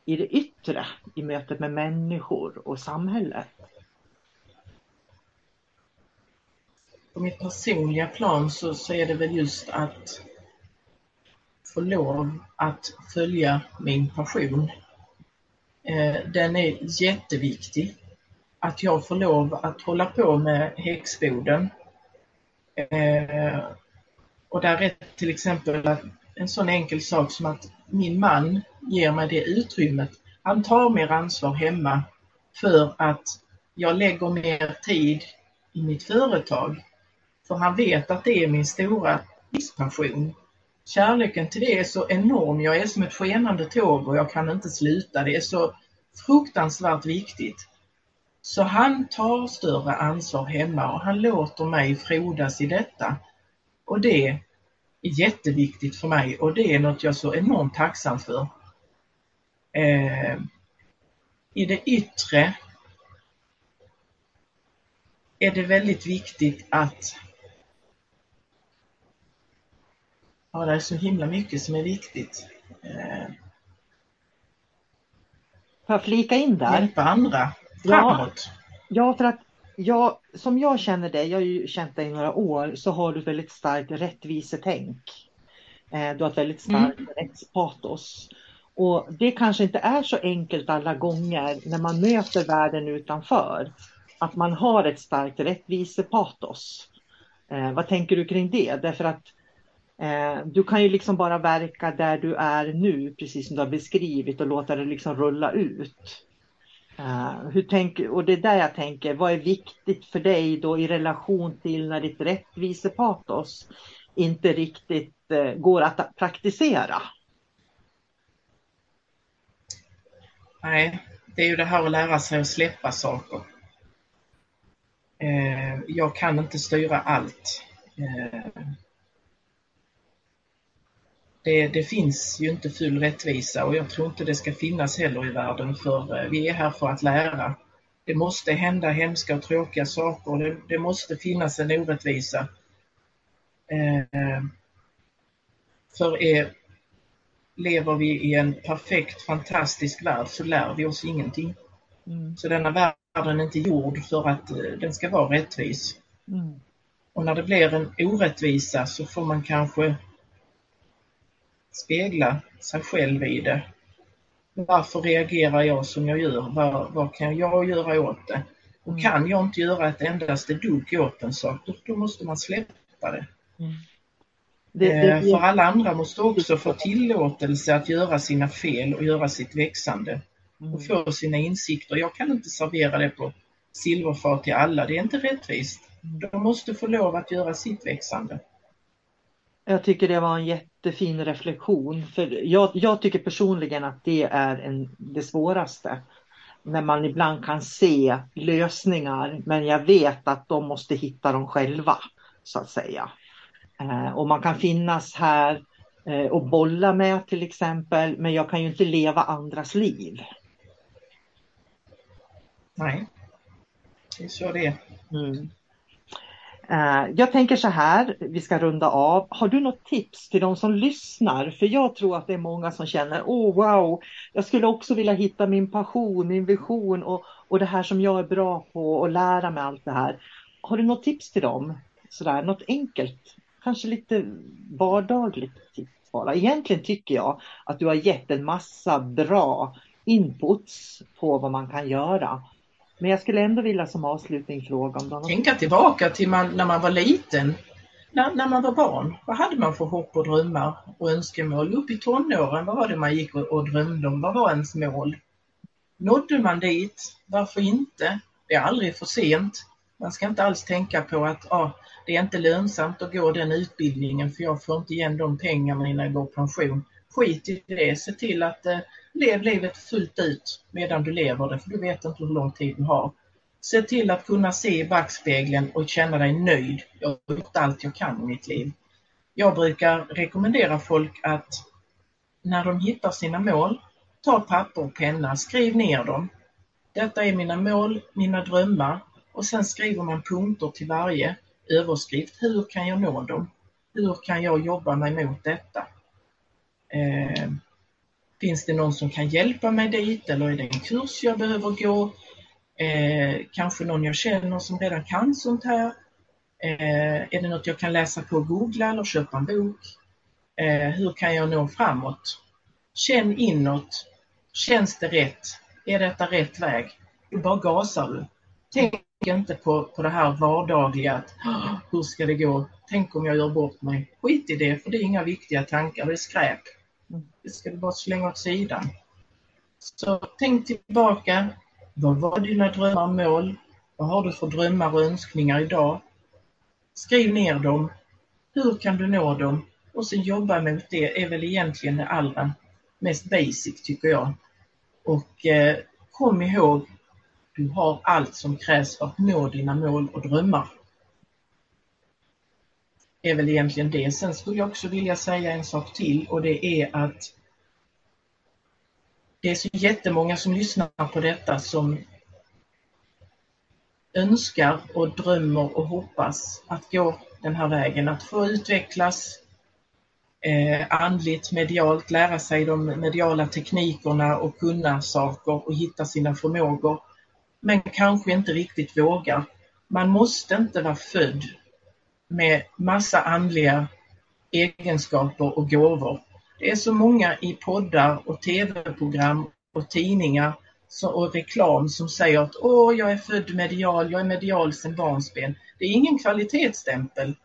i 0.06 0.16
det 0.16 0.28
yttre, 0.28 0.86
i 1.16 1.24
mötet 1.24 1.60
med 1.60 1.72
människor 1.72 2.68
och 2.68 2.80
samhället? 2.80 3.47
På 7.14 7.20
mitt 7.20 7.39
personliga 7.39 8.08
plan 8.08 8.52
så, 8.52 8.74
så 8.74 8.93
är 8.93 9.06
det 9.06 9.14
väl 9.14 9.36
just 9.36 9.70
att 9.70 10.22
få 11.74 11.82
lov 11.82 12.39
att 12.56 12.93
följa 13.14 13.62
min 13.80 14.10
passion. 14.10 14.72
Eh, 15.84 16.16
den 16.34 16.56
är 16.56 17.02
jätteviktig. 17.02 17.95
Att 18.60 18.84
jag 18.84 19.07
får 19.07 19.16
lov 19.16 19.53
att 19.53 19.82
hålla 19.82 20.05
på 20.05 20.38
med 20.38 20.74
häxboden. 20.78 21.70
Eh, 22.76 23.60
och 24.49 24.62
där 24.62 24.82
är 24.82 24.93
till 25.16 25.30
exempel 25.30 25.97
en 26.36 26.47
sån 26.47 26.70
enkel 26.70 27.01
sak 27.01 27.32
som 27.32 27.45
att 27.45 27.72
min 27.86 28.20
man 28.20 28.62
ger 28.91 29.12
mig 29.12 29.28
det 29.28 29.43
utrymmet. 29.43 30.10
Han 30.43 30.64
tar 30.64 30.89
mer 30.89 31.12
ansvar 31.12 31.53
hemma 31.53 32.03
för 32.62 32.95
att 32.97 33.24
jag 33.76 33.97
lägger 33.97 34.30
mer 34.30 34.78
tid 34.84 35.24
i 35.74 35.82
mitt 35.82 36.03
företag. 36.03 36.84
För 37.47 37.55
han 37.55 37.76
vet 37.76 38.12
att 38.12 38.24
det 38.24 38.43
är 38.43 38.47
min 38.47 38.66
stora 38.66 39.20
livspassion. 39.49 40.34
Kärleken 40.86 41.49
till 41.49 41.62
det 41.62 41.80
är 41.80 41.84
så 41.84 42.10
enorm. 42.10 42.62
Jag 42.62 42.78
är 42.78 42.88
som 42.88 43.03
ett 43.03 43.14
skenande 43.14 43.66
tåg 43.66 44.07
och 44.07 44.18
jag 44.18 44.32
kan 44.32 44.49
inte 44.49 44.70
sluta. 44.70 45.24
Det 45.24 45.36
är 45.36 45.41
så 45.41 45.74
fruktansvärt 46.26 47.05
viktigt. 47.05 47.68
Så 48.42 48.64
han 48.64 49.08
tar 49.08 49.48
större 49.48 49.96
ansvar 49.96 50.46
hemma 50.46 50.94
och 50.94 51.00
han 51.00 51.22
låter 51.22 51.66
mig 51.66 51.96
frodas 51.96 52.62
i 52.62 52.68
detta. 52.68 53.16
Och 53.86 54.02
det 54.02 54.28
är 54.28 54.44
jätteviktigt 55.02 55.96
för 55.96 56.08
mig 56.08 56.40
och 56.40 56.54
det 56.54 56.76
är 56.76 56.80
något 56.80 57.04
jag 57.04 57.10
är 57.10 57.14
så 57.14 57.36
enormt 57.36 57.74
tacksam 57.74 58.20
för. 58.20 58.48
Eh, 59.72 60.38
I 61.54 61.66
det 61.66 61.90
yttre 61.90 62.58
är 65.40 65.52
det 65.52 65.66
väldigt 65.66 66.06
viktigt 66.06 66.68
att 66.70 67.16
Ja, 70.52 70.66
det 70.66 70.74
är 70.74 70.80
så 70.80 70.96
himla 70.96 71.26
mycket 71.26 71.62
som 71.62 71.76
är 71.76 71.84
viktigt. 71.84 72.48
Eh, 72.82 73.28
Får 75.88 75.94
jag 75.94 76.04
flika 76.04 76.36
in 76.36 76.58
där? 76.58 76.80
Hjälpa 76.80 77.04
andra 77.04 77.52
framåt. 77.84 78.50
Ja, 78.88 79.08
ja, 79.08 79.14
för 79.14 79.26
att 79.26 79.40
jag, 79.76 80.18
som 80.34 80.60
jag 80.60 80.80
känner 80.80 81.10
dig, 81.10 81.28
jag 81.28 81.38
har 81.38 81.44
ju 81.44 81.68
känt 81.68 81.96
dig 81.96 82.06
i 82.08 82.10
några 82.10 82.34
år, 82.34 82.76
så 82.76 82.92
har 82.92 83.14
du 83.14 83.22
väldigt 83.22 83.52
starkt 83.52 83.92
rättvisetänk. 83.92 85.02
Eh, 85.92 86.18
du 86.18 86.24
har 86.24 86.32
ett 86.32 86.38
väldigt 86.38 86.62
starkt 86.62 87.00
mm. 87.00 87.12
rättspatos. 87.18 88.30
Och 88.76 89.08
det 89.10 89.32
kanske 89.32 89.64
inte 89.64 89.80
är 89.80 90.04
så 90.04 90.18
enkelt 90.24 90.70
alla 90.70 90.96
gånger 90.96 91.70
när 91.70 91.78
man 91.78 92.02
möter 92.02 92.48
världen 92.48 92.88
utanför. 92.88 93.74
Att 94.20 94.36
man 94.36 94.54
har 94.54 94.84
ett 94.84 95.00
starkt 95.00 95.40
rättvisepatos. 95.40 96.90
Eh, 97.52 97.72
vad 97.72 97.88
tänker 97.88 98.16
du 98.16 98.26
kring 98.26 98.50
det? 98.50 98.76
Därför 98.76 99.04
att 99.04 99.24
Eh, 100.02 100.46
du 100.46 100.64
kan 100.64 100.84
ju 100.84 100.90
liksom 100.90 101.18
bara 101.18 101.38
verka 101.38 101.92
där 101.92 102.18
du 102.18 102.36
är 102.36 102.74
nu, 102.74 103.14
precis 103.20 103.48
som 103.48 103.56
du 103.56 103.62
har 103.62 103.70
beskrivit 103.70 104.42
och 104.42 104.48
låta 104.48 104.76
det 104.76 104.86
liksom 104.86 105.16
rulla 105.16 105.52
ut. 105.52 106.26
Uh, 107.00 107.50
hur 107.50 107.62
tänk, 107.62 108.00
och 108.00 108.26
det 108.26 108.34
är 108.34 108.38
där 108.38 108.58
jag 108.58 108.76
tänker, 108.76 109.14
vad 109.14 109.32
är 109.32 109.38
viktigt 109.38 110.06
för 110.06 110.20
dig 110.20 110.58
då 110.58 110.80
i 110.80 110.88
relation 110.88 111.60
till 111.60 111.89
när 111.89 112.02
ditt 112.02 112.22
rättvisepatos 112.22 113.70
inte 114.16 114.54
riktigt 114.54 115.16
uh, 115.32 115.54
går 115.54 115.82
att 115.82 116.16
praktisera? 116.16 117.02
Nej, 120.64 121.00
det 121.36 121.41
är 121.41 121.47
ju 121.47 121.56
det 121.56 121.66
här 121.66 121.86
att 121.86 121.91
lära 121.91 122.20
sig 122.20 122.39
att 122.39 122.47
släppa 122.47 122.91
saker. 122.91 123.41
Uh, 125.24 125.82
jag 125.88 126.16
kan 126.16 126.39
inte 126.39 126.60
styra 126.60 127.00
allt 127.00 127.64
det, 131.50 131.68
det, 131.68 131.84
finns 131.84 132.38
ju 132.39 132.50
inte 132.50 132.70
full 132.70 133.00
rättvisa 133.00 133.66
och 133.66 133.76
jag 133.76 133.89
tror 133.89 134.08
inte 134.08 134.24
det 134.24 134.36
ska 134.36 134.54
finnas 134.54 134.97
heller 134.97 135.26
i 135.26 135.32
världen 135.32 135.76
för 135.76 136.24
eh, 136.24 136.30
vi 136.30 136.47
är 136.47 136.54
här 136.54 136.72
för 136.72 136.89
att 136.89 137.04
lära. 137.04 137.56
Det 138.06 138.16
måste 138.16 138.52
hända 138.52 138.89
hemska 138.89 139.36
och 139.36 139.41
tråkiga 139.41 139.86
saker 139.86 140.32
och 140.32 140.39
det, 140.39 140.58
det 140.68 140.78
måste 140.78 141.16
finnas 141.16 141.60
en 141.60 141.72
orättvisa. 141.72 142.47
Eh, 143.72 144.43
för 145.97 146.24
är, 146.24 146.52
lever 147.56 147.95
vi 147.95 148.22
i 148.22 148.34
en 148.34 148.54
perfekt, 148.54 149.22
fantastisk 149.22 150.06
värld 150.06 150.28
så 150.28 150.43
lär 150.43 150.74
vi 150.74 150.86
oss 150.86 151.06
ingenting. 151.06 151.56
Mm. 152.08 152.38
Så 152.38 152.47
denna 152.47 152.72
världen 152.72 153.39
är 153.39 153.43
inte 153.43 153.60
gjord 153.60 154.04
för 154.04 154.30
att 154.30 154.52
eh, 154.52 154.58
den 154.58 154.93
ska 154.93 155.10
vara 155.10 155.34
rättvis. 155.36 155.95
Mm. 156.28 156.60
Och 157.14 157.26
när 157.26 157.36
det 157.36 157.43
blir 157.43 157.74
en 157.74 157.93
orättvisa 157.97 158.86
så 158.86 159.06
får 159.06 159.26
man 159.26 159.43
kanske 159.43 159.95
spegla 161.84 162.42
sig 162.60 162.82
själv 162.82 163.24
i 163.24 163.42
det. 163.42 163.62
Varför 164.54 165.02
reagerar 165.02 165.64
jag 165.64 165.86
som 165.86 166.10
jag 166.10 166.20
gör? 166.20 166.50
Vad, 166.50 166.94
vad 166.94 167.16
kan 167.16 167.38
jag 167.38 167.70
göra 167.70 168.02
åt 168.02 168.28
det? 168.28 168.44
Och 168.84 168.92
mm. 168.92 169.04
kan 169.04 169.28
jag 169.28 169.46
inte 169.46 169.62
göra 169.62 169.90
ett 169.90 170.02
endaste 170.02 170.54
dugg 170.54 171.00
åt 171.00 171.24
en 171.24 171.34
sak, 171.34 171.62
då, 171.66 171.76
då 171.86 171.96
måste 171.96 172.26
man 172.26 172.38
släppa 172.38 173.12
det. 173.12 173.26
Mm. 173.60 173.72
Det, 174.72 174.88
det, 174.88 175.12
eh, 175.12 175.22
För 175.22 175.40
alla 175.40 175.64
andra 175.64 175.94
måste 175.94 176.22
också 176.22 176.58
få 176.58 176.74
tillåtelse 176.74 177.76
att 177.76 177.90
göra 177.90 178.20
sina 178.20 178.48
fel 178.48 178.94
och 178.94 179.04
göra 179.04 179.30
sitt 179.30 179.56
växande 179.56 180.22
mm. 180.62 180.74
och 180.74 180.86
få 180.86 181.12
sina 181.12 181.38
insikter. 181.38 181.96
Jag 181.96 182.16
kan 182.16 182.32
inte 182.32 182.50
servera 182.50 182.98
det 182.98 183.10
på 183.10 183.34
silverfat 183.72 184.44
till 184.44 184.54
alla, 184.54 184.86
det 184.86 184.98
är 184.98 185.04
inte 185.04 185.18
rättvist. 185.18 185.82
Mm. 186.04 186.20
De 186.20 186.44
måste 186.44 186.74
få 186.74 186.88
lov 186.88 187.16
att 187.16 187.32
göra 187.32 187.54
sitt 187.54 187.86
växande. 187.86 188.40
Jag 189.70 189.84
tycker 189.84 190.07
det 190.07 190.20
var 190.20 190.36
en 190.36 190.45
jättefin 190.45 191.26
reflektion. 191.26 192.05
För 192.05 192.45
jag, 192.45 192.72
jag 192.74 193.01
tycker 193.01 193.20
personligen 193.20 193.84
att 193.84 194.03
det 194.03 194.24
är 194.24 194.57
en, 194.57 194.95
det 194.97 195.22
svåraste. 195.22 196.01
När 196.63 196.82
man 196.82 197.05
ibland 197.05 197.45
kan 197.45 197.61
se 197.61 198.17
lösningar 198.34 199.41
men 199.45 199.65
jag 199.65 199.80
vet 199.80 200.28
att 200.28 200.47
de 200.47 200.65
måste 200.65 200.95
hitta 200.95 201.32
dem 201.32 201.47
själva. 201.47 201.97
Så 202.43 202.59
att 202.59 202.70
säga. 202.70 203.11
Eh, 203.80 204.17
och 204.17 204.28
man 204.28 204.41
kan 204.41 204.55
finnas 204.55 205.15
här 205.15 205.63
eh, 206.05 206.26
och 206.26 206.47
bolla 206.47 206.93
med 206.93 207.28
till 207.28 207.43
exempel 207.43 208.17
men 208.17 208.34
jag 208.34 208.49
kan 208.49 208.61
ju 208.61 208.67
inte 208.67 208.86
leva 208.86 209.22
andras 209.22 209.76
liv. 209.76 210.22
Nej, 212.76 213.05
det 214.17 214.24
är 214.24 214.28
så 214.28 214.51
det 214.51 214.65
är. 214.65 214.74
Mm. 215.11 215.49
Eh, 216.72 217.05
jag 217.15 217.32
tänker 217.32 217.55
så 217.55 217.67
här, 217.67 218.15
vi 218.20 218.41
ska 218.41 218.59
runda 218.59 218.89
av. 218.89 219.28
Har 219.30 219.47
du 219.47 219.59
något 219.59 219.84
tips 219.84 220.30
till 220.30 220.41
de 220.41 220.55
som 220.55 220.74
lyssnar? 220.74 221.49
För 221.49 221.65
jag 221.65 221.95
tror 221.95 222.17
att 222.17 222.28
det 222.28 222.34
är 222.34 222.38
många 222.38 222.72
som 222.72 222.86
känner, 222.86 223.24
åh 223.26 223.49
oh, 223.49 223.55
wow, 223.55 223.99
jag 224.34 224.45
skulle 224.45 224.67
också 224.67 224.93
vilja 224.93 225.13
hitta 225.13 225.47
min 225.47 225.72
passion, 225.72 226.28
min 226.28 226.45
vision 226.45 227.03
och, 227.03 227.24
och 227.47 227.59
det 227.59 227.65
här 227.65 227.84
som 227.84 228.01
jag 228.01 228.20
är 228.20 228.24
bra 228.24 228.65
på 228.74 228.95
och 228.95 229.09
lära 229.09 229.51
mig 229.51 229.63
allt 229.63 229.86
det 229.86 229.91
här. 229.91 230.17
Har 230.61 230.78
du 230.78 230.84
något 230.84 231.03
tips 231.03 231.32
till 231.32 231.41
dem? 231.41 231.74
Sådär, 232.09 232.43
något 232.43 232.63
enkelt, 232.67 233.36
kanske 233.63 233.88
lite 233.88 234.26
vardagligt 234.72 235.74
tips 235.76 236.11
bara. 236.11 236.36
Egentligen 236.36 236.84
tycker 236.84 237.15
jag 237.15 237.41
att 237.65 237.80
du 237.80 237.86
har 237.86 237.93
gett 237.93 238.32
en 238.32 238.45
massa 238.45 238.99
bra 238.99 239.76
inputs 240.05 241.01
på 241.20 241.38
vad 241.38 241.51
man 241.51 241.67
kan 241.67 241.89
göra. 241.89 242.43
Men 243.00 243.12
jag 243.12 243.22
skulle 243.22 243.41
ändå 243.41 243.62
vilja 243.62 243.88
som 243.88 244.06
avslutning 244.06 244.62
fråga 244.62 245.00
om 245.00 245.10
du 245.10 245.28
Tänka 245.28 245.56
tillbaka 245.56 246.10
till 246.10 246.30
man, 246.30 246.52
när 246.56 246.66
man 246.66 246.82
var 246.82 246.91
liten, 246.91 247.54
när, 248.12 248.36
när, 248.36 248.47
man 248.47 248.64
var 248.64 248.72
barn. 248.72 249.16
Vad 249.28 249.38
hade 249.38 249.56
man 249.56 249.74
för 249.74 249.86
hopp 249.86 250.18
och 250.18 250.24
drömmar 250.24 250.74
och 250.97 251.12
önskemål? 251.12 251.74
Upp 251.74 251.89
i 251.89 251.97
tonåren, 251.97 252.66
vad 252.66 252.76
var 252.76 252.88
det 252.88 252.97
man 252.97 253.16
gick 253.16 253.36
och, 253.36 253.47
och 253.47 253.70
drömde 253.70 254.08
om? 254.08 254.22
Vad 254.22 254.34
var 254.34 254.52
ens 254.52 254.76
mål? 254.76 255.16
Nådde 255.97 256.39
man 256.39 256.60
dit? 256.60 257.16
Varför 257.26 257.62
inte? 257.62 258.20
Det 258.47 258.54
är 258.54 258.62
aldrig 258.62 258.95
för 258.95 259.06
sent. 259.06 259.66
Man 260.00 260.12
ska 260.12 260.28
inte 260.28 260.43
alls 260.43 260.64
tänka 260.64 261.02
på 261.02 261.26
att 261.26 261.52
ah, 261.52 261.72
det 262.06 262.16
är 262.16 262.22
inte 262.22 262.38
lönsamt 262.38 263.02
att 263.02 263.14
gå 263.14 263.32
den 263.32 263.52
utbildningen 263.52 264.32
för 264.32 264.43
jag 264.43 264.64
får 264.64 264.78
inte 264.78 264.93
igen 264.93 265.18
de 265.18 265.38
pengarna 265.38 265.88
innan 265.88 266.06
jag 266.06 266.14
går 266.14 266.26
pension. 266.26 266.86
Skit 267.10 267.50
i 267.50 267.64
det, 267.68 268.00
se 268.00 268.12
till 268.12 268.43
att 268.43 268.66
eh, 268.66 268.80
lev 269.20 269.41
livet 269.41 269.78
fullt 269.78 270.20
ut 270.20 270.63
medan 270.72 271.03
du 271.03 271.11
lever 271.11 271.49
det, 271.49 271.59
för 271.59 271.70
du 271.70 271.80
vet 271.80 272.05
inte 272.05 272.24
hur 272.24 272.34
lång 272.34 272.51
tid 272.51 272.76
du 272.78 272.84
har. 272.84 273.11
Se 273.61 273.82
till 273.82 274.11
att 274.11 274.26
kunna 274.26 274.51
se 274.51 274.80
i 274.80 274.88
backspegeln 274.88 275.72
och 275.74 275.89
känna 275.89 276.17
dig 276.17 276.34
nöjd. 276.34 276.82
Jag 276.99 277.09
har 277.28 277.36
gjort 277.36 277.55
allt 277.55 277.84
jag 277.84 277.95
kan 277.95 278.24
i 278.24 278.26
mitt 278.26 278.47
liv. 278.47 278.72
Jag 279.34 279.55
brukar 279.55 280.05
rekommendera 280.05 280.80
folk 280.80 281.20
att 281.24 281.47
när 282.41 282.65
de 282.65 282.80
hittar 282.80 283.11
sina 283.11 283.39
mål, 283.39 283.82
ta 284.22 284.39
papper 284.39 284.84
och 284.84 284.95
penna, 284.95 285.36
skriv 285.36 285.76
ner 285.76 286.03
dem. 286.03 286.30
Detta 286.93 287.26
är 287.26 287.36
mina 287.36 287.55
mål, 287.55 288.01
mina 288.13 288.43
drömmar 288.43 288.99
och 289.32 289.45
sen 289.45 289.65
skriver 289.65 290.03
man 290.03 290.22
punkter 290.22 290.67
till 290.67 290.88
varje 290.88 291.36
överskrift. 291.70 292.38
Hur 292.39 292.65
kan 292.70 292.88
jag 292.88 293.01
nå 293.01 293.22
dem? 293.22 293.51
Hur 293.93 294.15
kan 294.24 294.41
jag 294.41 294.65
jobba 294.65 294.95
mig 294.95 295.26
mot 295.26 295.43
detta? 295.43 295.88
Eh, 296.93 297.49
finns 298.42 298.66
det 298.66 298.74
någon 298.74 298.94
som 298.94 299.10
kan 299.10 299.28
hjälpa 299.28 299.72
mig 299.72 299.88
dit 299.88 300.30
eller 300.30 300.52
är 300.52 300.56
det 300.56 300.64
en 300.64 300.80
kurs 300.80 301.24
jag 301.24 301.38
behöver 301.38 301.70
gå? 301.70 302.14
Eh, 302.80 303.42
kanske 303.52 303.86
någon 303.86 304.04
jag 304.04 304.16
känner 304.16 304.60
som 304.60 304.80
redan 304.80 305.04
kan 305.04 305.36
sånt 305.36 305.64
här? 305.64 305.86
Eh, 306.64 307.22
är 307.22 307.42
det 307.42 307.48
något 307.48 307.68
jag 307.68 307.78
kan 307.78 307.94
läsa 307.94 308.22
på 308.22 308.36
och 308.36 308.48
googla 308.48 308.90
eller 308.90 309.04
köpa 309.04 309.38
en 309.38 309.46
bok? 309.46 309.80
Eh, 310.62 310.90
hur 310.90 311.14
kan 311.16 311.36
jag 311.36 311.50
nå 311.50 311.68
framåt? 311.68 312.42
Känn 312.94 313.38
inåt. 313.38 314.06
Känns 314.54 315.00
det 315.00 315.08
rätt? 315.08 315.48
Är 315.86 316.00
detta 316.00 316.26
rätt 316.26 316.60
väg? 316.60 316.86
Då 317.32 317.38
bara 317.38 317.56
gasar 317.56 318.08
du. 318.08 318.26
Tänk 318.74 318.94
inte 319.26 319.56
på, 319.56 319.84
på 319.84 320.02
det 320.02 320.10
här 320.10 320.32
vardagliga, 320.32 321.14
att 321.14 321.34
hur 321.92 322.02
ska 322.02 322.26
det 322.26 322.34
gå? 322.34 322.66
Tänk 322.90 323.16
om 323.16 323.26
jag 323.26 323.38
gör 323.38 323.50
bort 323.50 323.82
mig. 323.82 324.12
Skit 324.22 324.50
i 324.50 324.56
det, 324.56 324.84
för 324.84 324.90
det 324.90 324.98
är 324.98 325.02
inga 325.02 325.24
viktiga 325.24 325.64
tankar, 325.64 326.06
det 326.06 326.12
är 326.12 326.16
skräp. 326.16 326.60
Det 327.43 327.49
ska 327.49 327.70
du 327.70 327.78
bara 327.78 327.91
slänga 327.91 328.28
åt 328.28 328.38
sidan. 328.38 328.89
Så 329.80 330.28
tänk 330.39 330.68
tillbaka. 330.68 331.49
Vad 331.93 332.18
var 332.18 332.39
dina 332.39 332.72
drömmar 332.72 333.03
och 333.03 333.16
mål? 333.16 333.55
Vad 333.95 334.07
har 334.07 334.24
du 334.24 334.32
för 334.32 334.47
drömmar 334.47 334.93
och 334.93 335.01
önskningar 335.01 335.60
idag? 335.62 336.01
Skriv 336.93 337.34
ner 337.34 337.60
dem. 337.60 337.91
Hur 338.53 338.78
kan 338.78 338.97
du 338.97 339.07
nå 339.07 339.34
dem? 339.34 339.66
Och 339.93 340.07
sen 340.07 340.22
jobba 340.22 340.62
mot 340.62 340.89
det 340.89 341.24
är 341.24 341.30
väl 341.30 341.43
egentligen 341.43 341.97
det 341.97 342.07
allra 342.07 342.53
mest 342.99 343.30
basic 343.30 343.84
tycker 343.84 344.07
jag. 344.07 344.34
Och 345.05 345.45
eh, 345.45 345.78
kom 346.12 346.41
ihåg, 346.41 346.86
du 347.55 347.70
har 347.70 347.99
allt 348.03 348.36
som 348.36 348.57
krävs 348.57 348.97
för 348.97 349.05
att 349.05 349.18
nå 349.18 349.49
dina 349.49 349.76
mål 349.76 350.07
och 350.14 350.22
drömmar 350.22 350.68
är 353.22 353.36
väl 353.36 353.49
egentligen 353.49 353.91
det. 353.91 354.11
Sen 354.11 354.34
skulle 354.34 354.57
jag 354.57 354.70
också 354.70 354.88
vilja 354.88 355.15
säga 355.15 355.51
en 355.51 355.63
sak 355.63 355.93
till 355.93 356.28
och 356.30 356.41
det 356.41 356.65
är 356.65 356.89
att 356.95 357.34
det 359.41 359.49
är 359.49 359.55
så 359.55 359.70
jättemånga 359.72 360.38
som 360.38 360.53
lyssnar 360.53 361.07
på 361.13 361.20
detta 361.20 361.59
som 361.59 361.97
önskar 364.13 364.80
och 364.93 365.15
drömmer 365.15 365.78
och 365.78 365.88
hoppas 365.88 366.63
att 366.67 366.91
gå 366.91 367.20
den 367.41 367.55
här 367.55 367.67
vägen, 367.67 368.07
att 368.07 368.24
få 368.24 368.45
utvecklas 368.45 369.39
eh, 370.41 371.01
andligt, 371.03 371.51
medialt, 371.51 372.11
lära 372.11 372.39
sig 372.39 372.65
de 372.65 372.86
mediala 372.86 373.47
teknikerna 373.47 374.38
och 374.38 374.59
kunna 374.59 375.01
saker 375.01 375.67
och 375.67 375.76
hitta 375.76 376.05
sina 376.05 376.36
förmågor, 376.36 377.01
men 377.59 377.82
kanske 377.82 378.32
inte 378.32 378.51
riktigt 378.51 378.97
vågar. 378.97 379.45
Man 379.88 380.09
måste 380.09 380.55
inte 380.55 380.82
vara 380.82 380.95
född 380.95 381.43
med 382.30 382.62
massa 382.78 383.22
andliga 383.22 383.88
egenskaper 384.52 385.58
och 385.58 385.70
gåvor. 385.70 386.20
Det 386.60 386.72
är 386.72 386.76
så 386.76 386.94
många 386.94 387.38
i 387.42 387.54
poddar 387.54 388.22
och 388.26 388.42
tv-program 388.42 389.50
och 389.74 389.90
tidningar 389.90 390.54
och 391.04 391.34
reklam 391.34 391.90
som 391.90 392.10
säger 392.10 392.40
att 392.40 392.56
åh, 392.62 392.96
jag 392.96 393.12
är 393.12 393.18
född 393.18 393.56
medial, 393.56 394.12
jag 394.12 394.22
är 394.22 394.26
medial 394.26 394.74
sedan 394.74 394.96
barnsben. 394.96 395.56
Det 395.80 395.86
är 395.86 395.92
ingen 395.92 396.20
kvalitetsstämpel. 396.20 397.36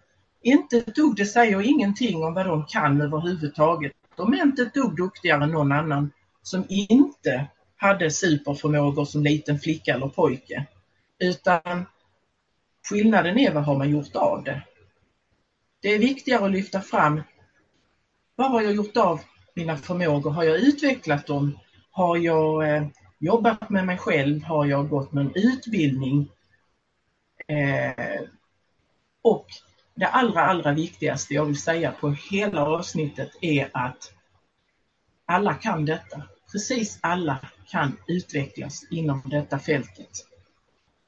Inte 0.43 0.77
ett 0.77 0.95
dugg, 0.95 1.17
det 1.17 1.27
säger 1.27 1.63
ingenting 1.63 2.25
om 2.25 2.35
vad 2.35 2.47
de 2.47 2.65
kan 2.67 3.01
överhuvudtaget. 3.01 3.93
De 4.17 4.33
är 4.33 4.43
inte 4.43 4.63
ett 4.63 4.75
dugg 4.75 4.97
duktigare 4.97 5.45
än 5.45 5.51
någon 5.51 5.73
annan 5.73 6.11
som 6.43 6.65
inte 6.69 7.47
hade 7.77 8.11
superförmågor 8.11 9.05
som 9.05 9.23
liten 9.23 9.59
flicka 9.59 9.95
eller 9.95 10.09
pojke. 10.09 10.67
Utan 11.19 11.87
skillnaden 12.89 13.39
är 13.39 13.55
vad 13.55 13.65
har 13.65 13.79
man 13.79 13.91
gjort 13.91 14.17
av 14.17 14.45
det. 14.45 14.63
Det 15.85 15.95
är 15.95 15.99
viktigare 15.99 16.45
att 16.45 16.51
lyfta 16.51 16.81
fram 16.81 17.23
vad 18.37 18.51
har 18.51 18.63
jag 18.63 18.75
gjort 18.75 18.97
av 18.97 19.21
mina 19.55 19.77
förmågor? 19.77 20.31
Har 20.31 20.45
jag 20.45 20.59
utvecklat 20.59 21.27
dem? 21.27 21.59
Har 21.91 22.17
jag 22.17 22.77
eh, 22.77 22.87
jobbat 23.19 23.71
med 23.71 23.87
mig 23.87 23.99
själv? 23.99 24.43
Har 24.43 24.67
jag 24.67 24.89
gått 24.89 25.13
någon 25.13 25.33
utbildning? 25.35 26.31
Eh, 27.47 28.23
och 29.23 29.47
det 29.95 30.07
allra, 30.07 30.41
allra 30.41 30.73
viktigaste 30.73 31.35
jag 31.35 31.45
vill 31.45 31.61
säga 31.61 31.93
på 31.93 32.11
hela 32.31 32.67
avsnittet 32.67 33.31
är 33.41 33.71
att 33.73 34.13
alla 35.27 35.55
kan 35.55 35.85
detta. 35.85 36.23
Precis 36.53 36.99
alla 37.01 37.39
kan 37.69 37.97
utvecklas 38.07 38.87
inom 38.91 39.23
detta 39.25 39.59
fältet. 39.59 40.11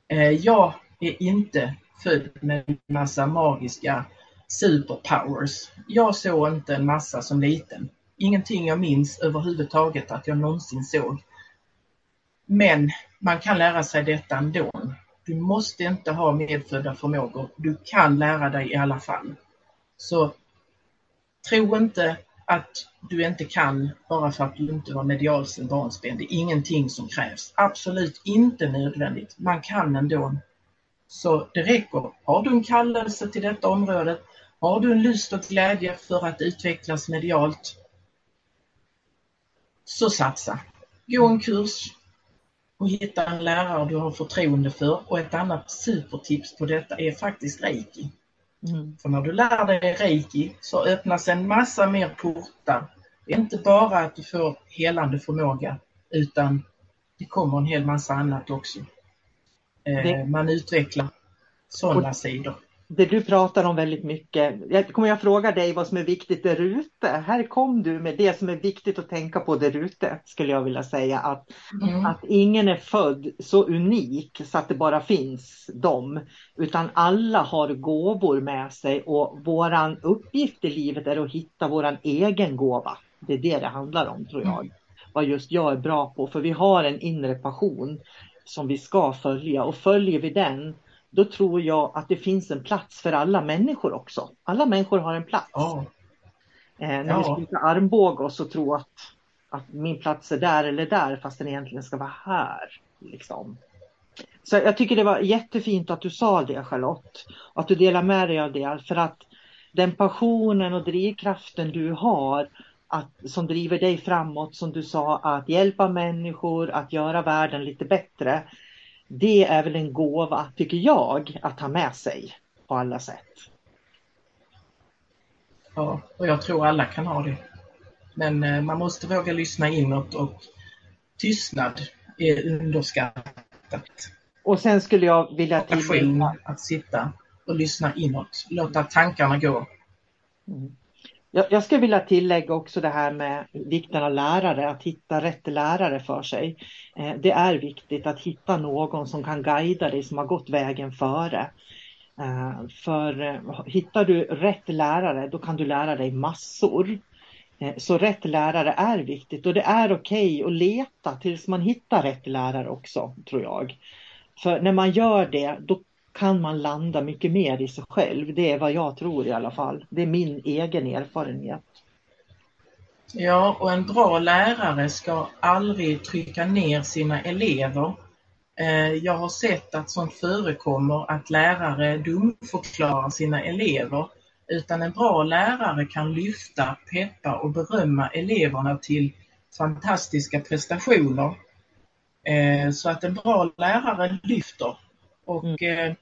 Eh, 0.09 0.31
jag 0.31 0.75
är 1.01 1.23
inte 1.23 1.75
född 2.03 2.31
med 2.41 2.65
en 2.67 2.79
massa 2.95 3.27
magiska 3.27 4.05
superpowers. 4.49 5.71
Jag 5.89 6.17
såg 6.17 6.49
inte 6.49 6.75
en 6.75 6.87
massa 6.87 7.23
som 7.23 7.41
liten. 7.41 7.89
Ingenting 8.17 8.67
jag 8.67 8.81
minns 8.81 9.19
överhuvudtaget 9.19 10.11
att 10.11 10.27
jag 10.27 10.39
någonsin 10.39 10.85
såg. 10.85 11.23
Men 12.47 12.91
man 13.19 13.41
kan 13.41 13.59
lära 13.59 13.83
sig 13.83 14.03
detta 14.05 14.37
ändå. 14.37 14.71
Du 15.25 15.35
måste 15.35 15.85
inte 15.85 16.13
ha 16.13 16.33
medfödda 16.33 16.95
förmågor. 16.95 17.49
Du 17.57 17.77
kan 17.85 18.19
lära 18.19 18.51
dig 18.51 18.73
i 18.73 18.77
alla 18.77 19.01
fall. 19.01 19.35
Så 19.97 20.33
tro 21.51 21.77
inte 21.77 22.17
att 22.45 22.71
du 23.11 23.25
inte 23.27 23.45
kan 23.45 23.91
bara 24.09 24.33
för 24.33 24.45
att 24.45 24.57
du 24.57 24.71
inte 24.71 24.95
var 24.95 25.05
medialt 25.05 25.59
barnsben. 25.59 26.19
Det 26.19 26.25
är 26.25 26.33
ingenting 26.33 26.91
som 26.91 27.09
krävs. 27.09 27.53
Absolut 27.57 28.21
inte 28.25 28.69
nödvändigt. 28.69 29.35
Man 29.39 29.63
kan 29.63 29.97
ändå. 29.97 30.37
Så 31.09 31.49
det 31.55 31.63
räcker. 31.63 32.13
Har 32.25 32.43
du 32.43 32.51
en 32.51 32.65
kallelse 32.65 33.29
till 33.29 33.43
detta 33.43 33.69
området, 33.69 34.23
har 34.69 34.81
du 34.81 34.93
en 34.93 35.03
lust 35.03 35.33
och 35.33 35.41
glädje 35.41 35.97
för 35.97 36.27
att 36.27 36.41
utvecklas 36.41 37.09
medialt, 37.09 37.77
så 39.85 40.11
satsa. 40.11 40.61
Gå 41.07 41.27
en 41.27 41.41
kurs 41.41 41.95
och 42.77 42.89
hitta 42.89 43.27
en 43.27 43.45
lärare 43.45 43.89
du 43.89 43.97
har 43.97 44.11
förtroende 44.11 44.71
för. 44.71 45.03
Och 45.11 45.19
ett 45.19 45.35
annat 45.35 45.71
supertips 45.71 46.57
på 46.57 46.67
detta 46.67 46.97
är 46.99 47.13
faktiskt 47.13 47.63
reiki. 47.63 48.11
Mm. 48.69 48.97
För 48.99 49.09
när 49.09 49.21
du 49.21 49.33
lär 49.33 49.67
dig 49.67 49.93
reiki 49.93 50.57
så 50.61 50.85
öppnas 50.87 51.29
en 51.29 51.49
massa 51.49 51.87
mer 51.91 52.09
portar. 52.09 52.87
Det 53.27 53.33
är 53.33 53.39
inte 53.39 53.59
bara 53.59 53.99
att 53.99 54.17
du 54.17 54.23
får 54.23 54.59
helande 54.69 55.19
förmåga 55.19 55.79
utan 56.11 56.65
det 57.19 57.25
kommer 57.25 57.59
en 57.59 57.67
hel 57.67 57.87
massa 57.87 58.15
annat 58.15 58.51
också. 58.51 58.79
Eh, 59.85 60.03
det... 60.03 60.25
Man 60.25 60.49
utvecklar 60.49 61.09
sådana 61.69 62.15
sidor. 62.15 62.55
Det 62.89 63.05
du 63.05 63.23
pratar 63.23 63.65
om 63.65 63.77
väldigt 63.77 64.05
mycket. 64.05 64.55
Jag 64.69 64.93
kommer 64.93 65.09
jag 65.09 65.21
fråga 65.21 65.53
dig 65.53 65.73
vad 65.73 65.87
som 65.87 65.97
är 65.97 66.05
viktigt 66.05 66.43
där 66.43 66.61
ute. 66.61 67.09
Här 67.09 67.49
kom 67.49 67.83
du 67.83 67.99
med 67.99 68.17
det 68.19 68.39
som 68.39 68.49
är 68.49 68.57
viktigt 68.57 68.99
att 68.99 69.09
tänka 69.09 69.41
på 69.41 69.57
där 69.57 69.77
ute 69.77 70.21
skulle 70.25 70.53
jag 70.53 70.63
vilja 70.63 70.83
säga. 70.83 71.19
Att, 71.19 71.51
mm. 71.83 72.07
att 72.07 72.25
ingen 72.25 72.69
är 72.69 72.77
född 72.77 73.31
så 73.39 73.65
unik 73.65 74.43
så 74.45 74.59
att 74.59 74.69
det 74.69 74.75
bara 74.75 75.01
finns 75.01 75.71
dem. 75.75 76.21
Utan 76.57 76.89
alla 76.93 77.43
har 77.43 77.69
gåvor 77.69 78.41
med 78.41 78.73
sig 78.73 79.03
och 79.03 79.39
våran 79.45 79.99
uppgift 80.03 80.65
i 80.65 80.71
livet 80.71 81.07
är 81.07 81.25
att 81.25 81.33
hitta 81.33 81.69
våran 81.69 81.97
egen 82.03 82.57
gåva. 82.57 82.99
Det 83.21 83.35
är 83.35 83.39
det 83.39 83.59
det 83.59 83.67
handlar 83.67 84.07
om 84.07 84.27
tror 84.27 84.43
jag. 84.43 84.71
Vad 85.13 85.25
just 85.25 85.53
jag 85.53 85.73
är 85.73 85.77
bra 85.77 86.15
på. 86.17 86.27
För 86.27 86.41
vi 86.41 86.51
har 86.51 86.85
en 86.85 87.01
inre 87.01 87.35
passion 87.35 88.01
som 88.45 88.67
vi 88.67 88.79
ska 88.79 89.13
följa 89.13 89.65
och 89.65 89.75
följer 89.75 90.21
vi 90.21 90.31
den 90.31 90.75
då 91.17 91.25
tror 91.25 91.61
jag 91.61 91.93
att 91.95 92.09
det 92.09 92.17
finns 92.17 92.51
en 92.51 92.63
plats 92.63 93.01
för 93.01 93.13
alla 93.13 93.41
människor 93.41 93.93
också. 93.93 94.31
Alla 94.45 94.67
människor 94.67 94.99
har 94.99 95.15
en 95.15 95.25
plats. 95.25 95.51
Oh. 95.55 95.83
Eh, 96.79 96.89
när 96.89 97.07
ja. 97.07 97.37
vi 97.51 97.57
armbåga 97.57 98.25
oss 98.25 98.41
och 98.41 98.51
tro 98.51 98.75
att, 98.75 98.89
att 99.49 99.73
min 99.73 100.01
plats 100.01 100.33
är 100.33 100.39
där 100.39 100.65
eller 100.65 100.87
där 100.87 101.17
fast 101.17 101.39
den 101.39 101.49
egentligen 101.49 101.83
ska 101.83 101.97
vara 101.97 102.13
här. 102.25 102.81
Liksom. 102.99 103.57
Så 104.43 104.57
jag 104.57 104.77
tycker 104.77 104.97
det 104.97 105.05
var 105.05 105.19
jättefint 105.19 105.91
att 105.91 106.01
du 106.01 106.11
sa 106.11 106.43
det 106.43 106.65
Charlotte. 106.65 107.27
Att 107.55 107.69
du 107.69 107.75
delar 107.75 108.03
med 108.03 108.29
dig 108.29 108.41
av 108.41 108.53
det. 108.53 108.83
För 108.89 108.97
att 108.97 109.19
den 109.73 109.93
passionen 109.93 110.73
och 110.73 110.85
drivkraften 110.85 111.71
du 111.71 111.93
har 111.93 112.49
att, 112.89 113.31
som 113.31 113.47
driver 113.47 113.79
dig 113.79 113.99
framåt, 113.99 114.55
som 114.55 114.73
du 114.73 114.83
sa, 114.83 115.19
att 115.19 115.49
hjälpa 115.49 115.89
människor, 115.89 116.71
att 116.71 116.93
göra 116.93 117.23
världen 117.23 117.65
lite 117.65 117.85
bättre 117.85 118.43
det 119.09 119.45
är 119.45 119.63
väl 119.63 119.77
en 119.77 119.93
gåva, 119.93 120.53
tycker 120.57 120.77
jag, 120.77 121.39
att 121.43 121.61
ha 121.61 121.69
med 121.69 121.97
sig 121.97 122.35
på 122.67 122.75
alla 122.75 122.99
sätt. 122.99 123.27
Ja, 125.75 126.01
och 126.17 126.27
jag 126.27 126.43
tror 126.43 126.67
alla 126.67 126.85
kan 126.85 127.07
ha 127.07 127.23
det. 127.23 127.37
Men 128.15 128.45
eh, 128.45 128.63
man 128.63 128.79
måste 128.79 129.07
våga 129.07 129.33
lyssna 129.33 129.69
inåt 129.69 130.15
och 130.15 130.43
tystnad 131.17 131.81
är 132.19 132.51
underskattat. 132.51 134.11
Och 134.43 134.61
sen 134.61 134.81
skulle 134.81 135.07
jag 135.07 135.37
vilja 135.37 135.61
tillägga... 135.61 136.37
Att 136.45 136.61
sitta 136.61 137.13
och 137.47 137.57
lyssna 137.57 137.95
inåt, 137.95 138.47
låta 138.51 138.83
tankarna 138.83 139.39
gå. 139.39 139.67
Mm. 140.49 140.77
Jag, 141.37 141.47
jag 141.51 141.65
skulle 141.65 141.81
vilja 141.81 142.01
tillägga 142.01 142.55
också 142.55 142.81
det 142.81 142.89
här 142.89 143.13
med 143.13 143.47
vikten 143.53 144.03
av 144.03 144.13
lärare, 144.13 144.69
att 144.69 144.83
hitta 144.83 145.21
rätt 145.21 145.47
lärare 145.47 146.01
för 146.01 146.23
sig. 146.23 146.57
Eh, 146.97 147.15
det 147.21 147.31
är 147.31 147.55
viktigt 147.55 148.07
att 148.07 148.21
hitta 148.21 148.57
någon 148.57 149.07
som 149.07 149.25
kan 149.25 149.43
guida 149.43 149.91
dig, 149.91 150.03
som 150.03 150.19
har 150.19 150.27
gått 150.27 150.51
vägen 150.51 150.93
före. 150.93 151.51
Eh, 152.21 152.69
för 152.85 153.21
eh, 153.21 153.65
hittar 153.67 154.05
du 154.05 154.23
rätt 154.23 154.69
lärare, 154.69 155.29
då 155.29 155.39
kan 155.39 155.57
du 155.57 155.65
lära 155.65 155.97
dig 155.97 156.11
massor. 156.11 156.99
Eh, 157.59 157.75
så 157.77 157.99
rätt 157.99 158.25
lärare 158.25 158.75
är 158.77 158.99
viktigt 158.99 159.47
och 159.47 159.55
det 159.55 159.63
är 159.63 159.93
okej 159.93 160.43
okay 160.43 160.47
att 160.47 160.59
leta 160.59 161.17
tills 161.17 161.49
man 161.49 161.61
hittar 161.61 162.03
rätt 162.03 162.27
lärare 162.27 162.69
också, 162.69 163.15
tror 163.27 163.43
jag. 163.43 163.79
För 164.43 164.61
när 164.61 164.73
man 164.73 164.91
gör 164.91 165.27
det, 165.27 165.57
då 165.61 165.81
kan 166.17 166.41
man 166.41 166.63
landa 166.63 167.03
mycket 167.03 167.33
mer 167.33 167.63
i 167.63 167.69
sig 167.69 167.85
själv. 167.89 168.35
Det 168.35 168.53
är 168.53 168.59
vad 168.59 168.73
jag 168.73 168.97
tror 168.97 169.27
i 169.27 169.33
alla 169.33 169.51
fall. 169.51 169.87
Det 169.89 170.03
är 170.03 170.07
min 170.07 170.43
egen 170.45 170.87
erfarenhet. 170.87 171.63
Ja, 173.13 173.57
och 173.61 173.73
en 173.73 173.87
bra 173.87 174.19
lärare 174.19 174.89
ska 174.89 175.29
aldrig 175.41 176.05
trycka 176.05 176.47
ner 176.47 176.83
sina 176.83 177.21
elever. 177.21 177.93
Eh, 178.61 178.93
jag 178.93 179.17
har 179.17 179.29
sett 179.29 179.75
att 179.75 179.91
sånt 179.91 180.15
förekommer 180.15 181.11
att 181.11 181.31
lärare 181.31 181.99
dumförklarar 181.99 183.11
sina 183.11 183.43
elever. 183.43 184.09
Utan 184.49 184.83
en 184.83 184.93
bra 184.93 185.23
lärare 185.23 185.87
kan 185.87 186.15
lyfta, 186.15 186.77
peppa 186.93 187.39
och 187.39 187.51
berömma 187.51 188.09
eleverna 188.09 188.79
till 188.79 189.13
fantastiska 189.59 190.41
prestationer. 190.41 191.35
Eh, 192.27 192.71
så 192.71 192.91
att 192.91 193.05
en 193.05 193.15
bra 193.15 193.51
lärare 193.57 194.19
lyfter. 194.23 194.77
Och 195.25 195.63
mm. 195.63 195.97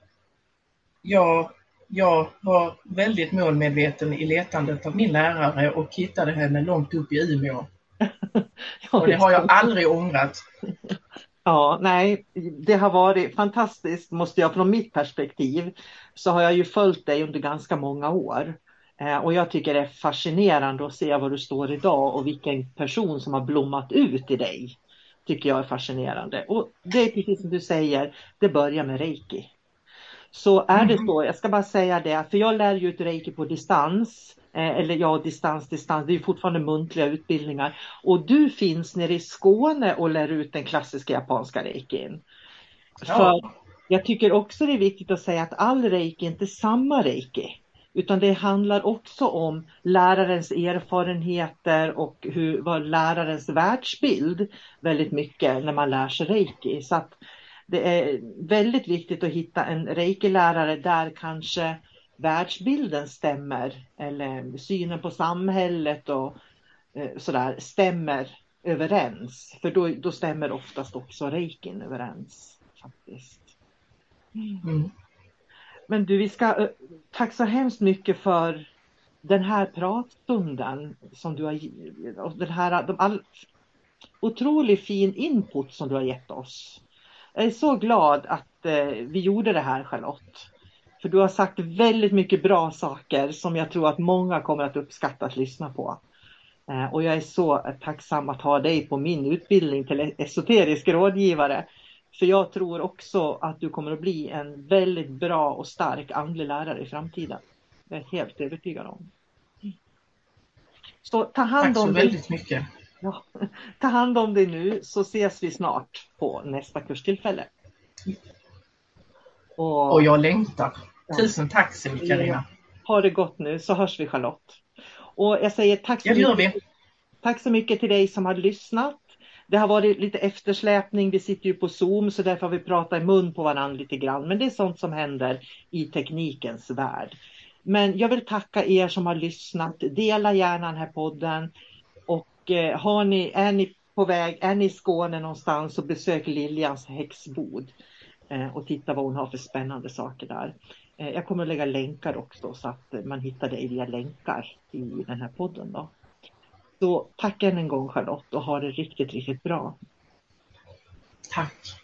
Jag, 1.07 1.51
jag 1.89 2.29
var 2.41 2.75
väldigt 2.85 3.33
målmedveten 3.33 4.13
i 4.13 4.27
letandet 4.27 4.87
av 4.87 4.97
min 4.97 5.13
lärare 5.13 5.71
och 5.71 5.95
hittade 5.95 6.33
henne 6.33 6.63
långt 6.63 6.95
upp 6.95 7.13
i 7.13 7.33
Umeå. 7.33 7.67
och 8.93 9.07
det 9.07 9.15
har 9.15 9.31
jag 9.31 9.45
aldrig 9.49 9.91
ångrat. 9.91 10.39
Ja, 11.47 11.79
nej, 11.83 12.27
det 12.59 12.75
har 12.75 12.91
varit 12.91 13.35
fantastiskt 13.35 14.11
måste 14.11 14.41
jag 14.41 14.55
från 14.55 14.71
mitt 14.71 14.93
perspektiv. 14.93 15.75
Så 16.15 16.31
har 16.31 16.43
jag 16.43 16.55
ju 16.55 16.65
följt 16.65 17.07
dig 17.07 17.23
under 17.23 17.41
ganska 17.41 17.77
många 17.77 18.11
år. 18.11 18.55
Eh, 19.01 19.17
och 19.17 19.33
jag 19.33 19.51
tycker 19.51 19.75
det 19.75 19.81
är 19.81 19.87
fascinerande 19.87 20.87
att 20.87 20.95
se 20.95 21.17
var 21.17 21.31
du 21.31 21.39
står 21.39 21.73
idag 21.73 22.15
och 22.15 22.27
vilken 22.27 22.71
person 22.71 23.21
som 23.21 23.35
har 23.35 23.41
blommat 23.41 23.93
ut 23.93 24.31
i 24.31 24.37
dig. 24.37 24.79
Tycker 25.27 25.49
jag 25.49 25.59
är 25.59 25.63
fascinerande. 25.63 26.45
Och 26.49 26.73
det 26.83 27.03
är 27.03 27.11
precis 27.11 27.41
som 27.41 27.51
du 27.51 27.61
säger, 27.61 28.15
det 28.39 28.49
börjar 28.49 28.85
med 28.85 28.99
reiki. 28.99 29.51
Så 30.37 30.65
är 30.69 30.85
det 30.85 30.95
mm. 30.95 31.07
så, 31.07 31.25
jag 31.25 31.37
ska 31.37 31.49
bara 31.49 31.63
säga 31.63 32.01
det, 32.01 32.25
för 32.31 32.39
jag 32.39 32.57
lär 32.57 32.75
ju 32.75 32.89
ut 32.89 33.01
reiki 33.01 33.31
på 33.31 33.45
distans. 33.45 34.37
Eh, 34.53 34.69
eller 34.69 34.97
ja, 34.97 35.21
distans, 35.25 35.69
distans, 35.69 36.07
det 36.07 36.15
är 36.15 36.19
fortfarande 36.19 36.61
muntliga 36.61 37.07
utbildningar. 37.07 37.79
Och 38.03 38.27
du 38.27 38.51
finns 38.51 38.97
nere 38.97 39.15
i 39.15 39.21
Skåne 39.21 39.95
och 39.95 40.11
lär 40.11 40.29
ut 40.29 40.53
den 40.53 40.65
klassiska 40.65 41.13
japanska 41.13 41.65
reikin. 41.65 42.23
Ja. 43.07 43.15
För 43.17 43.51
jag 43.89 44.05
tycker 44.05 44.33
också 44.33 44.67
det 44.67 44.73
är 44.73 44.79
viktigt 44.79 45.11
att 45.11 45.21
säga 45.21 45.43
att 45.43 45.59
all 45.59 45.91
reiki 45.91 46.27
är 46.27 46.31
inte 46.31 46.47
samma 46.47 47.03
reiki. 47.03 47.61
Utan 47.93 48.19
det 48.19 48.33
handlar 48.33 48.87
också 48.87 49.27
om 49.27 49.67
lärarens 49.83 50.51
erfarenheter 50.51 51.99
och 51.99 52.27
hur, 52.33 52.63
vad 52.63 52.87
lärarens 52.87 53.49
världsbild 53.49 54.49
väldigt 54.81 55.13
mycket 55.13 55.65
när 55.65 55.73
man 55.73 55.91
lär 55.91 56.09
sig 56.09 56.27
reiki. 56.27 56.83
Så 56.83 56.95
att 56.95 57.15
det 57.67 58.01
är 58.01 58.21
väldigt 58.49 58.89
viktigt 58.89 59.25
att 59.25 59.31
hitta 59.31 59.65
en 59.65 59.89
reiki-lärare 59.89 60.77
där 60.77 61.13
kanske 61.17 61.77
världsbilden 62.17 63.09
stämmer 63.09 63.89
eller 63.97 64.57
synen 64.59 65.01
på 65.01 65.11
samhället 65.11 66.09
och 66.09 66.37
eh, 66.95 67.19
sådär 67.19 67.57
stämmer 67.59 68.39
överens. 68.63 69.59
För 69.63 69.71
då, 69.71 69.89
då 69.89 70.13
stämmer 70.13 70.53
oftast 70.53 70.97
också 70.97 71.31
reikin 71.31 71.83
överens. 71.83 72.61
faktiskt. 72.83 73.41
Mm. 74.35 74.91
Men 75.89 76.05
du, 76.05 76.19
vi 76.19 76.29
ska, 76.29 76.57
eh, 76.57 76.69
tack 77.11 77.33
så 77.33 77.45
hemskt 77.45 77.81
mycket 77.81 78.19
för 78.19 78.69
den 79.21 79.45
här 79.45 79.67
pratstunden 79.67 80.97
som 81.13 81.37
du 81.37 81.45
har 81.45 81.61
och 82.19 82.39
den 82.39 82.51
här 82.51 82.87
de 82.87 82.97
all, 82.99 83.23
otroligt 84.21 84.81
fin 84.81 85.15
input 85.15 85.73
som 85.73 85.89
du 85.89 85.95
har 85.95 86.03
gett 86.03 86.31
oss. 86.31 86.84
Jag 87.35 87.45
är 87.45 87.51
så 87.51 87.77
glad 87.77 88.27
att 88.27 88.67
eh, 88.67 88.87
vi 88.87 89.21
gjorde 89.21 89.53
det 89.53 89.61
här 89.61 89.85
Charlotte. 89.85 90.49
För 91.03 91.09
du 91.09 91.19
har 91.19 91.29
sagt 91.29 91.59
väldigt 91.59 92.13
mycket 92.13 92.43
bra 92.43 92.71
saker 92.71 93.33
som 93.33 93.57
jag 93.57 93.71
tror 93.71 93.89
att 93.89 93.99
många 93.99 94.41
kommer 94.41 94.65
att 94.65 94.77
uppskatta 94.77 95.27
att 95.27 95.37
lyssna 95.37 95.73
på. 95.73 96.01
Eh, 96.71 96.95
och 96.95 97.03
jag 97.03 97.15
är 97.15 97.21
så 97.21 97.77
tacksam 97.81 98.29
att 98.29 98.43
ha 98.43 98.59
dig 98.59 98.87
på 98.87 98.97
min 98.97 99.33
utbildning 99.33 99.87
till 99.87 100.15
esoterisk 100.19 100.89
rådgivare. 100.89 101.67
För 102.19 102.27
jag 102.27 102.53
tror 102.53 102.81
också 102.81 103.33
att 103.33 103.61
du 103.61 103.69
kommer 103.69 103.93
att 103.93 104.01
bli 104.01 104.29
en 104.29 104.67
väldigt 104.67 105.11
bra 105.11 105.53
och 105.53 105.67
stark 105.67 106.11
andlig 106.11 106.49
lärare 106.49 106.83
i 106.83 106.87
framtiden. 106.87 107.39
Jag 107.89 107.99
är 107.99 108.05
helt 108.05 108.41
övertygad 108.41 108.87
om. 108.87 109.11
Så 111.03 111.25
ta 111.25 111.43
hand 111.43 111.75
Tack 111.75 111.85
om 111.85 111.89
så 111.89 111.95
väldigt 111.95 112.31
mycket. 112.31 112.65
Ja, 113.05 113.25
ta 113.79 113.89
hand 113.89 114.19
om 114.19 114.35
dig 114.35 114.47
nu 114.47 114.81
så 114.83 115.01
ses 115.01 115.43
vi 115.43 115.51
snart 115.51 116.09
på 116.19 116.43
nästa 116.45 116.81
kurstillfälle. 116.81 117.45
Och, 119.57 119.93
och 119.93 120.03
jag 120.03 120.21
längtar. 120.21 120.73
Tusen 121.19 121.49
tack 121.49 121.75
så 121.75 121.91
mycket 121.91 122.09
Carina. 122.09 122.45
Ha 122.87 123.01
det 123.01 123.11
gott 123.11 123.39
nu 123.39 123.59
så 123.59 123.75
hörs 123.75 124.01
vi 124.01 124.07
Charlotte. 124.07 124.53
Och 124.97 125.39
jag 125.43 125.53
säger 125.53 125.77
tack 125.77 126.03
så, 126.03 126.09
ja, 126.09 126.35
mycket, 126.35 126.63
tack 127.21 127.41
så 127.41 127.51
mycket 127.51 127.81
till 127.81 127.89
dig 127.89 128.09
som 128.09 128.27
har 128.27 128.35
lyssnat. 128.35 129.01
Det 129.47 129.57
har 129.57 129.69
varit 129.69 130.01
lite 130.01 130.19
eftersläpning, 130.19 131.11
vi 131.11 131.21
sitter 131.21 131.47
ju 131.47 131.55
på 131.55 131.69
Zoom 131.69 132.11
så 132.11 132.23
därför 132.23 132.47
har 132.47 132.51
vi 132.51 132.59
pratat 132.59 133.03
i 133.03 133.05
mun 133.05 133.35
på 133.35 133.43
varandra 133.43 133.79
lite 133.79 133.97
grann. 133.97 134.29
Men 134.29 134.39
det 134.39 134.45
är 134.45 134.51
sånt 134.51 134.79
som 134.79 134.93
händer 134.93 135.41
i 135.71 135.85
teknikens 135.85 136.71
värld. 136.71 137.17
Men 137.63 137.99
jag 137.99 138.09
vill 138.09 138.27
tacka 138.27 138.65
er 138.65 138.89
som 138.89 139.07
har 139.07 139.15
lyssnat. 139.15 139.77
Dela 139.79 140.33
gärna 140.33 140.67
den 140.67 140.77
här 140.77 140.87
podden. 140.87 141.53
Eh, 142.51 142.79
har 142.79 143.05
ni, 143.05 143.31
är 143.35 143.53
ni 143.53 143.77
på 143.95 144.05
väg, 144.05 144.39
är 144.41 144.55
ni 144.55 144.65
i 144.65 144.71
Skåne 144.71 145.21
någonstans 145.21 145.75
så 145.75 145.83
besök 145.83 146.27
Liljans 146.27 146.87
häxbod 146.87 147.73
eh, 148.29 148.57
och 148.57 148.67
titta 148.67 148.95
vad 148.95 149.05
hon 149.05 149.17
har 149.17 149.27
för 149.27 149.39
spännande 149.39 149.91
saker 149.91 150.27
där. 150.27 150.55
Eh, 150.97 151.11
jag 151.11 151.27
kommer 151.27 151.43
att 151.43 151.49
lägga 151.49 151.65
länkar 151.65 152.17
också 152.17 152.55
så 152.55 152.69
att 152.69 152.95
man 153.05 153.21
hittar 153.21 153.51
det 153.51 153.57
via 153.57 153.87
länkar 153.87 154.57
i 154.71 155.05
den 155.07 155.21
här 155.21 155.31
podden. 155.37 155.73
Då. 155.73 155.89
Så 156.79 157.09
tack 157.17 157.43
än 157.43 157.59
en 157.59 157.69
gång 157.69 157.89
Charlotte 157.89 158.35
och 158.35 158.43
ha 158.43 158.61
det 158.61 158.71
riktigt, 158.71 159.13
riktigt 159.13 159.43
bra. 159.43 159.75
Tack. 161.31 161.84